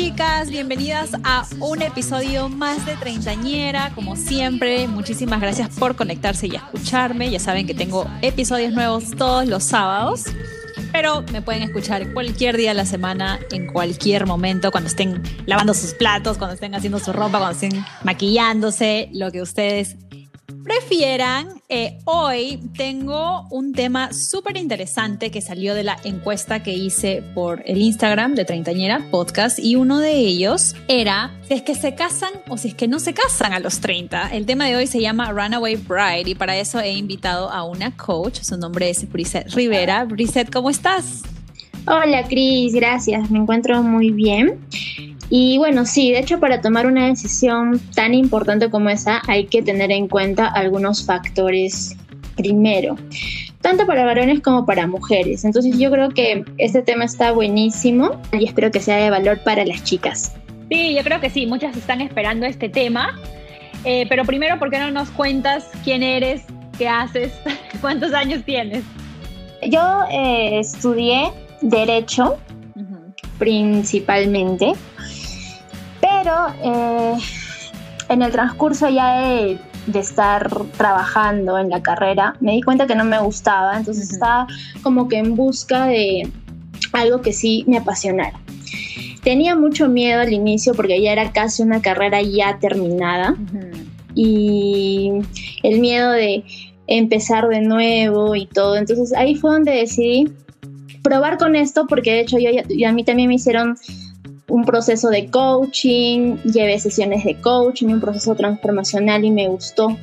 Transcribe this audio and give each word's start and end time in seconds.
Chicas, 0.00 0.48
bienvenidas 0.48 1.10
a 1.24 1.44
un 1.58 1.82
episodio 1.82 2.48
más 2.48 2.86
de 2.86 2.94
Treintañera. 2.94 3.90
Como 3.96 4.14
siempre, 4.14 4.86
muchísimas 4.86 5.40
gracias 5.40 5.70
por 5.76 5.96
conectarse 5.96 6.46
y 6.46 6.54
escucharme. 6.54 7.28
Ya 7.32 7.40
saben 7.40 7.66
que 7.66 7.74
tengo 7.74 8.06
episodios 8.22 8.72
nuevos 8.72 9.10
todos 9.16 9.48
los 9.48 9.64
sábados, 9.64 10.26
pero 10.92 11.24
me 11.32 11.42
pueden 11.42 11.64
escuchar 11.64 12.12
cualquier 12.12 12.56
día 12.56 12.70
de 12.70 12.74
la 12.74 12.86
semana, 12.86 13.40
en 13.50 13.66
cualquier 13.66 14.24
momento, 14.24 14.70
cuando 14.70 14.86
estén 14.86 15.20
lavando 15.46 15.74
sus 15.74 15.94
platos, 15.94 16.38
cuando 16.38 16.54
estén 16.54 16.76
haciendo 16.76 17.00
su 17.00 17.12
ropa, 17.12 17.38
cuando 17.38 17.58
estén 17.58 17.84
maquillándose, 18.04 19.10
lo 19.12 19.32
que 19.32 19.42
ustedes 19.42 19.96
prefieran, 20.68 21.60
eh, 21.68 21.98
hoy 22.04 22.60
tengo 22.76 23.46
un 23.50 23.72
tema 23.72 24.12
súper 24.12 24.56
interesante 24.56 25.30
que 25.30 25.40
salió 25.40 25.74
de 25.74 25.82
la 25.82 25.98
encuesta 26.04 26.62
que 26.62 26.72
hice 26.72 27.22
por 27.34 27.62
el 27.66 27.78
Instagram 27.78 28.34
de 28.34 28.44
Treintañera 28.44 29.06
Podcast 29.10 29.58
y 29.58 29.76
uno 29.76 29.98
de 29.98 30.12
ellos 30.12 30.74
era 30.88 31.38
si 31.46 31.54
es 31.54 31.62
que 31.62 31.74
se 31.74 31.94
casan 31.94 32.32
o 32.48 32.56
si 32.56 32.68
es 32.68 32.74
que 32.74 32.88
no 32.88 32.98
se 32.98 33.12
casan 33.12 33.52
a 33.52 33.60
los 33.60 33.80
30. 33.80 34.28
El 34.28 34.46
tema 34.46 34.66
de 34.66 34.76
hoy 34.76 34.86
se 34.86 35.00
llama 35.00 35.30
Runaway 35.32 35.76
Bride 35.76 36.30
y 36.30 36.34
para 36.34 36.56
eso 36.56 36.80
he 36.80 36.92
invitado 36.92 37.50
a 37.50 37.64
una 37.64 37.96
coach, 37.96 38.40
su 38.42 38.56
nombre 38.56 38.88
es 38.88 39.10
Brisette 39.10 39.52
Rivera. 39.54 40.04
Brisette, 40.04 40.50
¿cómo 40.50 40.70
estás? 40.70 41.22
Hola 41.86 42.26
Cris, 42.28 42.74
gracias, 42.74 43.30
me 43.30 43.38
encuentro 43.38 43.82
muy 43.82 44.10
bien. 44.10 44.58
Y 45.30 45.58
bueno, 45.58 45.84
sí, 45.84 46.10
de 46.12 46.20
hecho 46.20 46.40
para 46.40 46.60
tomar 46.60 46.86
una 46.86 47.06
decisión 47.06 47.80
tan 47.94 48.14
importante 48.14 48.70
como 48.70 48.88
esa 48.88 49.20
hay 49.26 49.46
que 49.46 49.62
tener 49.62 49.90
en 49.90 50.08
cuenta 50.08 50.46
algunos 50.46 51.04
factores 51.04 51.96
primero, 52.36 52.96
tanto 53.60 53.86
para 53.86 54.04
varones 54.04 54.40
como 54.40 54.64
para 54.64 54.86
mujeres. 54.86 55.44
Entonces 55.44 55.78
yo 55.78 55.90
creo 55.90 56.08
que 56.10 56.44
este 56.56 56.82
tema 56.82 57.04
está 57.04 57.32
buenísimo 57.32 58.22
y 58.32 58.46
espero 58.46 58.70
que 58.70 58.80
sea 58.80 58.96
de 58.96 59.10
valor 59.10 59.40
para 59.44 59.66
las 59.66 59.84
chicas. 59.84 60.34
Sí, 60.70 60.94
yo 60.94 61.02
creo 61.02 61.20
que 61.20 61.30
sí, 61.30 61.46
muchas 61.46 61.76
están 61.76 62.00
esperando 62.00 62.46
este 62.46 62.68
tema, 62.68 63.18
eh, 63.84 64.06
pero 64.08 64.24
primero, 64.24 64.58
¿por 64.58 64.70
qué 64.70 64.78
no 64.78 64.90
nos 64.90 65.10
cuentas 65.10 65.66
quién 65.84 66.02
eres, 66.02 66.42
qué 66.78 66.88
haces, 66.88 67.32
cuántos 67.80 68.12
años 68.14 68.44
tienes? 68.44 68.82
Yo 69.68 70.04
eh, 70.10 70.60
estudié 70.60 71.32
derecho 71.60 72.38
principalmente 73.38 74.72
pero 76.22 76.46
eh, 76.62 77.14
en 78.08 78.22
el 78.22 78.32
transcurso 78.32 78.88
ya 78.88 79.20
de, 79.20 79.58
estar 79.94 80.50
trabajando 80.76 81.58
en 81.58 81.70
la 81.70 81.80
carrera, 81.80 82.34
me 82.40 82.52
di 82.52 82.62
cuenta 82.62 82.86
que 82.86 82.94
no 82.94 83.04
me 83.04 83.18
gustaba, 83.20 83.76
entonces 83.76 84.12
estaba 84.12 84.46
como 84.82 85.08
que 85.08 85.16
en 85.16 85.34
busca 85.34 85.86
de 85.86 86.28
algo 86.92 87.22
que 87.22 87.32
sí 87.32 87.64
me 87.66 87.78
apasionara. 87.78 88.38
Tenía 89.22 89.56
mucho 89.56 89.88
miedo 89.88 90.20
al 90.20 90.32
inicio 90.32 90.74
porque 90.74 91.00
ya 91.00 91.12
era 91.12 91.32
casi 91.32 91.62
una 91.62 91.80
carrera 91.80 92.20
ya 92.20 92.58
terminada 92.58 93.34
y 94.14 95.10
el 95.62 95.80
miedo 95.80 96.10
de 96.10 96.44
empezar 96.86 97.48
de 97.48 97.62
nuevo 97.62 98.36
y 98.36 98.46
todo. 98.46 98.76
Entonces 98.76 99.14
ahí 99.14 99.36
fue 99.36 99.52
donde 99.52 99.72
decidí 99.72 100.30
probar 101.02 101.38
con 101.38 101.56
esto 101.56 101.86
porque 101.88 102.12
de 102.12 102.20
hecho 102.20 102.38
yo, 102.38 102.88
a 102.88 102.92
mí 102.92 103.04
también 103.04 103.28
me 103.28 103.36
hicieron 103.36 103.76
un 104.48 104.64
proceso 104.64 105.10
de 105.10 105.26
coaching, 105.30 106.36
llevé 106.44 106.78
sesiones 106.78 107.24
de 107.24 107.40
coaching, 107.40 107.88
un 107.88 108.00
proceso 108.00 108.34
transformacional 108.34 109.24
y 109.24 109.30
me 109.30 109.48
gustó. 109.48 109.96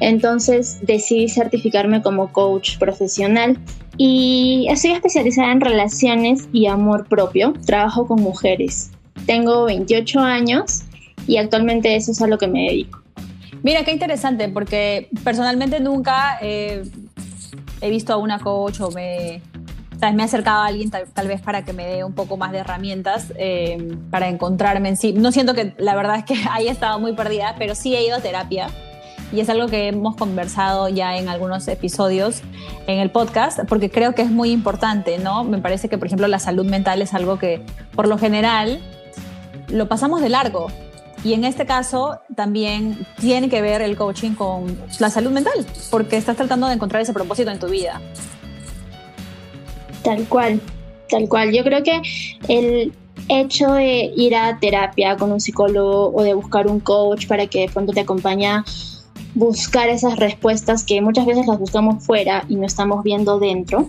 Entonces 0.00 0.78
decidí 0.82 1.28
certificarme 1.28 2.02
como 2.02 2.32
coach 2.32 2.78
profesional 2.78 3.58
y 3.96 4.66
estoy 4.70 4.92
especializada 4.92 5.52
en 5.52 5.60
relaciones 5.60 6.48
y 6.52 6.66
amor 6.66 7.08
propio. 7.08 7.52
Trabajo 7.66 8.06
con 8.06 8.22
mujeres. 8.22 8.90
Tengo 9.26 9.64
28 9.64 10.20
años 10.20 10.84
y 11.26 11.36
actualmente 11.36 11.96
eso 11.96 12.12
es 12.12 12.22
a 12.22 12.26
lo 12.26 12.38
que 12.38 12.46
me 12.46 12.64
dedico. 12.68 13.02
Mira, 13.62 13.84
qué 13.84 13.90
interesante, 13.90 14.48
porque 14.48 15.08
personalmente 15.24 15.80
nunca 15.80 16.38
he 16.40 16.82
visto 17.82 18.12
a 18.12 18.16
una 18.16 18.38
coach 18.38 18.80
o 18.80 18.90
me, 18.92 19.42
me 20.00 20.22
he 20.22 20.26
acercado 20.26 20.62
a 20.62 20.66
alguien 20.66 20.90
tal, 20.90 21.28
vez 21.28 21.40
para 21.40 21.64
que 21.64 21.72
me 21.72 21.86
dé 21.86 22.04
un 22.04 22.12
poco 22.12 22.36
más 22.36 22.52
de 22.52 22.58
herramientas 22.58 23.32
eh, 23.36 23.96
para 24.10 24.28
encontrarme 24.28 24.90
en 24.90 24.96
sí. 24.96 25.12
No 25.12 25.32
siento 25.32 25.54
que 25.54 25.74
la 25.78 25.94
verdad 25.94 26.18
es 26.18 26.24
que 26.24 26.36
haya 26.50 26.70
estado 26.70 26.98
muy 26.98 27.14
perdida, 27.14 27.54
pero 27.58 27.74
sí 27.74 27.94
he 27.94 28.06
ido 28.06 28.16
a 28.16 28.20
terapia 28.20 28.68
y 29.32 29.40
es 29.40 29.48
algo 29.48 29.66
que 29.66 29.88
hemos 29.88 30.16
conversado 30.16 30.88
ya 30.88 31.16
en 31.18 31.28
algunos 31.28 31.68
episodios 31.68 32.40
en 32.86 32.98
el 32.98 33.10
podcast, 33.10 33.60
porque 33.68 33.90
creo 33.90 34.14
que 34.14 34.22
es 34.22 34.30
muy 34.30 34.50
importante, 34.50 35.18
¿no? 35.18 35.44
Me 35.44 35.58
parece 35.58 35.88
que, 35.88 35.98
por 35.98 36.06
ejemplo, 36.06 36.28
la 36.28 36.38
salud 36.38 36.64
mental 36.64 37.02
es 37.02 37.12
algo 37.12 37.38
que, 37.38 37.62
por 37.94 38.08
lo 38.08 38.16
general, 38.16 38.80
lo 39.68 39.88
pasamos 39.88 40.22
de 40.22 40.30
largo. 40.30 40.68
Y 41.24 41.34
en 41.34 41.44
este 41.44 41.66
caso 41.66 42.20
también 42.36 43.06
tiene 43.18 43.48
que 43.48 43.60
ver 43.60 43.82
el 43.82 43.96
coaching 43.96 44.32
con 44.32 44.78
la 44.98 45.10
salud 45.10 45.30
mental, 45.30 45.66
porque 45.90 46.16
estás 46.16 46.36
tratando 46.36 46.68
de 46.68 46.74
encontrar 46.74 47.02
ese 47.02 47.12
propósito 47.12 47.50
en 47.50 47.58
tu 47.58 47.66
vida. 47.66 48.00
Tal 50.02 50.24
cual, 50.28 50.60
tal 51.08 51.28
cual. 51.28 51.52
Yo 51.52 51.64
creo 51.64 51.82
que 51.82 52.00
el 52.48 52.92
hecho 53.28 53.72
de 53.72 54.12
ir 54.16 54.34
a 54.34 54.58
terapia 54.58 55.16
con 55.16 55.32
un 55.32 55.40
psicólogo 55.40 56.12
o 56.14 56.22
de 56.22 56.34
buscar 56.34 56.66
un 56.66 56.80
coach 56.80 57.26
para 57.26 57.46
que 57.46 57.60
de 57.60 57.68
pronto 57.68 57.92
te 57.92 58.00
acompañe 58.00 58.46
a 58.46 58.64
buscar 59.34 59.88
esas 59.88 60.16
respuestas 60.16 60.84
que 60.84 61.00
muchas 61.00 61.26
veces 61.26 61.46
las 61.46 61.58
buscamos 61.58 62.04
fuera 62.04 62.44
y 62.48 62.56
no 62.56 62.66
estamos 62.66 63.02
viendo 63.04 63.38
dentro. 63.38 63.86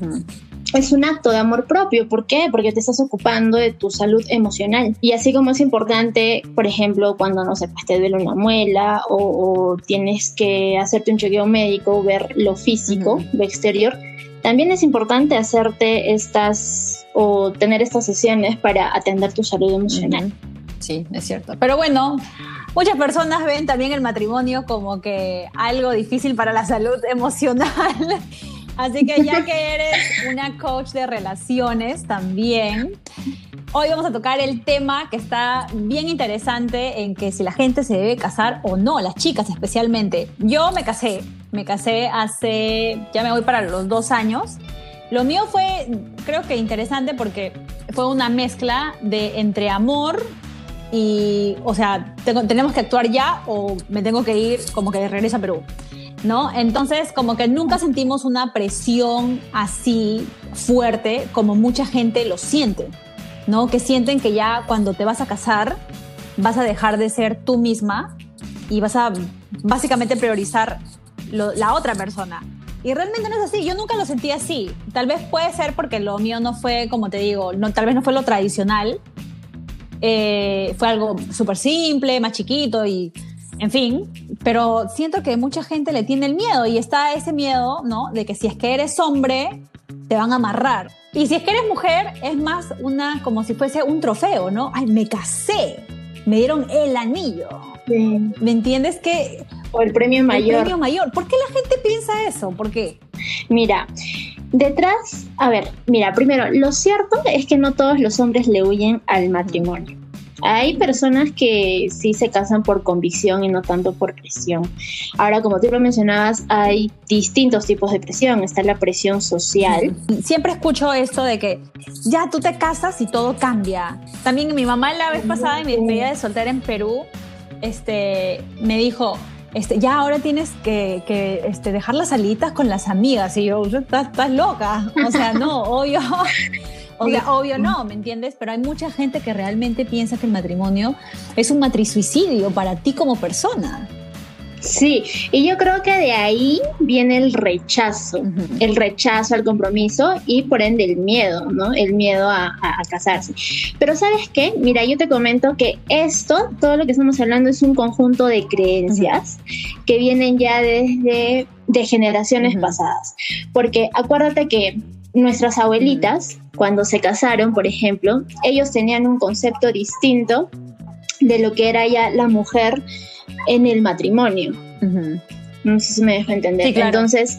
Es 0.74 0.92
un 0.92 1.03
acto 1.03 1.31
de 1.31 1.38
amor 1.38 1.66
propio. 1.66 2.08
¿Por 2.08 2.28
qué? 2.28 2.47
Porque 2.52 2.72
te 2.72 2.80
estás 2.80 3.00
ocupando 3.00 3.58
de 3.58 3.74
tu 3.74 3.90
salud 3.90 4.24
emocional. 4.30 4.96
Y 5.02 5.14
así 5.14 5.34
como 5.34 5.50
es 5.50 5.59
importante, 5.59 6.44
por 6.53 6.68
ejemplo, 6.68 7.18
cuando 7.18 7.44
no 7.44 7.56
sé, 7.56 7.70
pues, 7.70 7.86
te 7.86 7.97
duele 7.97 8.18
una 8.18 8.36
muela 8.36 9.02
o, 9.09 9.78
tienes 9.88 10.31
que 10.31 10.78
hacerte 10.78 11.12
un 11.12 11.18
chequeo 11.18 11.47
médico, 11.47 12.03
ver 12.03 12.34
lo 12.36 12.56
físico, 12.56 13.20
lo 13.34 13.44
exterior, 13.44 13.97
también 14.41 14.72
es 14.72 14.83
importante 14.83 15.38
hacerte 15.38 16.13
estas 16.13 17.05
o 17.13 17.51
tener 17.51 17.81
estas 17.81 18.05
sesiones 18.05 18.57
para 18.57 18.95
atender 18.95 19.33
tu 19.33 19.44
salud 19.44 19.73
emocional. 19.73 20.31
Sí, 20.79 21.05
es 21.11 21.25
cierto. 21.25 21.53
Pero 21.59 21.75
bueno, 21.77 22.17
muchas 22.73 22.95
personas 22.97 23.44
ven 23.44 23.66
también 23.66 23.91
el 23.91 24.01
matrimonio 24.01 24.66
como 24.66 25.01
que 25.01 25.47
algo 25.55 25.91
difícil 25.91 26.35
para 26.35 26.53
la 26.53 26.66
salud 26.66 26.97
emocional. 27.11 27.69
Así 28.78 29.05
que 29.05 29.25
ya 29.25 29.44
que 29.44 29.75
eres 29.75 29.97
una 30.31 30.57
coach 30.57 30.91
de 30.91 31.05
relaciones 31.05 32.05
también, 32.07 32.94
hoy 33.72 33.90
vamos 33.90 34.06
a 34.06 34.12
tocar 34.12 34.40
el 34.40 34.63
tema 34.63 35.09
que 35.09 35.18
está 35.18 35.68
bien 35.74 36.09
interesante 36.09 37.02
en 37.02 37.13
que 37.13 37.31
si 37.31 37.44
la 37.44 37.52
gente 37.52 37.84
se 37.84 37.96
debe 37.96 38.16
casar 38.16 38.62
o 38.63 38.78
no, 38.78 39.00
las 39.00 39.16
chicas 39.16 39.50
especialmente. 39.50 40.30
Yo 40.40 40.72
me 40.72 40.84
casé, 40.84 41.22
me 41.52 41.66
casé 41.66 42.08
hace, 42.08 43.08
ya 43.13 43.24
me 43.24 43.31
voy 43.31 43.41
para 43.41 43.62
los 43.62 43.88
dos 43.88 44.12
años. 44.12 44.58
Lo 45.12 45.24
mío 45.24 45.46
fue, 45.47 45.88
creo 46.25 46.41
que 46.44 46.56
interesante 46.56 47.13
porque 47.13 47.53
fue 47.94 48.08
una 48.08 48.29
mezcla 48.29 48.96
de 49.02 49.40
entre 49.40 49.69
amor 49.69 50.24
y, 50.91 51.56
o 51.63 51.75
sea, 51.75 52.16
tenemos 52.47 52.74
que 52.74 52.79
actuar 52.79 53.09
ya 53.09 53.44
o 53.46 53.78
me 53.90 54.02
tengo 54.02 54.24
que 54.24 54.38
ir 54.38 54.59
como 54.74 54.91
que 54.91 55.00
de 55.00 55.08
regreso 55.08 55.38
a 55.38 55.40
Perú, 55.40 55.62
¿no? 56.24 56.52
Entonces, 56.52 57.12
como 57.12 57.38
que 57.38 57.47
nunca 57.47 57.78
sentimos 57.78 58.25
una 58.25 58.53
presión 58.53 59.40
así 59.53 60.28
fuerte 60.53 61.28
como 61.32 61.55
mucha 61.55 61.85
gente 61.85 62.26
lo 62.26 62.38
siente, 62.38 62.88
¿no? 63.49 63.67
Que 63.67 63.79
sienten 63.79 64.19
que 64.19 64.34
ya 64.34 64.63
cuando 64.67 64.93
te 64.93 65.03
vas 65.05 65.22
a 65.22 65.25
casar 65.25 65.78
vas 66.37 66.57
a 66.57 66.63
dejar 66.63 66.97
de 66.97 67.09
ser 67.09 67.43
tú 67.43 67.57
misma 67.57 68.16
y 68.69 68.79
vas 68.79 68.96
a 68.96 69.11
básicamente 69.63 70.16
priorizar 70.16 70.79
la 71.31 71.73
otra 71.73 71.96
persona. 71.96 72.41
Y 72.84 72.93
realmente 72.93 73.28
no 73.29 73.35
es 73.35 73.43
así, 73.43 73.66
yo 73.66 73.75
nunca 73.75 73.96
lo 73.97 74.05
sentí 74.05 74.31
así. 74.31 74.72
Tal 74.93 75.05
vez 75.05 75.22
puede 75.29 75.51
ser 75.51 75.73
porque 75.75 75.99
lo 75.99 76.17
mío 76.17 76.40
no 76.40 76.53
fue, 76.53 76.87
como 76.90 77.09
te 77.09 77.17
digo, 77.17 77.51
no, 77.53 77.73
tal 77.73 77.85
vez 77.85 77.96
no 77.96 78.01
fue 78.01 78.13
lo 78.13 78.23
tradicional. 78.23 79.01
Eh, 80.02 80.75
fue 80.78 80.87
algo 80.87 81.17
súper 81.34 81.57
simple, 81.57 82.22
más 82.22 82.31
chiquito 82.31 82.85
y, 82.85 83.11
en 83.57 83.69
fin, 83.69 84.37
pero 84.43 84.87
siento 84.95 85.23
que 85.23 85.35
mucha 85.35 85.61
gente 85.61 85.91
le 85.91 86.03
tiene 86.03 86.28
el 86.28 86.35
miedo 86.35 86.66
y 86.66 86.78
está 86.78 87.13
ese 87.13 87.34
miedo, 87.34 87.81
¿no? 87.84 88.11
De 88.13 88.25
que 88.25 88.34
si 88.34 88.47
es 88.47 88.55
que 88.55 88.73
eres 88.73 88.97
hombre, 88.99 89.61
te 90.07 90.16
van 90.16 90.31
a 90.31 90.35
amarrar. 90.35 90.98
Y 91.14 91.26
si 91.28 91.35
es 91.35 91.44
que 91.44 91.52
eres 91.52 91.67
mujer, 91.67 92.14
es 92.23 92.35
más 92.35 92.73
una, 92.79 93.22
como 93.23 93.44
si 93.44 93.56
fuese 93.56 93.82
un 93.82 94.00
trofeo, 94.00 94.52
¿no? 94.52 94.72
Ay, 94.73 94.85
me 94.85 95.08
casé, 95.08 95.78
me 96.26 96.38
dieron 96.38 96.70
el 96.70 96.96
anillo. 96.96 97.50
¿Me 97.88 98.52
entiendes? 98.52 98.97
Que 98.97 99.44
o 99.72 99.82
el 99.82 99.91
premio 99.91 100.23
mayor. 100.23 100.50
El 100.50 100.61
premio 100.61 100.78
mayor. 100.78 101.11
¿Por 101.11 101.28
qué 101.28 101.35
la 101.47 101.53
gente 101.53 101.78
piensa 101.84 102.28
eso? 102.28 102.52
¿Por 102.52 102.72
qué? 102.72 103.00
Mira, 103.50 103.88
detrás, 104.52 105.28
a 105.38 105.50
ver, 105.50 105.70
mira, 105.88 106.14
primero, 106.14 106.46
lo 106.52 106.72
cierto 106.72 107.22
es 107.26 107.46
que 107.46 107.58
no 107.58 107.73
todos 107.73 108.00
los 108.00 108.20
hombres 108.20 108.47
le 108.47 108.64
huyen 108.64 109.02
al 109.08 109.29
matrimonio. 109.29 109.97
Hay 110.41 110.78
personas 110.78 111.32
que 111.32 111.88
sí 111.91 112.14
se 112.14 112.30
casan 112.30 112.64
por 112.64 112.84
convicción 112.84 113.44
y 113.44 113.47
no 113.47 113.62
tanto 113.62 113.94
por 113.94 114.14
presión. 114.16 114.70
Ahora, 115.18 115.41
como 115.41 115.59
tú 115.59 115.68
lo 115.72 115.80
mencionabas, 115.80 116.44
hay 116.50 116.91
distintos 117.08 117.66
tipos 117.66 117.91
de 117.91 118.00
presión. 118.00 118.44
Está 118.44 118.64
la 118.64 118.78
presión 118.78 119.22
social. 119.22 119.96
Siempre 120.24 120.53
escucho 120.53 120.94
esto 120.94 121.24
de 121.24 121.40
que 121.40 121.59
ya 122.06 122.30
tú 122.30 122.40
te 122.40 122.58
casas 122.58 123.02
y 123.02 123.08
todo 123.08 123.36
cambia. 123.38 124.00
También 124.24 124.53
mi 124.56 124.66
mamá 124.66 124.94
la 124.94 125.12
vez 125.12 125.26
pasada 125.26 125.59
en 125.59 125.68
mi 125.68 125.76
despedida 125.76 126.09
de 126.09 126.16
soltera 126.16 126.50
en 126.50 126.62
Perú, 126.62 127.03
este, 127.62 128.41
me 128.62 128.78
dijo, 128.78 129.18
este, 129.53 129.80
ya 129.80 129.97
ahora 129.97 130.20
tienes 130.20 130.52
que, 130.64 131.03
este, 131.46 131.72
dejar 131.72 131.96
las 131.96 132.12
alitas 132.12 132.52
con 132.52 132.70
las 132.70 132.88
amigas. 132.88 133.36
Y 133.38 133.46
yo, 133.46 133.64
estás, 133.66 134.30
loca. 134.30 134.91
O 135.08 135.12
sea, 135.12 135.34
no, 135.34 135.64
obvio. 135.64 136.02
O 136.99 137.09
sea, 137.09 137.31
obvio 137.31 137.57
no, 137.57 137.84
¿me 137.85 137.93
entiendes? 137.93 138.35
Pero 138.37 138.51
hay 138.51 138.57
mucha 138.57 138.91
gente 138.91 139.22
que 139.22 139.34
realmente 139.34 139.85
piensa 139.85 140.17
que 140.17 140.25
el 140.25 140.31
matrimonio 140.31 140.96
es 141.35 141.49
un 141.49 141.59
matrisuicidio 141.59 142.51
para 142.51 142.75
ti 142.75 142.93
como 142.93 143.16
persona. 143.16 143.87
Sí, 144.59 145.03
y 145.31 145.47
yo 145.47 145.57
creo 145.57 145.81
que 145.84 145.96
de 145.96 146.11
ahí 146.11 146.59
viene 146.79 147.17
el 147.17 147.31
rechazo, 147.31 148.22
el 148.59 148.75
rechazo 148.75 149.35
al 149.35 149.46
compromiso 149.46 150.16
y 150.25 150.43
por 150.43 150.61
ende 150.61 150.84
el 150.84 150.97
miedo, 150.97 151.49
¿no? 151.49 151.73
El 151.73 151.93
miedo 151.93 152.29
a, 152.29 152.57
casarse. 152.90 153.34
Pero 153.78 153.95
sabes 153.95 154.29
qué? 154.34 154.53
Mira, 154.57 154.84
yo 154.84 154.97
te 154.97 155.07
comento 155.07 155.55
que 155.55 155.79
esto, 155.87 156.49
todo 156.59 156.75
lo 156.75 156.85
que 156.85 156.91
estamos 156.91 157.19
hablando 157.22 157.49
es 157.49 157.61
un 157.61 157.73
conjunto 157.73 158.25
de 158.25 158.45
creencias 158.47 159.40
que 159.85 159.97
vienen 159.97 160.37
ya 160.37 160.61
desde 160.61 161.47
de 161.67 161.85
generaciones 161.85 162.57
pasadas. 162.57 163.16
Porque 163.53 163.90
acuérdate 163.93 164.47
que 164.47 164.78
nuestras 165.21 165.57
abuelitas, 165.57 166.39
cuando 166.55 166.83
se 166.85 166.99
casaron, 166.99 167.53
por 167.53 167.66
ejemplo, 167.67 168.23
ellos 168.43 168.71
tenían 168.71 169.07
un 169.07 169.17
concepto 169.17 169.71
distinto 169.71 170.49
de 171.19 171.39
lo 171.39 171.53
que 171.53 171.69
era 171.69 171.87
ya 171.87 172.09
la 172.09 172.27
mujer 172.27 172.81
en 173.47 173.66
el 173.66 173.81
matrimonio. 173.81 174.53
No 175.63 175.79
sé 175.79 175.93
si 175.93 176.01
me 176.03 176.13
dejo 176.13 176.31
entender. 176.31 176.77
Entonces, 176.77 177.37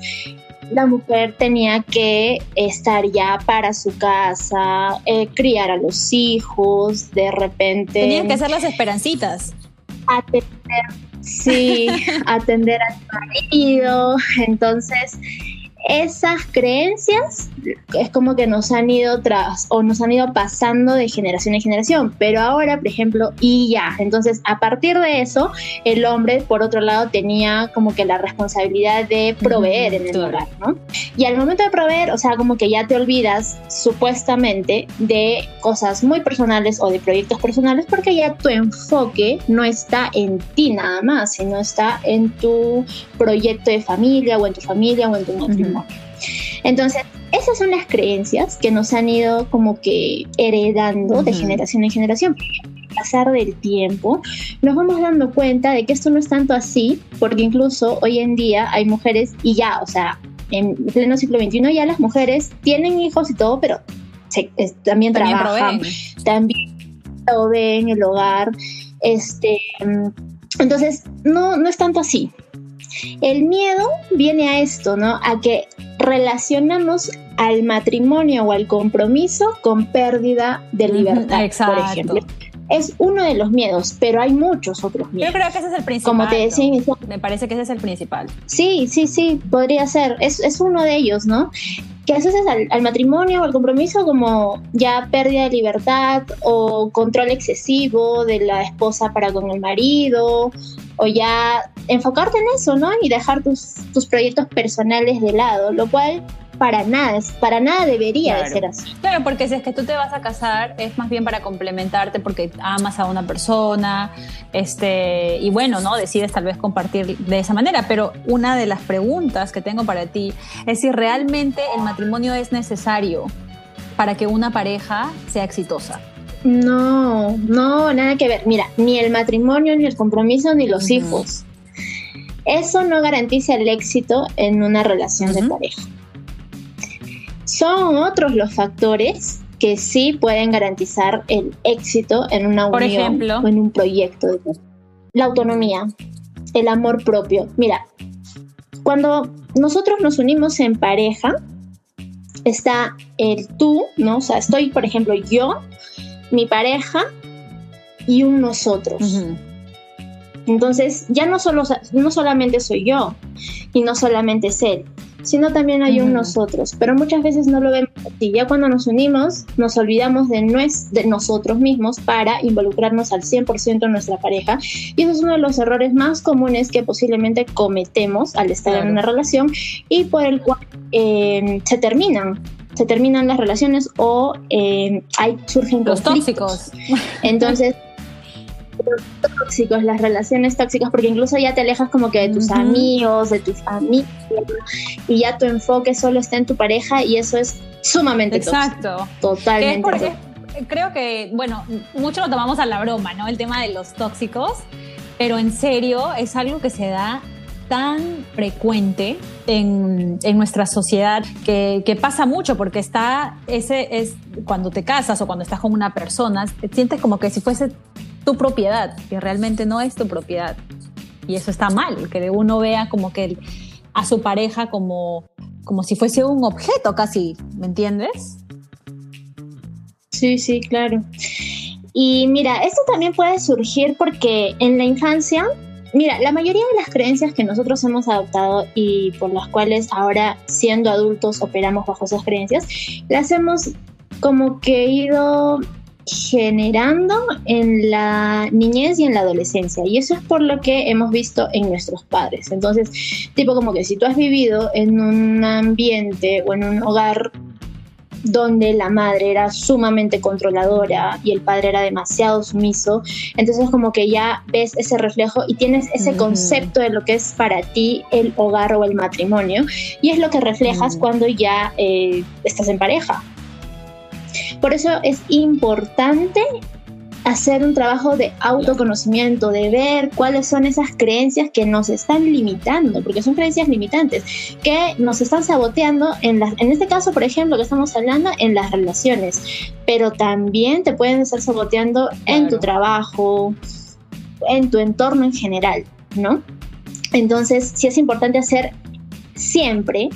la 0.71 0.87
mujer 0.87 1.35
tenía 1.37 1.83
que 1.83 2.39
estar 2.55 3.05
ya 3.11 3.39
para 3.45 3.73
su 3.75 3.97
casa, 3.99 5.01
eh, 5.05 5.27
criar 5.35 5.71
a 5.71 5.77
los 5.77 6.13
hijos, 6.13 7.11
de 7.11 7.31
repente. 7.33 8.01
Tenía 8.01 8.27
que 8.27 8.35
hacer 8.35 8.51
las 8.51 8.65
esperancitas. 8.65 9.55
Atender, 10.07 10.85
sí, 11.21 11.89
atender 12.27 12.81
al 12.83 12.97
marido. 13.13 14.17
Entonces, 14.47 15.19
esas 15.89 16.47
creencias 16.51 17.51
es 17.95 18.11
como 18.11 18.37
que 18.37 18.47
nos 18.47 18.73
han 18.73 18.91
ido 18.91 19.21
tras 19.23 19.67
o 19.71 19.83
nos 19.83 20.01
han 20.01 20.13
ido 20.13 20.33
pasando 20.33 20.95
de 20.95 21.09
generación 21.09 21.55
en 21.55 21.61
generación, 21.61 22.15
pero 22.19 22.41
ahora, 22.41 22.77
por 22.77 22.87
ejemplo, 22.87 23.33
y 23.41 23.71
ya, 23.73 23.97
entonces 23.99 24.41
a 24.45 24.59
partir 24.59 24.99
de 24.99 25.23
eso, 25.23 25.53
el 25.85 26.05
hombre, 26.05 26.43
por 26.47 26.63
otro 26.63 26.81
lado, 26.81 27.09
tenía 27.11 27.71
como 27.75 27.95
que 27.95 28.05
la 28.05 28.19
responsabilidad 28.19 29.09
de 29.09 29.37
proveer 29.39 29.95
en 29.95 30.09
el 30.09 30.23
hogar, 30.23 30.49
¿no? 30.61 30.77
Y 31.17 31.25
al 31.25 31.37
momento 31.37 31.63
de 31.63 31.71
proveer, 31.71 32.11
o 32.11 32.19
sea, 32.19 32.37
como 32.37 32.57
que 32.57 32.69
ya 32.71 32.87
te 32.87 32.97
olvidas 32.97 33.59
supuestamente 33.69 34.87
de 34.99 35.49
cosas 35.61 36.05
muy 36.05 36.21
personales 36.21 36.79
o 36.81 36.91
de 36.91 36.99
proyectos 36.99 37.41
personales 37.41 37.87
porque 37.89 38.15
ya 38.15 38.35
tu 38.35 38.49
enfoque 38.49 39.39
no 39.49 39.65
está 39.65 40.11
en 40.15 40.39
ti 40.55 40.73
nada 40.73 41.03
más, 41.03 41.35
sino 41.35 41.59
está 41.59 42.01
en 42.05 42.31
tu 42.31 42.85
proyecto 43.19 43.71
de 43.71 43.81
familia 43.81 44.39
o 44.39 44.47
en 44.47 44.53
tu 44.53 44.61
familia 44.61 45.09
o 45.09 45.17
en 45.17 45.25
tu 45.25 45.33
matrimonio. 45.33 45.70
Entonces, 46.65 47.03
esas 47.33 47.59
son 47.59 47.71
las 47.71 47.87
creencias 47.87 48.57
que 48.57 48.71
nos 48.71 48.93
han 48.93 49.09
ido 49.09 49.49
como 49.51 49.81
que 49.81 50.27
heredando 50.37 51.23
de 51.23 51.33
generación 51.33 51.85
en 51.85 51.91
generación. 51.91 52.37
Pasar 52.95 53.31
del 53.31 53.55
tiempo, 53.55 54.21
nos 54.63 54.75
vamos 54.75 55.01
dando 55.01 55.31
cuenta 55.31 55.73
de 55.73 55.87
que 55.87 55.93
esto 55.93 56.11
no 56.11 56.19
es 56.19 56.29
tanto 56.29 56.55
así, 56.55 57.01
porque 57.19 57.43
incluso 57.43 57.99
hoy 58.03 58.19
en 58.19 58.35
día 58.35 58.71
hay 58.73 58.85
mujeres 58.85 59.35
y 59.43 59.55
ya, 59.55 59.81
o 59.81 59.87
sea, 59.87 60.19
en 60.51 60.75
pleno 60.75 61.17
siglo 61.17 61.39
XXI 61.39 61.73
ya 61.73 61.87
las 61.87 62.01
mujeres 62.01 62.51
tienen 62.63 63.01
hijos 63.01 63.31
y 63.31 63.35
todo, 63.35 63.61
pero 63.61 63.81
también, 64.85 65.13
trabajan, 65.13 65.81
también 66.25 67.01
proveen 67.25 67.89
el 67.89 68.03
hogar, 68.03 68.51
este, 69.01 69.61
entonces 70.59 71.05
no, 71.25 71.57
no 71.57 71.69
es 71.69 71.77
tanto 71.77 72.01
así. 72.01 72.31
El 73.21 73.45
miedo 73.45 73.89
viene 74.11 74.49
a 74.49 74.61
esto, 74.61 74.97
¿no? 74.97 75.21
A 75.23 75.41
que 75.41 75.69
relacionamos 75.99 77.11
al 77.37 77.63
matrimonio 77.63 78.45
o 78.45 78.53
al 78.53 78.67
compromiso 78.67 79.47
con 79.63 79.87
pérdida 79.87 80.63
de 80.73 80.89
libertad, 80.89 81.51
por 81.67 81.79
ejemplo. 81.79 82.21
Es 82.69 82.95
uno 82.99 83.25
de 83.25 83.35
los 83.35 83.51
miedos, 83.51 83.97
pero 83.99 84.23
hay 84.23 84.33
muchos 84.33 84.85
otros 84.85 85.13
miedos. 85.13 85.33
Yo 85.33 85.39
creo 85.39 85.51
que 85.51 85.59
ese 85.59 85.69
es 85.69 85.79
el 85.79 85.85
principal. 85.85 86.13
Como 86.13 86.29
te 86.29 86.37
decía, 86.37 86.71
me 87.09 87.19
parece 87.19 87.49
que 87.49 87.55
ese 87.55 87.65
es 87.65 87.71
el 87.71 87.79
principal. 87.79 88.29
Sí, 88.47 88.87
sí, 88.87 89.09
sí, 89.09 89.41
podría 89.51 89.87
ser. 89.89 90.17
Es, 90.21 90.39
es 90.39 90.61
uno 90.61 90.83
de 90.83 90.97
ellos, 90.97 91.27
¿no? 91.27 91.51
que 92.07 92.15
asocias 92.15 92.47
al, 92.47 92.67
al, 92.71 92.83
matrimonio 92.83 93.43
o 93.43 93.45
al 93.45 93.53
compromiso 93.53 94.05
como 94.05 94.63
ya 94.73 95.09
pérdida 95.11 95.45
de 95.45 95.51
libertad 95.51 96.23
o 96.41 96.91
control 96.91 97.31
excesivo 97.31 98.25
de 98.25 98.41
la 98.41 98.63
esposa 98.63 99.13
para 99.13 99.33
con 99.33 99.51
el 99.51 99.61
marido 99.61 100.51
o 101.01 101.07
ya 101.07 101.63
enfocarte 101.89 102.39
en 102.39 102.45
eso, 102.55 102.77
¿no? 102.77 102.91
Y 103.01 103.09
dejar 103.09 103.43
tus, 103.43 103.75
tus 103.93 104.07
proyectos 104.07 104.47
personales 104.47 105.21
de 105.21 105.33
lado, 105.33 105.73
lo 105.73 105.91
cual 105.91 106.23
para 106.59 106.85
nada, 106.85 107.19
para 107.41 107.59
nada 107.59 107.87
debería 107.87 108.37
de 108.37 108.51
ser 108.51 108.67
así. 108.67 108.95
Claro, 109.01 109.25
porque 109.25 109.49
si 109.49 109.55
es 109.55 109.63
que 109.63 109.73
tú 109.73 109.87
te 109.87 109.95
vas 109.95 110.13
a 110.13 110.21
casar 110.21 110.75
es 110.77 110.99
más 110.99 111.09
bien 111.09 111.25
para 111.25 111.41
complementarte 111.41 112.21
porque 112.21 112.53
amas 112.61 112.99
a 112.99 113.07
una 113.07 113.27
persona, 113.27 114.11
este, 114.53 115.39
y 115.39 115.49
bueno, 115.49 115.81
¿no? 115.81 115.97
Decides 115.97 116.33
tal 116.33 116.45
vez 116.45 116.59
compartir 116.59 117.17
de 117.17 117.39
esa 117.39 117.55
manera, 117.55 117.87
pero 117.89 118.13
una 118.27 118.57
de 118.57 118.67
las 118.67 118.81
preguntas 118.81 119.53
que 119.53 119.63
tengo 119.63 119.85
para 119.85 120.05
ti 120.05 120.35
es 120.67 120.83
si 120.83 120.93
realmente 120.93 121.63
el 121.75 121.83
matrimonio 121.83 122.35
es 122.35 122.53
necesario 122.53 123.25
para 123.97 124.19
que 124.19 124.27
una 124.27 124.51
pareja 124.51 125.11
sea 125.33 125.45
exitosa. 125.45 125.99
No, 126.45 127.37
no, 127.37 127.93
nada 127.93 128.17
que 128.17 128.29
ver. 128.29 128.47
Mira, 128.47 128.67
ni 128.77 128.99
el 128.99 129.11
matrimonio, 129.13 129.77
ni 129.77 129.85
el 129.87 129.97
compromiso, 129.97 130.55
ni 130.55 130.67
los 130.67 130.91
hijos. 130.91 131.45
Eso 132.47 132.83
no 132.85 133.03
garantiza 133.03 133.55
el 133.55 133.69
éxito 133.69 134.27
en 134.37 134.63
una 134.63 134.83
relación 134.83 135.33
de 135.35 135.43
pareja. 135.43 135.83
Son 137.45 137.97
otros 137.97 138.35
los 138.35 138.55
factores 138.55 139.41
que 139.59 139.77
sí 139.77 140.15
pueden 140.15 140.51
garantizar 140.51 141.25
el 141.29 141.55
éxito 141.65 142.27
en 142.31 142.47
una 142.47 142.71
Por 142.71 142.83
unión 142.83 143.03
ejemplo, 143.03 143.41
o 143.41 143.49
en 143.49 143.59
un 143.59 143.71
proyecto. 143.71 144.29
De 144.29 144.41
la 145.13 145.27
autonomía, 145.27 145.87
el 146.55 146.69
amor 146.69 147.05
propio. 147.05 147.49
Mira, 147.57 147.87
cuando 148.83 149.31
nosotros 149.55 150.01
nos 150.01 150.19
unimos 150.19 150.59
en 150.61 150.79
pareja, 150.79 151.35
está 152.45 152.97
el 153.19 153.47
tú, 153.59 153.85
¿no? 153.97 154.19
O 154.19 154.21
sea, 154.21 154.39
estoy, 154.39 154.71
por 154.71 154.85
ejemplo, 154.85 155.15
yo 155.15 155.61
mi 156.31 156.47
pareja 156.47 157.05
y 158.07 158.23
un 158.23 158.41
nosotros. 158.41 159.23
Entonces, 160.47 161.07
ya 161.09 161.27
no, 161.27 161.39
solo, 161.39 161.63
no 161.93 162.11
solamente 162.11 162.61
soy 162.61 162.85
yo 162.85 163.15
y 163.73 163.83
no 163.83 163.95
solamente 163.95 164.49
es 164.49 164.63
él, 164.63 164.85
sino 165.23 165.53
también 165.53 165.83
hay 165.83 166.01
un 166.01 166.13
nosotros. 166.13 166.75
Pero 166.79 166.95
muchas 166.95 167.23
veces 167.23 167.47
no 167.47 167.61
lo 167.61 167.71
vemos 167.71 167.91
así. 167.99 168.33
Ya 168.33 168.47
cuando 168.47 168.69
nos 168.69 168.87
unimos, 168.87 169.45
nos 169.57 169.77
olvidamos 169.77 170.29
de, 170.29 170.41
de 170.91 171.07
nosotros 171.07 171.59
mismos 171.59 172.01
para 172.01 172.43
involucrarnos 172.43 173.13
al 173.13 173.23
100% 173.23 173.85
en 173.85 173.93
nuestra 173.93 174.17
pareja. 174.17 174.59
Y 174.97 175.03
eso 175.03 175.13
es 175.13 175.23
uno 175.23 175.33
de 175.33 175.39
los 175.39 175.59
errores 175.59 175.93
más 175.93 176.23
comunes 176.23 176.71
que 176.71 176.83
posiblemente 176.83 177.45
cometemos 177.45 178.35
al 178.35 178.51
estar 178.51 178.75
en 178.75 178.93
una 178.93 179.03
relación 179.03 179.53
y 179.89 180.05
por 180.05 180.25
el 180.25 180.41
cual 180.41 180.67
eh, 180.93 181.61
se 181.65 181.79
terminan 181.79 182.41
se 182.75 182.87
terminan 182.87 183.27
las 183.27 183.37
relaciones 183.37 183.89
o 183.97 184.35
eh, 184.51 185.03
hay, 185.19 185.37
surgen 185.47 185.85
los 185.85 186.03
tóxicos. 186.03 186.71
Entonces, 187.23 187.75
los 188.85 189.03
tóxicos, 189.39 189.83
las 189.83 190.01
relaciones 190.01 190.57
tóxicas, 190.57 190.91
porque 190.91 191.09
incluso 191.09 191.37
ya 191.39 191.55
te 191.55 191.61
alejas 191.61 191.91
como 191.91 192.11
que 192.11 192.21
de 192.21 192.29
tus 192.31 192.51
amigos, 192.51 193.31
de 193.31 193.41
tu 193.41 193.53
familia, 193.53 194.07
y 195.09 195.21
ya 195.21 195.39
tu 195.39 195.47
enfoque 195.47 195.95
solo 195.95 196.21
está 196.21 196.37
en 196.37 196.47
tu 196.47 196.57
pareja 196.57 197.05
y 197.05 197.17
eso 197.17 197.39
es 197.39 197.57
sumamente 197.83 198.37
Exacto. 198.37 199.09
Totalmente. 199.21 200.13
creo 200.67 200.93
que, 200.93 201.31
bueno, 201.35 201.65
mucho 201.95 202.21
lo 202.21 202.31
tomamos 202.31 202.59
a 202.59 202.67
la 202.67 202.81
broma, 202.81 203.15
¿no? 203.15 203.29
El 203.29 203.37
tema 203.37 203.63
de 203.63 203.73
los 203.73 203.93
tóxicos, 203.95 204.59
pero 205.19 205.39
en 205.39 205.53
serio 205.53 206.13
es 206.15 206.37
algo 206.37 206.61
que 206.61 206.71
se 206.71 206.89
da 206.89 207.23
tan 207.71 208.27
frecuente 208.35 209.17
en, 209.47 210.19
nuestra 210.35 210.67
sociedad 210.67 211.23
que, 211.45 211.99
pasa 212.01 212.27
mucho 212.27 212.57
porque 212.57 212.81
está 212.81 213.39
ese 213.47 214.01
es 214.01 214.17
cuando 214.45 214.71
te 214.71 214.83
casas 214.83 215.23
o 215.23 215.27
cuando 215.29 215.45
estás 215.45 215.61
con 215.61 215.73
una 215.73 215.95
persona 215.95 216.47
sientes 216.73 217.01
como 217.01 217.21
que 217.21 217.31
si 217.31 217.41
fuese 217.41 217.71
tu 218.25 218.37
propiedad 218.37 218.97
que 219.09 219.21
realmente 219.21 219.67
no 219.67 219.81
es 219.81 219.95
tu 219.95 220.09
propiedad 220.09 220.57
y 221.29 221.37
eso 221.37 221.53
está 221.53 221.71
mal 221.71 222.11
que 222.11 222.29
uno 222.29 222.59
vea 222.59 222.89
como 222.89 223.13
que 223.13 223.39
a 223.95 224.05
su 224.05 224.21
pareja 224.21 224.69
como 224.69 225.27
como 225.65 225.85
si 225.85 225.95
fuese 225.95 226.25
un 226.25 226.43
objeto 226.43 226.97
casi 226.97 227.37
¿me 227.57 227.67
entiendes? 227.67 228.39
Sí 230.11 230.39
sí 230.39 230.61
claro 230.61 231.05
Y 231.93 232.27
mira, 232.27 232.65
esto 232.65 232.81
también 232.91 233.13
puede 233.13 233.39
surgir 233.39 233.95
porque 233.97 234.57
en 234.59 234.77
la 234.77 234.85
infancia 234.85 235.47
Mira, 235.93 236.21
la 236.21 236.33
mayoría 236.33 236.63
de 236.73 236.81
las 236.81 236.89
creencias 236.89 237.35
que 237.35 237.45
nosotros 237.45 237.83
hemos 237.85 238.09
adoptado 238.09 238.67
y 238.75 239.11
por 239.13 239.33
las 239.33 239.49
cuales 239.49 239.89
ahora 239.91 240.39
siendo 240.47 240.91
adultos 240.91 241.43
operamos 241.43 241.87
bajo 241.87 242.05
esas 242.05 242.23
creencias, 242.23 242.67
las 243.09 243.31
hemos 243.31 243.71
como 244.21 244.61
que 244.61 244.87
ido 244.87 245.61
generando 246.07 247.15
en 247.45 247.91
la 247.91 248.49
niñez 248.51 248.99
y 248.99 249.05
en 249.05 249.15
la 249.15 249.21
adolescencia. 249.21 249.85
Y 249.87 249.99
eso 249.99 250.15
es 250.15 250.21
por 250.23 250.41
lo 250.41 250.61
que 250.61 250.91
hemos 250.91 251.11
visto 251.11 251.49
en 251.53 251.69
nuestros 251.69 252.05
padres. 252.05 252.51
Entonces, 252.51 252.91
tipo 253.35 253.55
como 253.55 253.73
que 253.73 253.85
si 253.85 253.97
tú 253.97 254.07
has 254.07 254.17
vivido 254.17 254.71
en 254.75 255.01
un 255.01 255.45
ambiente 255.45 256.43
o 256.47 256.55
en 256.55 256.65
un 256.65 256.83
hogar 256.83 257.33
donde 258.33 258.73
la 258.75 258.89
madre 258.89 259.31
era 259.31 259.51
sumamente 259.51 260.21
controladora 260.21 261.19
y 261.25 261.33
el 261.33 261.41
padre 261.41 261.71
era 261.71 261.83
demasiado 261.83 262.43
sumiso, 262.43 263.03
entonces 263.37 263.71
como 263.71 263.93
que 263.93 264.09
ya 264.09 264.43
ves 264.49 264.77
ese 264.77 264.99
reflejo 264.99 265.45
y 265.49 265.55
tienes 265.55 265.89
ese 265.95 266.17
concepto 266.17 266.81
de 266.81 266.91
lo 266.91 267.05
que 267.05 267.15
es 267.15 267.35
para 267.37 267.63
ti 267.63 268.03
el 268.11 268.33
hogar 268.37 268.75
o 268.75 268.85
el 268.85 268.95
matrimonio 268.95 269.65
y 270.03 270.11
es 270.11 270.19
lo 270.19 270.31
que 270.31 270.41
reflejas 270.41 270.97
cuando 270.97 271.27
ya 271.27 271.73
eh, 271.77 272.25
estás 272.45 272.69
en 272.69 272.79
pareja. 272.79 273.23
Por 274.61 274.75
eso 274.75 275.01
es 275.03 275.21
importante 275.29 276.43
hacer 277.25 277.63
un 277.63 277.75
trabajo 277.75 278.17
de 278.17 278.33
autoconocimiento, 278.41 279.51
de 279.51 279.71
ver 279.71 280.11
cuáles 280.15 280.47
son 280.47 280.65
esas 280.65 280.91
creencias 280.97 281.51
que 281.51 281.67
nos 281.67 281.89
están 281.89 282.25
limitando, 282.25 283.03
porque 283.03 283.23
son 283.23 283.35
creencias 283.35 283.69
limitantes, 283.69 284.57
que 284.63 284.95
nos 284.99 285.21
están 285.21 285.45
saboteando 285.45 286.15
en 286.23 286.41
las, 286.41 286.55
en 286.59 286.73
este 286.73 286.87
caso, 286.87 287.13
por 287.13 287.23
ejemplo, 287.23 287.57
que 287.57 287.63
estamos 287.63 287.95
hablando 287.97 288.31
en 288.39 288.55
las 288.55 288.71
relaciones, 288.71 289.43
pero 289.87 290.11
también 290.13 290.83
te 290.83 290.93
pueden 290.93 291.21
estar 291.21 291.41
saboteando 291.41 292.09
en 292.27 292.49
tu 292.49 292.59
trabajo, 292.59 293.55
en 294.49 294.71
tu 294.71 294.79
entorno 294.79 295.25
en 295.25 295.33
general, 295.33 295.85
¿no? 296.17 296.43
Entonces, 297.13 297.73
sí 297.75 297.87
es 297.87 297.99
importante 297.99 298.39
hacer 298.39 298.73
siempre 299.35 300.11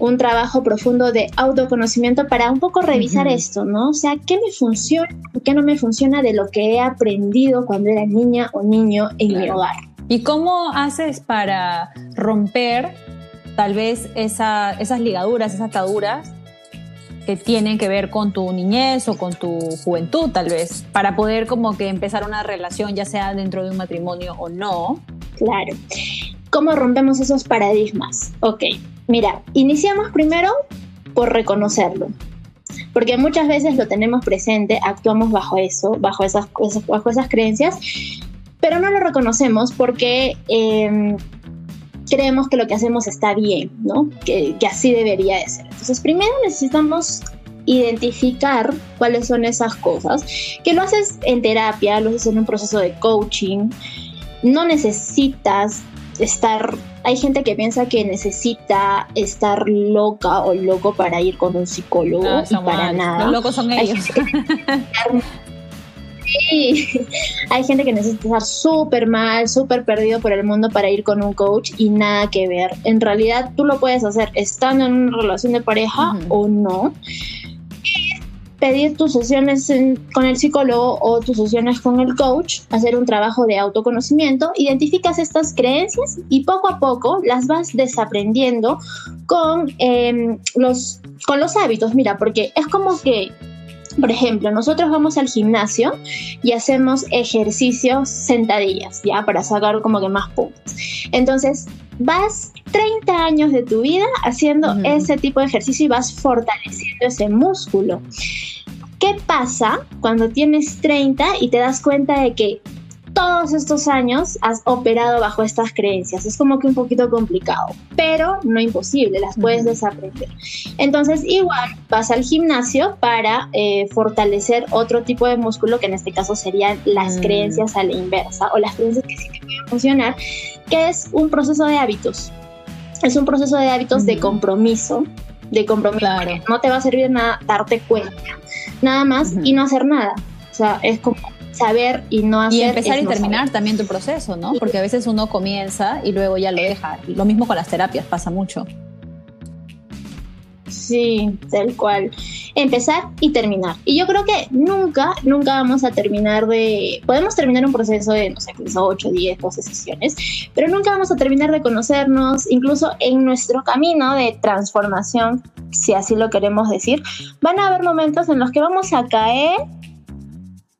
un 0.00 0.18
trabajo 0.18 0.62
profundo 0.64 1.12
de 1.12 1.30
autoconocimiento 1.36 2.26
para 2.26 2.50
un 2.50 2.58
poco 2.58 2.80
revisar 2.80 3.28
esto, 3.28 3.64
¿no? 3.64 3.90
O 3.90 3.94
sea, 3.94 4.16
¿qué 4.26 4.36
me 4.44 4.50
funciona 4.50 5.08
qué 5.44 5.54
no 5.54 5.62
me 5.62 5.78
funciona 5.78 6.22
de 6.22 6.32
lo 6.32 6.48
que 6.48 6.74
he 6.74 6.80
aprendido 6.80 7.66
cuando 7.66 7.90
era 7.90 8.04
niña 8.06 8.50
o 8.52 8.62
niño 8.62 9.10
en 9.18 9.38
mi 9.38 9.48
hogar? 9.50 9.76
¿Y 10.08 10.22
cómo 10.22 10.70
haces 10.72 11.20
para 11.20 11.92
romper 12.14 12.94
tal 13.54 13.74
vez 13.74 14.08
esas 14.14 15.00
ligaduras, 15.00 15.54
esas 15.54 15.68
ataduras 15.68 16.32
que 17.26 17.36
tienen 17.36 17.76
que 17.76 17.88
ver 17.88 18.08
con 18.10 18.32
tu 18.32 18.50
niñez 18.52 19.06
o 19.06 19.18
con 19.18 19.34
tu 19.34 19.58
juventud, 19.84 20.30
tal 20.30 20.48
vez, 20.48 20.84
para 20.92 21.14
poder 21.14 21.46
como 21.46 21.76
que 21.76 21.88
empezar 21.88 22.26
una 22.26 22.42
relación, 22.42 22.96
ya 22.96 23.04
sea 23.04 23.34
dentro 23.34 23.62
de 23.62 23.70
un 23.70 23.76
matrimonio 23.76 24.34
o 24.38 24.48
no? 24.48 25.00
Claro. 25.36 25.76
¿Cómo 26.48 26.72
rompemos 26.72 27.20
esos 27.20 27.44
paradigmas? 27.44 28.32
Ok, 28.40 28.64
Mira, 29.10 29.42
iniciamos 29.54 30.12
primero 30.12 30.52
por 31.14 31.32
reconocerlo, 31.32 32.10
porque 32.92 33.16
muchas 33.16 33.48
veces 33.48 33.74
lo 33.74 33.88
tenemos 33.88 34.24
presente, 34.24 34.78
actuamos 34.84 35.32
bajo 35.32 35.56
eso, 35.56 35.96
bajo 35.98 36.22
esas, 36.22 36.46
bajo 36.86 37.10
esas 37.10 37.28
creencias, 37.28 37.76
pero 38.60 38.78
no 38.78 38.88
lo 38.88 39.00
reconocemos 39.00 39.72
porque 39.72 40.36
em, 40.46 41.16
creemos 42.08 42.48
que 42.48 42.56
lo 42.56 42.68
que 42.68 42.74
hacemos 42.74 43.08
está 43.08 43.34
bien, 43.34 43.72
¿no? 43.82 44.08
Que, 44.24 44.54
que 44.60 44.68
así 44.68 44.92
debería 44.92 45.38
de 45.38 45.48
ser. 45.48 45.64
Entonces, 45.64 45.98
primero 45.98 46.30
necesitamos 46.44 47.20
identificar 47.66 48.72
cuáles 48.96 49.26
son 49.26 49.44
esas 49.44 49.74
cosas, 49.74 50.24
que 50.62 50.72
lo 50.72 50.82
haces 50.82 51.18
en 51.24 51.42
terapia, 51.42 52.00
lo 52.00 52.10
haces 52.10 52.28
en 52.28 52.38
un 52.38 52.46
proceso 52.46 52.78
de 52.78 52.92
coaching, 53.00 53.70
no 54.44 54.64
necesitas 54.64 55.82
estar, 56.20 56.74
hay 57.02 57.16
gente 57.16 57.42
que 57.42 57.54
piensa 57.56 57.86
que 57.86 58.04
necesita 58.04 59.08
estar 59.14 59.68
loca 59.68 60.40
o 60.40 60.54
loco 60.54 60.94
para 60.94 61.20
ir 61.20 61.36
con 61.38 61.56
un 61.56 61.66
psicólogo 61.66 62.42
y 62.48 62.54
para 62.56 62.92
nada. 62.92 63.24
Los 63.24 63.32
locos 63.32 63.54
son 63.54 63.72
ellos. 63.72 63.98
Sí, 66.48 67.00
hay 67.50 67.64
gente 67.64 67.84
que 67.84 67.92
necesita 67.92 68.24
estar 68.24 68.42
súper 68.42 69.06
mal, 69.06 69.48
súper 69.48 69.84
perdido 69.84 70.20
por 70.20 70.32
el 70.32 70.44
mundo 70.44 70.68
para 70.70 70.90
ir 70.90 71.02
con 71.02 71.22
un 71.22 71.32
coach 71.32 71.72
y 71.78 71.90
nada 71.90 72.28
que 72.30 72.46
ver. 72.48 72.72
En 72.84 73.00
realidad 73.00 73.50
tú 73.56 73.64
lo 73.64 73.80
puedes 73.80 74.04
hacer 74.04 74.30
estando 74.34 74.86
en 74.86 74.92
una 74.92 75.22
relación 75.22 75.52
de 75.52 75.60
pareja 75.60 76.16
o 76.28 76.48
no 76.48 76.92
pedir 78.60 78.96
tus 78.96 79.14
sesiones 79.14 79.72
con 80.12 80.24
el 80.24 80.36
psicólogo 80.36 80.98
o 81.00 81.20
tus 81.20 81.38
sesiones 81.38 81.80
con 81.80 81.98
el 81.98 82.14
coach, 82.14 82.60
hacer 82.70 82.96
un 82.96 83.06
trabajo 83.06 83.46
de 83.46 83.58
autoconocimiento, 83.58 84.52
identificas 84.56 85.18
estas 85.18 85.54
creencias 85.54 86.18
y 86.28 86.44
poco 86.44 86.68
a 86.68 86.78
poco 86.78 87.20
las 87.24 87.46
vas 87.46 87.72
desaprendiendo 87.72 88.78
con, 89.26 89.72
em, 89.78 90.38
los, 90.54 91.00
con 91.26 91.40
los 91.40 91.56
hábitos. 91.56 91.94
Mira, 91.94 92.18
porque 92.18 92.52
es 92.54 92.66
como 92.68 93.00
que 93.00 93.32
por 93.98 94.10
ejemplo, 94.10 94.52
nosotros 94.52 94.88
vamos 94.88 95.18
al 95.18 95.28
gimnasio 95.28 95.92
y 96.42 96.52
hacemos 96.52 97.04
ejercicios 97.10 98.08
sentadillas, 98.08 99.02
ya, 99.04 99.24
para 99.24 99.42
sacar 99.42 99.80
como 99.80 100.00
que 100.00 100.08
más 100.08 100.30
puntos. 100.30 100.62
Entonces, 101.10 101.66
vas 102.00 102.52
30 102.72 103.24
años 103.24 103.52
de 103.52 103.62
tu 103.62 103.82
vida 103.82 104.06
haciendo 104.24 104.74
ese 104.84 105.16
tipo 105.16 105.40
de 105.40 105.46
ejercicio 105.46 105.86
y 105.86 105.88
vas 105.88 106.12
fortaleciendo 106.12 107.06
ese 107.06 107.28
músculo. 107.28 108.00
¿Qué 108.98 109.16
pasa 109.26 109.80
cuando 110.00 110.28
tienes 110.28 110.80
30 110.80 111.24
y 111.40 111.48
te 111.48 111.58
das 111.58 111.80
cuenta 111.80 112.20
de 112.22 112.34
que 112.34 112.62
todos 113.20 113.52
estos 113.52 113.86
años 113.86 114.38
has 114.40 114.62
operado 114.64 115.20
bajo 115.20 115.42
estas 115.42 115.74
creencias. 115.74 116.24
Es 116.24 116.38
como 116.38 116.58
que 116.58 116.66
un 116.66 116.74
poquito 116.74 117.10
complicado, 117.10 117.66
pero 117.94 118.38
no 118.44 118.60
imposible, 118.60 119.20
las 119.20 119.36
puedes 119.36 119.66
desaprender. 119.66 120.28
Entonces, 120.78 121.22
igual 121.24 121.68
vas 121.90 122.10
al 122.10 122.22
gimnasio 122.22 122.96
para 122.98 123.50
eh, 123.52 123.88
fortalecer 123.92 124.64
otro 124.70 125.02
tipo 125.02 125.26
de 125.26 125.36
músculo, 125.36 125.78
que 125.78 125.86
en 125.86 125.94
este 125.94 126.12
caso 126.12 126.34
serían 126.34 126.80
las 126.86 127.18
mm. 127.18 127.20
creencias 127.20 127.76
a 127.76 127.82
la 127.82 127.92
inversa 127.92 128.48
o 128.54 128.58
las 128.58 128.74
creencias 128.76 129.04
que 129.06 129.16
sí 129.18 129.28
te 129.28 129.40
pueden 129.40 129.68
funcionar, 129.68 130.16
que 130.70 130.88
es 130.88 131.10
un 131.12 131.28
proceso 131.28 131.66
de 131.66 131.76
hábitos. 131.76 132.32
Es 133.02 133.16
un 133.16 133.26
proceso 133.26 133.58
de 133.58 133.68
hábitos 133.68 134.06
de 134.06 134.18
compromiso, 134.18 135.04
de 135.50 135.66
compromiso. 135.66 136.06
No 136.48 136.60
te 136.60 136.70
va 136.70 136.76
a 136.76 136.80
servir 136.80 137.10
nada 137.10 137.38
darte 137.46 137.80
cuenta, 137.80 138.38
nada 138.80 139.04
más 139.04 139.34
y 139.44 139.52
no 139.52 139.64
hacer 139.64 139.84
nada. 139.84 140.14
O 140.50 140.54
sea, 140.54 140.80
es 140.82 141.00
como 141.00 141.18
saber 141.52 142.04
y 142.10 142.22
no 142.22 142.40
hacer. 142.40 142.58
Y 142.58 142.62
empezar 142.62 142.98
y 142.98 143.06
terminar 143.06 143.50
también 143.50 143.76
tu 143.76 143.86
proceso, 143.86 144.36
¿no? 144.36 144.54
Porque 144.54 144.78
a 144.78 144.82
veces 144.82 145.06
uno 145.06 145.28
comienza 145.28 146.00
y 146.04 146.12
luego 146.12 146.38
ya 146.38 146.52
lo 146.52 146.62
deja. 146.62 146.98
Lo 147.06 147.24
mismo 147.24 147.46
con 147.46 147.56
las 147.56 147.68
terapias, 147.68 148.04
pasa 148.06 148.30
mucho. 148.30 148.66
Sí, 150.70 151.38
tal 151.50 151.74
cual. 151.76 152.10
Empezar 152.54 153.04
y 153.20 153.30
terminar. 153.30 153.76
Y 153.84 153.98
yo 153.98 154.06
creo 154.06 154.24
que 154.24 154.46
nunca, 154.50 155.14
nunca 155.22 155.54
vamos 155.54 155.84
a 155.84 155.90
terminar 155.90 156.46
de... 156.46 157.02
Podemos 157.06 157.34
terminar 157.34 157.66
un 157.66 157.72
proceso 157.72 158.12
de, 158.12 158.30
no 158.30 158.40
sé, 158.40 158.52
8, 158.74 159.10
10, 159.10 159.38
12 159.38 159.62
sesiones, 159.62 160.16
pero 160.54 160.68
nunca 160.68 160.90
vamos 160.90 161.10
a 161.10 161.16
terminar 161.16 161.50
de 161.50 161.60
conocernos, 161.60 162.50
incluso 162.50 162.92
en 163.00 163.24
nuestro 163.24 163.62
camino 163.64 164.14
de 164.14 164.38
transformación, 164.40 165.42
si 165.70 165.92
así 165.92 166.14
lo 166.16 166.30
queremos 166.30 166.70
decir, 166.70 167.02
van 167.40 167.58
a 167.58 167.68
haber 167.68 167.82
momentos 167.82 168.28
en 168.28 168.38
los 168.38 168.50
que 168.50 168.60
vamos 168.60 168.92
a 168.92 169.06
caer 169.06 169.58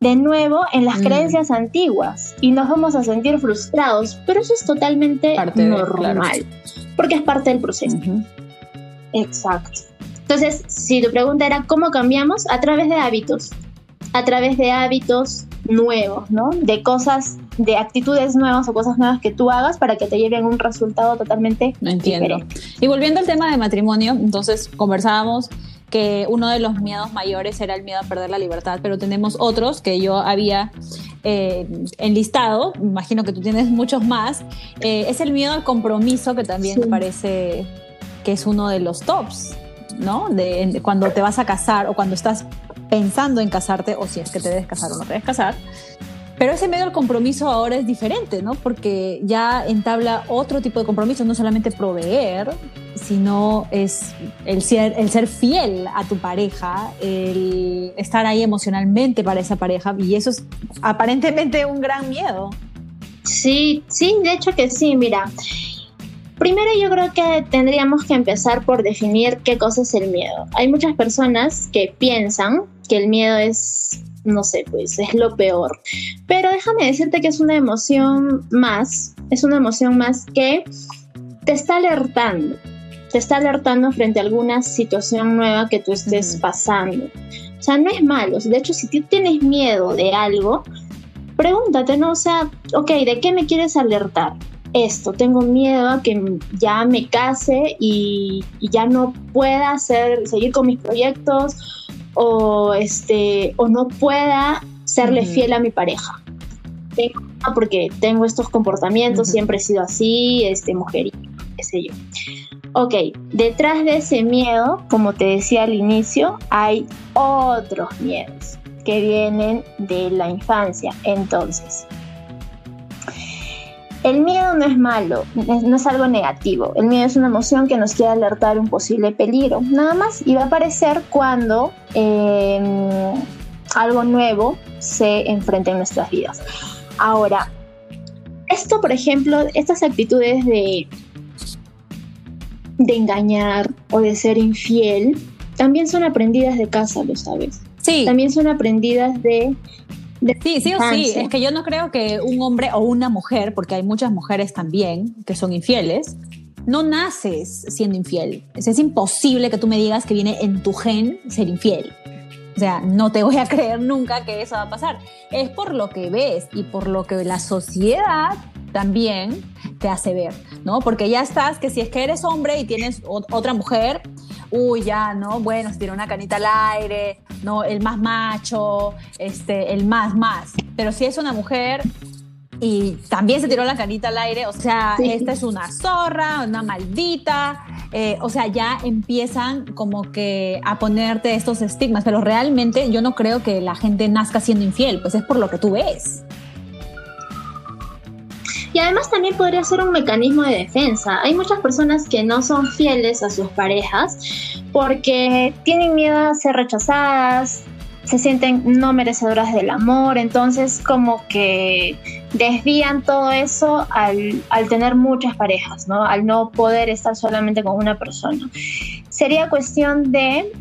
de 0.02 0.16
nuevo 0.16 0.62
en 0.73 0.87
las 0.87 1.00
mm. 1.00 1.02
creencias 1.02 1.50
antiguas 1.50 2.35
y 2.40 2.52
nos 2.52 2.71
vamos 2.71 2.95
a 2.95 3.04
sentir 3.04 3.38
frustrados, 3.38 4.19
pero 4.26 4.40
eso 4.40 4.54
es 4.54 4.64
totalmente 4.64 5.37
normal, 5.57 6.47
porque 6.97 7.16
es 7.16 7.23
parte 7.23 7.50
del 7.50 7.59
proceso. 7.61 7.99
Exacto. 9.12 9.80
Entonces, 10.23 10.62
si 10.69 11.02
tu 11.02 11.11
pregunta 11.11 11.45
era 11.45 11.64
cómo 11.66 11.90
cambiamos, 11.90 12.49
a 12.49 12.61
través 12.61 12.88
de 12.88 12.95
hábitos, 12.95 13.50
a 14.14 14.25
través 14.25 14.57
de 14.57 14.71
hábitos 14.71 15.45
nuevos, 15.64 16.30
¿no? 16.30 16.49
De 16.49 16.83
cosas, 16.83 17.37
de 17.59 17.76
actitudes 17.76 18.35
nuevas 18.35 18.71
o 18.71 18.73
cosas 18.73 18.97
nuevas 18.97 19.21
que 19.21 19.33
tú 19.33 19.50
hagas 19.50 19.76
para 19.76 19.97
que 19.97 20.07
te 20.07 20.16
lleven 20.16 20.47
un 20.47 20.59
resultado 20.59 21.19
totalmente 21.19 21.75
no 21.83 21.90
entiendo. 21.90 22.38
Y 22.80 22.87
volviendo 22.87 23.21
al 23.21 23.26
tema 23.26 23.50
de 23.50 23.59
matrimonio, 23.59 24.12
entonces 24.12 24.71
conversábamos 24.75 25.50
que 25.90 26.26
uno 26.28 26.49
de 26.49 26.61
los 26.61 26.80
miedos 26.80 27.12
mayores 27.12 27.61
era 27.61 27.75
el 27.75 27.82
miedo 27.82 28.00
a 28.00 28.04
perder 28.04 28.30
la 28.30 28.38
libertad, 28.38 28.80
pero 28.82 28.97
tenemos 28.97 29.37
otros 29.38 29.82
que 29.82 30.00
yo 30.00 30.18
había 30.18 30.73
eh, 31.25 31.66
enlistado, 31.99 32.73
imagino 32.80 33.25
que 33.25 33.32
tú 33.32 33.40
tienes 33.40 33.66
muchos 33.66 34.04
más, 34.04 34.42
eh, 34.80 35.06
es 35.09 35.20
el 35.20 35.32
miedo 35.32 35.52
al 35.52 35.64
compromiso 35.64 36.35
que 36.35 36.44
también 36.44 36.80
me 36.80 36.87
parece 36.87 37.66
que 38.25 38.32
es 38.32 38.47
uno 38.47 38.68
de 38.68 38.80
los 38.80 39.00
tops, 39.00 39.56
¿no? 39.99 40.28
De, 40.30 40.80
cuando 40.82 41.11
te 41.11 41.20
vas 41.20 41.38
a 41.38 41.44
casar 41.44 41.88
o 41.88 41.94
cuando 41.94 42.14
estás 42.14 42.47
pensando 42.88 43.40
en 43.40 43.50
casarte 43.50 43.97
o 43.97 44.06
si 44.06 44.20
es 44.20 44.30
que 44.30 44.40
te 44.40 44.49
debes 44.49 44.66
casar 44.66 44.92
o 44.92 44.97
no 44.97 45.02
te 45.02 45.09
debes 45.09 45.25
casar. 45.25 45.54
Pero 46.40 46.52
ese 46.52 46.68
miedo 46.68 46.85
al 46.85 46.92
compromiso 46.92 47.50
ahora 47.50 47.76
es 47.76 47.87
diferente, 47.87 48.40
¿no? 48.40 48.54
Porque 48.54 49.20
ya 49.25 49.62
entabla 49.66 50.25
otro 50.26 50.62
tipo 50.62 50.80
de 50.80 50.87
compromiso, 50.87 51.23
no 51.23 51.35
solamente 51.35 51.70
proveer, 51.70 52.49
sino 52.94 53.68
es 53.70 54.14
el 54.47 54.62
ser, 54.62 54.94
el 54.97 55.11
ser 55.11 55.26
fiel 55.26 55.87
a 55.94 56.02
tu 56.04 56.16
pareja, 56.16 56.94
el 57.02 57.92
estar 57.99 58.25
ahí 58.25 58.42
emocionalmente 58.42 59.23
para 59.23 59.40
esa 59.40 59.56
pareja, 59.56 59.94
y 59.99 60.14
eso 60.14 60.30
es 60.30 60.42
aparentemente 60.80 61.66
un 61.66 61.82
gran 61.82 62.09
miedo. 62.09 62.49
Sí, 63.23 63.85
sí, 63.88 64.16
de 64.25 64.32
hecho 64.32 64.52
que 64.52 64.70
sí, 64.70 64.97
mira. 64.97 65.30
Primero 66.38 66.70
yo 66.80 66.88
creo 66.88 67.12
que 67.12 67.44
tendríamos 67.50 68.04
que 68.04 68.14
empezar 68.14 68.64
por 68.64 68.82
definir 68.82 69.40
qué 69.44 69.59
cosa 69.59 69.82
es 69.82 69.92
el 69.92 70.09
miedo. 70.09 70.47
Hay 70.54 70.68
muchas 70.68 70.94
personas 70.97 71.68
que 71.70 71.94
piensan 71.99 72.62
que 72.88 72.97
el 72.97 73.09
miedo 73.09 73.37
es, 73.37 74.04
no 74.24 74.44
sé, 74.44 74.64
pues 74.70 74.98
es 74.98 75.14
lo 75.14 75.36
peor. 75.36 75.80
Pero 76.26 76.50
déjame 76.50 76.86
decirte 76.86 77.20
que 77.20 77.28
es 77.28 77.40
una 77.40 77.56
emoción 77.56 78.46
más, 78.50 79.14
es 79.30 79.44
una 79.44 79.56
emoción 79.56 79.96
más 79.98 80.26
que 80.26 80.64
te 81.44 81.52
está 81.52 81.76
alertando, 81.76 82.56
te 83.10 83.18
está 83.18 83.36
alertando 83.36 83.92
frente 83.92 84.20
a 84.20 84.22
alguna 84.22 84.62
situación 84.62 85.36
nueva 85.36 85.68
que 85.68 85.80
tú 85.80 85.92
estés 85.92 86.36
pasando. 86.36 87.06
O 87.58 87.62
sea, 87.62 87.76
no 87.76 87.90
es 87.90 88.02
malo. 88.02 88.38
De 88.38 88.56
hecho, 88.56 88.72
si 88.72 88.88
tú 88.88 89.06
tienes 89.08 89.42
miedo 89.42 89.94
de 89.94 90.12
algo, 90.12 90.62
pregúntate, 91.36 91.96
¿no? 91.96 92.12
O 92.12 92.16
sea, 92.16 92.50
ok, 92.74 92.90
¿de 92.90 93.20
qué 93.20 93.32
me 93.32 93.46
quieres 93.46 93.76
alertar? 93.76 94.34
esto, 94.72 95.12
tengo 95.12 95.40
miedo 95.42 95.88
a 95.88 96.02
que 96.02 96.38
ya 96.58 96.84
me 96.84 97.08
case 97.08 97.76
y, 97.80 98.44
ya 98.60 98.86
no 98.86 99.12
pueda 99.32 99.72
hacer, 99.72 100.26
seguir 100.28 100.52
con 100.52 100.66
mis 100.66 100.78
proyectos 100.78 101.79
o, 102.22 102.74
este, 102.74 103.54
o 103.56 103.66
no 103.66 103.88
pueda 103.88 104.62
serle 104.84 105.24
fiel 105.24 105.54
a 105.54 105.58
mi 105.58 105.70
pareja. 105.70 106.20
Tengo, 106.94 107.22
porque 107.54 107.88
tengo 107.98 108.26
estos 108.26 108.50
comportamientos, 108.50 109.28
siempre 109.28 109.56
he 109.56 109.60
sido 109.60 109.82
así, 109.82 110.44
este, 110.44 110.74
mujer, 110.74 111.06
qué 111.56 111.64
sé 111.64 111.84
yo. 111.84 111.94
Ok, 112.74 112.94
detrás 113.32 113.84
de 113.84 113.96
ese 113.96 114.22
miedo, 114.22 114.82
como 114.90 115.14
te 115.14 115.24
decía 115.24 115.62
al 115.62 115.72
inicio, 115.72 116.38
hay 116.50 116.86
otros 117.14 117.88
miedos 118.02 118.58
que 118.84 119.00
vienen 119.00 119.64
de 119.78 120.10
la 120.10 120.28
infancia. 120.28 120.92
Entonces, 121.04 121.86
el 124.02 124.23
miedo 124.23 124.54
no 124.54 124.64
es 124.64 124.78
malo, 124.78 125.25
no 125.35 125.76
es 125.76 125.87
algo 125.87 126.07
negativo. 126.07 126.73
El 126.75 126.87
miedo 126.87 127.04
es 127.04 127.16
una 127.16 127.26
emoción 127.26 127.69
que 127.69 127.76
nos 127.76 127.95
quiere 127.95 128.12
alertar 128.12 128.59
un 128.59 128.69
posible 128.69 129.12
peligro, 129.12 129.61
nada 129.61 129.95
más. 129.95 130.26
Y 130.26 130.35
va 130.35 130.42
a 130.42 130.47
aparecer 130.47 131.02
cuando 131.11 131.73
em, 131.95 132.88
algo 133.75 134.04
nuevo 134.04 134.57
se 134.78 135.30
enfrenta 135.30 135.73
en 135.73 135.78
nuestras 135.78 136.11
vidas. 136.11 136.42
Ahora, 136.99 137.50
esto, 138.49 138.80
por 138.80 138.90
ejemplo, 138.90 139.47
estas 139.54 139.83
actitudes 139.83 140.47
de, 140.47 140.88
de 142.78 142.97
engañar 142.97 143.71
o 143.90 144.00
de 144.00 144.16
ser 144.16 144.38
infiel, 144.38 145.19
también 145.57 145.87
son 145.87 146.04
aprendidas 146.04 146.57
de 146.57 146.69
casa, 146.69 147.04
¿lo 147.04 147.16
sabes? 147.16 147.61
Sí. 147.83 148.04
También 148.07 148.30
son 148.30 148.47
aprendidas 148.47 149.23
de 149.23 149.54
Sí, 150.42 150.60
sí 150.60 150.74
o 150.74 150.78
sí. 150.90 151.12
Es 151.16 151.28
que 151.28 151.40
yo 151.40 151.50
no 151.50 151.62
creo 151.62 151.90
que 151.90 152.20
un 152.20 152.40
hombre 152.42 152.70
o 152.72 152.80
una 152.80 153.08
mujer, 153.08 153.54
porque 153.54 153.74
hay 153.74 153.82
muchas 153.82 154.12
mujeres 154.12 154.52
también 154.52 155.14
que 155.24 155.34
son 155.34 155.52
infieles, 155.52 156.16
no 156.66 156.82
naces 156.82 157.64
siendo 157.68 157.96
infiel. 157.96 158.44
Es, 158.54 158.68
es 158.68 158.78
imposible 158.78 159.50
que 159.50 159.58
tú 159.58 159.66
me 159.66 159.76
digas 159.76 160.04
que 160.04 160.14
viene 160.14 160.38
en 160.40 160.62
tu 160.62 160.72
gen 160.72 161.20
ser 161.28 161.48
infiel. 161.48 161.92
O 162.56 162.60
sea, 162.60 162.80
no 162.80 163.10
te 163.10 163.22
voy 163.22 163.38
a 163.38 163.46
creer 163.48 163.80
nunca 163.80 164.24
que 164.24 164.42
eso 164.42 164.54
va 164.54 164.62
a 164.62 164.70
pasar. 164.70 164.98
Es 165.30 165.48
por 165.48 165.74
lo 165.74 165.88
que 165.88 166.10
ves 166.10 166.48
y 166.52 166.64
por 166.64 166.88
lo 166.88 167.04
que 167.04 167.24
la 167.24 167.38
sociedad 167.38 168.34
también 168.72 169.42
te 169.78 169.88
hace 169.88 170.14
ver, 170.14 170.34
¿no? 170.64 170.80
Porque 170.80 171.08
ya 171.08 171.22
estás, 171.22 171.58
que 171.58 171.70
si 171.70 171.80
es 171.80 171.88
que 171.88 172.04
eres 172.04 172.24
hombre 172.24 172.58
y 172.58 172.64
tienes 172.64 173.02
otra 173.04 173.54
mujer, 173.54 174.02
uy, 174.50 174.82
ya, 174.82 175.14
¿no? 175.14 175.40
Bueno, 175.40 175.72
se 175.72 175.78
tiene 175.78 175.94
una 175.94 176.06
canita 176.06 176.36
al 176.36 176.46
aire, 176.78 177.20
¿no? 177.42 177.64
El 177.64 177.82
más 177.82 177.99
macho, 177.99 178.95
este, 179.18 179.73
el 179.73 179.86
más 179.86 180.14
más. 180.14 180.52
Pero 180.76 180.92
si 180.92 181.04
es 181.04 181.18
una 181.18 181.32
mujer 181.32 181.82
y 182.60 182.92
también 183.08 183.40
se 183.40 183.49
tiró 183.49 183.64
la 183.64 183.75
canita 183.75 184.08
al 184.08 184.18
aire, 184.18 184.47
o 184.47 184.52
sea, 184.52 184.97
esta 185.02 185.32
es 185.32 185.42
una 185.42 185.71
zorra, 185.73 186.45
una 186.47 186.62
maldita, 186.62 187.64
eh, 187.92 188.18
o 188.21 188.28
sea, 188.28 188.47
ya 188.49 188.78
empiezan 188.84 189.73
como 189.73 190.12
que 190.12 190.60
a 190.64 190.78
ponerte 190.78 191.34
estos 191.34 191.62
estigmas, 191.62 192.04
pero 192.04 192.21
realmente 192.21 192.90
yo 192.90 193.00
no 193.00 193.14
creo 193.14 193.42
que 193.42 193.60
la 193.62 193.75
gente 193.75 194.08
nazca 194.08 194.40
siendo 194.40 194.64
infiel, 194.64 195.00
pues 195.00 195.14
es 195.14 195.23
por 195.23 195.38
lo 195.38 195.49
que 195.49 195.58
tú 195.58 195.73
ves. 195.73 196.23
Y 198.73 198.78
además 198.78 199.11
también 199.11 199.37
podría 199.37 199.65
ser 199.65 199.80
un 199.80 199.91
mecanismo 199.91 200.43
de 200.43 200.59
defensa. 200.59 201.21
Hay 201.23 201.35
muchas 201.35 201.59
personas 201.61 202.09
que 202.09 202.23
no 202.23 202.43
son 202.43 202.67
fieles 202.69 203.23
a 203.23 203.30
sus 203.30 203.49
parejas 203.49 204.63
porque 204.73 205.52
tienen 205.65 205.95
miedo 205.95 206.17
a 206.17 206.35
ser 206.35 206.54
rechazadas, 206.54 207.65
se 208.04 208.19
sienten 208.19 208.63
no 208.65 208.93
merecedoras 208.93 209.52
del 209.54 209.71
amor, 209.71 210.19
entonces 210.19 210.80
como 210.85 211.25
que 211.28 211.97
desvían 212.33 213.02
todo 213.02 213.30
eso 213.30 213.87
al, 213.91 214.43
al, 214.50 214.69
tener 214.69 214.95
muchas 214.95 215.37
parejas, 215.37 215.87
¿no? 215.87 216.04
Al 216.04 216.25
no 216.25 216.50
poder 216.50 216.89
estar 216.89 217.15
solamente 217.15 217.63
con 217.63 217.76
una 217.76 217.99
persona. 217.99 218.49
Sería 219.09 219.49
cuestión 219.49 220.11
de 220.13 220.52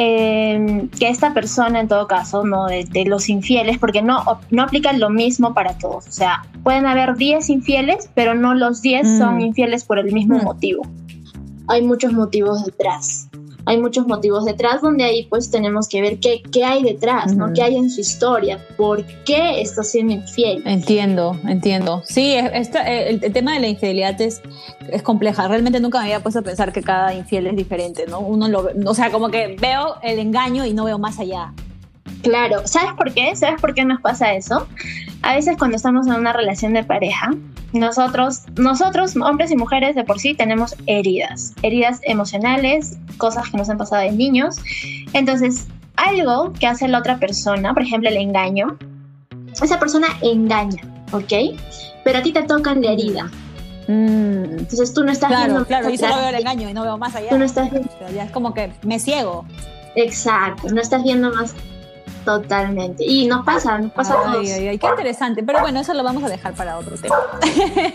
Em, 0.00 0.88
que 0.90 1.08
esta 1.08 1.34
persona, 1.34 1.80
en 1.80 1.88
todo 1.88 2.06
caso, 2.06 2.44
no 2.44 2.66
de, 2.66 3.04
los 3.04 3.28
infieles, 3.28 3.78
porque 3.78 4.00
no, 4.00 4.22
no 4.48 4.62
aplican 4.62 5.00
lo 5.00 5.10
mismo 5.10 5.54
para 5.54 5.76
todos. 5.76 6.06
O 6.06 6.12
sea, 6.12 6.44
pueden 6.62 6.86
haber 6.86 7.16
10 7.16 7.50
infieles, 7.50 8.08
pero 8.14 8.36
no 8.36 8.54
los 8.54 8.80
10 8.80 9.18
son 9.18 9.38
mm. 9.38 9.40
infieles 9.40 9.84
por 9.84 9.98
el 9.98 10.12
mismo 10.12 10.38
mm. 10.38 10.44
motivo. 10.44 10.86
Hay 11.66 11.82
muchos 11.82 12.12
motivos 12.12 12.64
detrás 12.64 13.28
hay 13.68 13.78
muchos 13.78 14.06
motivos 14.06 14.46
detrás 14.46 14.80
donde 14.80 15.04
ahí 15.04 15.26
pues 15.28 15.50
tenemos 15.50 15.88
que 15.88 16.00
ver 16.00 16.18
qué, 16.20 16.42
qué 16.50 16.64
hay 16.64 16.82
detrás, 16.82 17.36
¿no? 17.36 17.52
¿Qué 17.52 17.62
hay 17.62 17.76
en 17.76 17.90
su 17.90 18.00
historia? 18.00 18.58
¿Por 18.78 19.04
qué 19.26 19.60
está 19.60 19.82
siendo 19.82 20.14
infiel? 20.14 20.62
Entiendo, 20.64 21.36
entiendo. 21.46 22.02
Sí, 22.06 22.32
el, 22.32 23.20
tema 23.34 23.52
de 23.52 23.60
la 23.60 23.68
infidelidad 23.68 24.18
es, 24.22 24.40
es 24.90 25.02
compleja. 25.02 25.46
Realmente 25.48 25.80
nunca 25.80 25.98
me 25.98 26.04
había 26.04 26.20
puesto 26.20 26.38
a 26.38 26.42
pensar 26.42 26.72
que 26.72 26.82
cada 26.82 27.12
infiel 27.12 27.46
es 27.46 27.56
diferente, 27.56 28.06
¿no? 28.08 28.20
Uno 28.20 28.48
lo, 28.48 28.70
o 28.86 28.94
sea, 28.94 29.10
como 29.10 29.28
que 29.28 29.54
veo 29.60 29.96
el 30.02 30.18
engaño 30.18 30.64
y 30.64 30.72
no 30.72 30.84
veo 30.84 30.98
más 30.98 31.18
allá. 31.18 31.52
Claro, 32.22 32.66
¿sabes 32.66 32.94
por 32.94 33.12
qué? 33.12 33.36
¿Sabes 33.36 33.60
por 33.60 33.74
qué 33.74 33.84
nos 33.84 34.00
pasa 34.00 34.32
eso? 34.32 34.66
A 35.20 35.34
veces 35.34 35.58
cuando 35.58 35.76
estamos 35.76 36.06
en 36.06 36.14
una 36.14 36.32
relación 36.32 36.72
de 36.72 36.84
pareja, 36.84 37.32
nosotros, 37.72 38.42
nosotros, 38.56 39.14
hombres 39.16 39.50
y 39.50 39.56
mujeres 39.56 39.94
de 39.94 40.04
por 40.04 40.18
sí, 40.18 40.34
tenemos 40.34 40.74
heridas, 40.86 41.54
heridas 41.62 42.00
emocionales, 42.02 42.98
cosas 43.18 43.50
que 43.50 43.56
nos 43.56 43.68
han 43.68 43.78
pasado 43.78 44.02
de 44.02 44.12
niños. 44.12 44.56
Entonces, 45.12 45.66
algo 45.96 46.52
que 46.58 46.66
hace 46.66 46.88
la 46.88 46.98
otra 46.98 47.18
persona, 47.18 47.74
por 47.74 47.82
ejemplo, 47.82 48.08
el 48.08 48.16
engaño, 48.16 48.78
esa 49.62 49.78
persona 49.78 50.08
engaña, 50.22 50.82
¿ok? 51.12 51.58
Pero 52.04 52.18
a 52.18 52.22
ti 52.22 52.32
te 52.32 52.42
toca 52.42 52.74
la 52.74 52.92
herida. 52.92 53.30
Mm. 53.88 54.58
Entonces 54.58 54.92
tú 54.92 55.04
no 55.04 55.10
estás 55.10 55.30
viendo. 55.30 55.64
Claro, 55.66 55.90
yo 55.90 55.96
solo 55.96 56.16
veo 56.16 56.28
el 56.28 56.34
engaño 56.36 56.68
y 56.68 56.74
no 56.74 56.82
veo 56.82 56.98
más 56.98 57.14
allá. 57.16 57.30
Tú 57.30 57.38
no 57.38 57.44
estás 57.44 57.70
viendo. 57.70 57.90
ya 58.14 58.24
es 58.24 58.30
como 58.30 58.54
que 58.54 58.72
me 58.82 58.98
ciego. 58.98 59.44
Exacto, 59.94 60.68
no 60.68 60.80
estás 60.80 61.02
viendo 61.02 61.32
más 61.32 61.54
Totalmente. 62.28 63.06
Y 63.06 63.26
nos 63.26 63.42
pasa, 63.42 63.78
nos 63.78 63.90
pasa 63.92 64.12
a 64.12 64.32
todos. 64.32 64.50
Ay, 64.50 64.76
qué 64.76 64.86
interesante. 64.86 65.42
Pero 65.42 65.60
bueno, 65.60 65.80
eso 65.80 65.94
lo 65.94 66.04
vamos 66.04 66.22
a 66.22 66.28
dejar 66.28 66.52
para 66.52 66.76
otro 66.76 66.94
tema. 66.96 67.16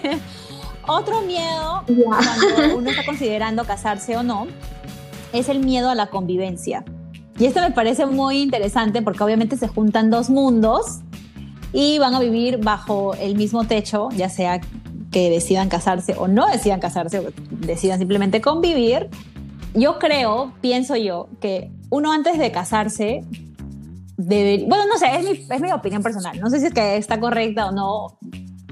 otro 0.87 1.21
miedo, 1.21 1.83
cuando 1.85 2.77
uno 2.77 2.89
está 2.89 3.05
considerando 3.05 3.63
casarse 3.65 4.17
o 4.17 4.23
no, 4.23 4.47
es 5.33 5.49
el 5.49 5.59
miedo 5.59 5.91
a 5.91 5.95
la 5.95 6.07
convivencia. 6.07 6.83
Y 7.37 7.45
esto 7.45 7.61
me 7.61 7.69
parece 7.69 8.07
muy 8.07 8.41
interesante 8.41 9.03
porque 9.03 9.23
obviamente 9.23 9.55
se 9.55 9.67
juntan 9.67 10.09
dos 10.09 10.31
mundos 10.31 11.01
y 11.71 11.99
van 11.99 12.15
a 12.15 12.19
vivir 12.19 12.57
bajo 12.57 13.13
el 13.13 13.35
mismo 13.35 13.65
techo, 13.65 14.09
ya 14.15 14.29
sea 14.29 14.61
que 15.11 15.29
decidan 15.29 15.69
casarse 15.69 16.15
o 16.17 16.27
no 16.27 16.47
decidan 16.47 16.79
casarse, 16.79 17.21
decidan 17.51 17.99
simplemente 17.99 18.41
convivir. 18.41 19.09
Yo 19.75 19.99
creo, 19.99 20.53
pienso 20.59 20.95
yo, 20.95 21.29
que 21.39 21.69
uno 21.91 22.11
antes 22.11 22.39
de 22.39 22.51
casarse 22.51 23.23
bueno, 24.17 24.85
no 24.87 24.97
sé, 24.97 25.07
es 25.17 25.23
mi, 25.23 25.55
es 25.55 25.61
mi 25.61 25.71
opinión 25.71 26.03
personal. 26.03 26.39
No 26.39 26.49
sé 26.49 26.59
si 26.59 26.67
es 26.67 26.73
que 26.73 26.97
está 26.97 27.19
correcta 27.19 27.67
o 27.67 27.71
no. 27.71 28.17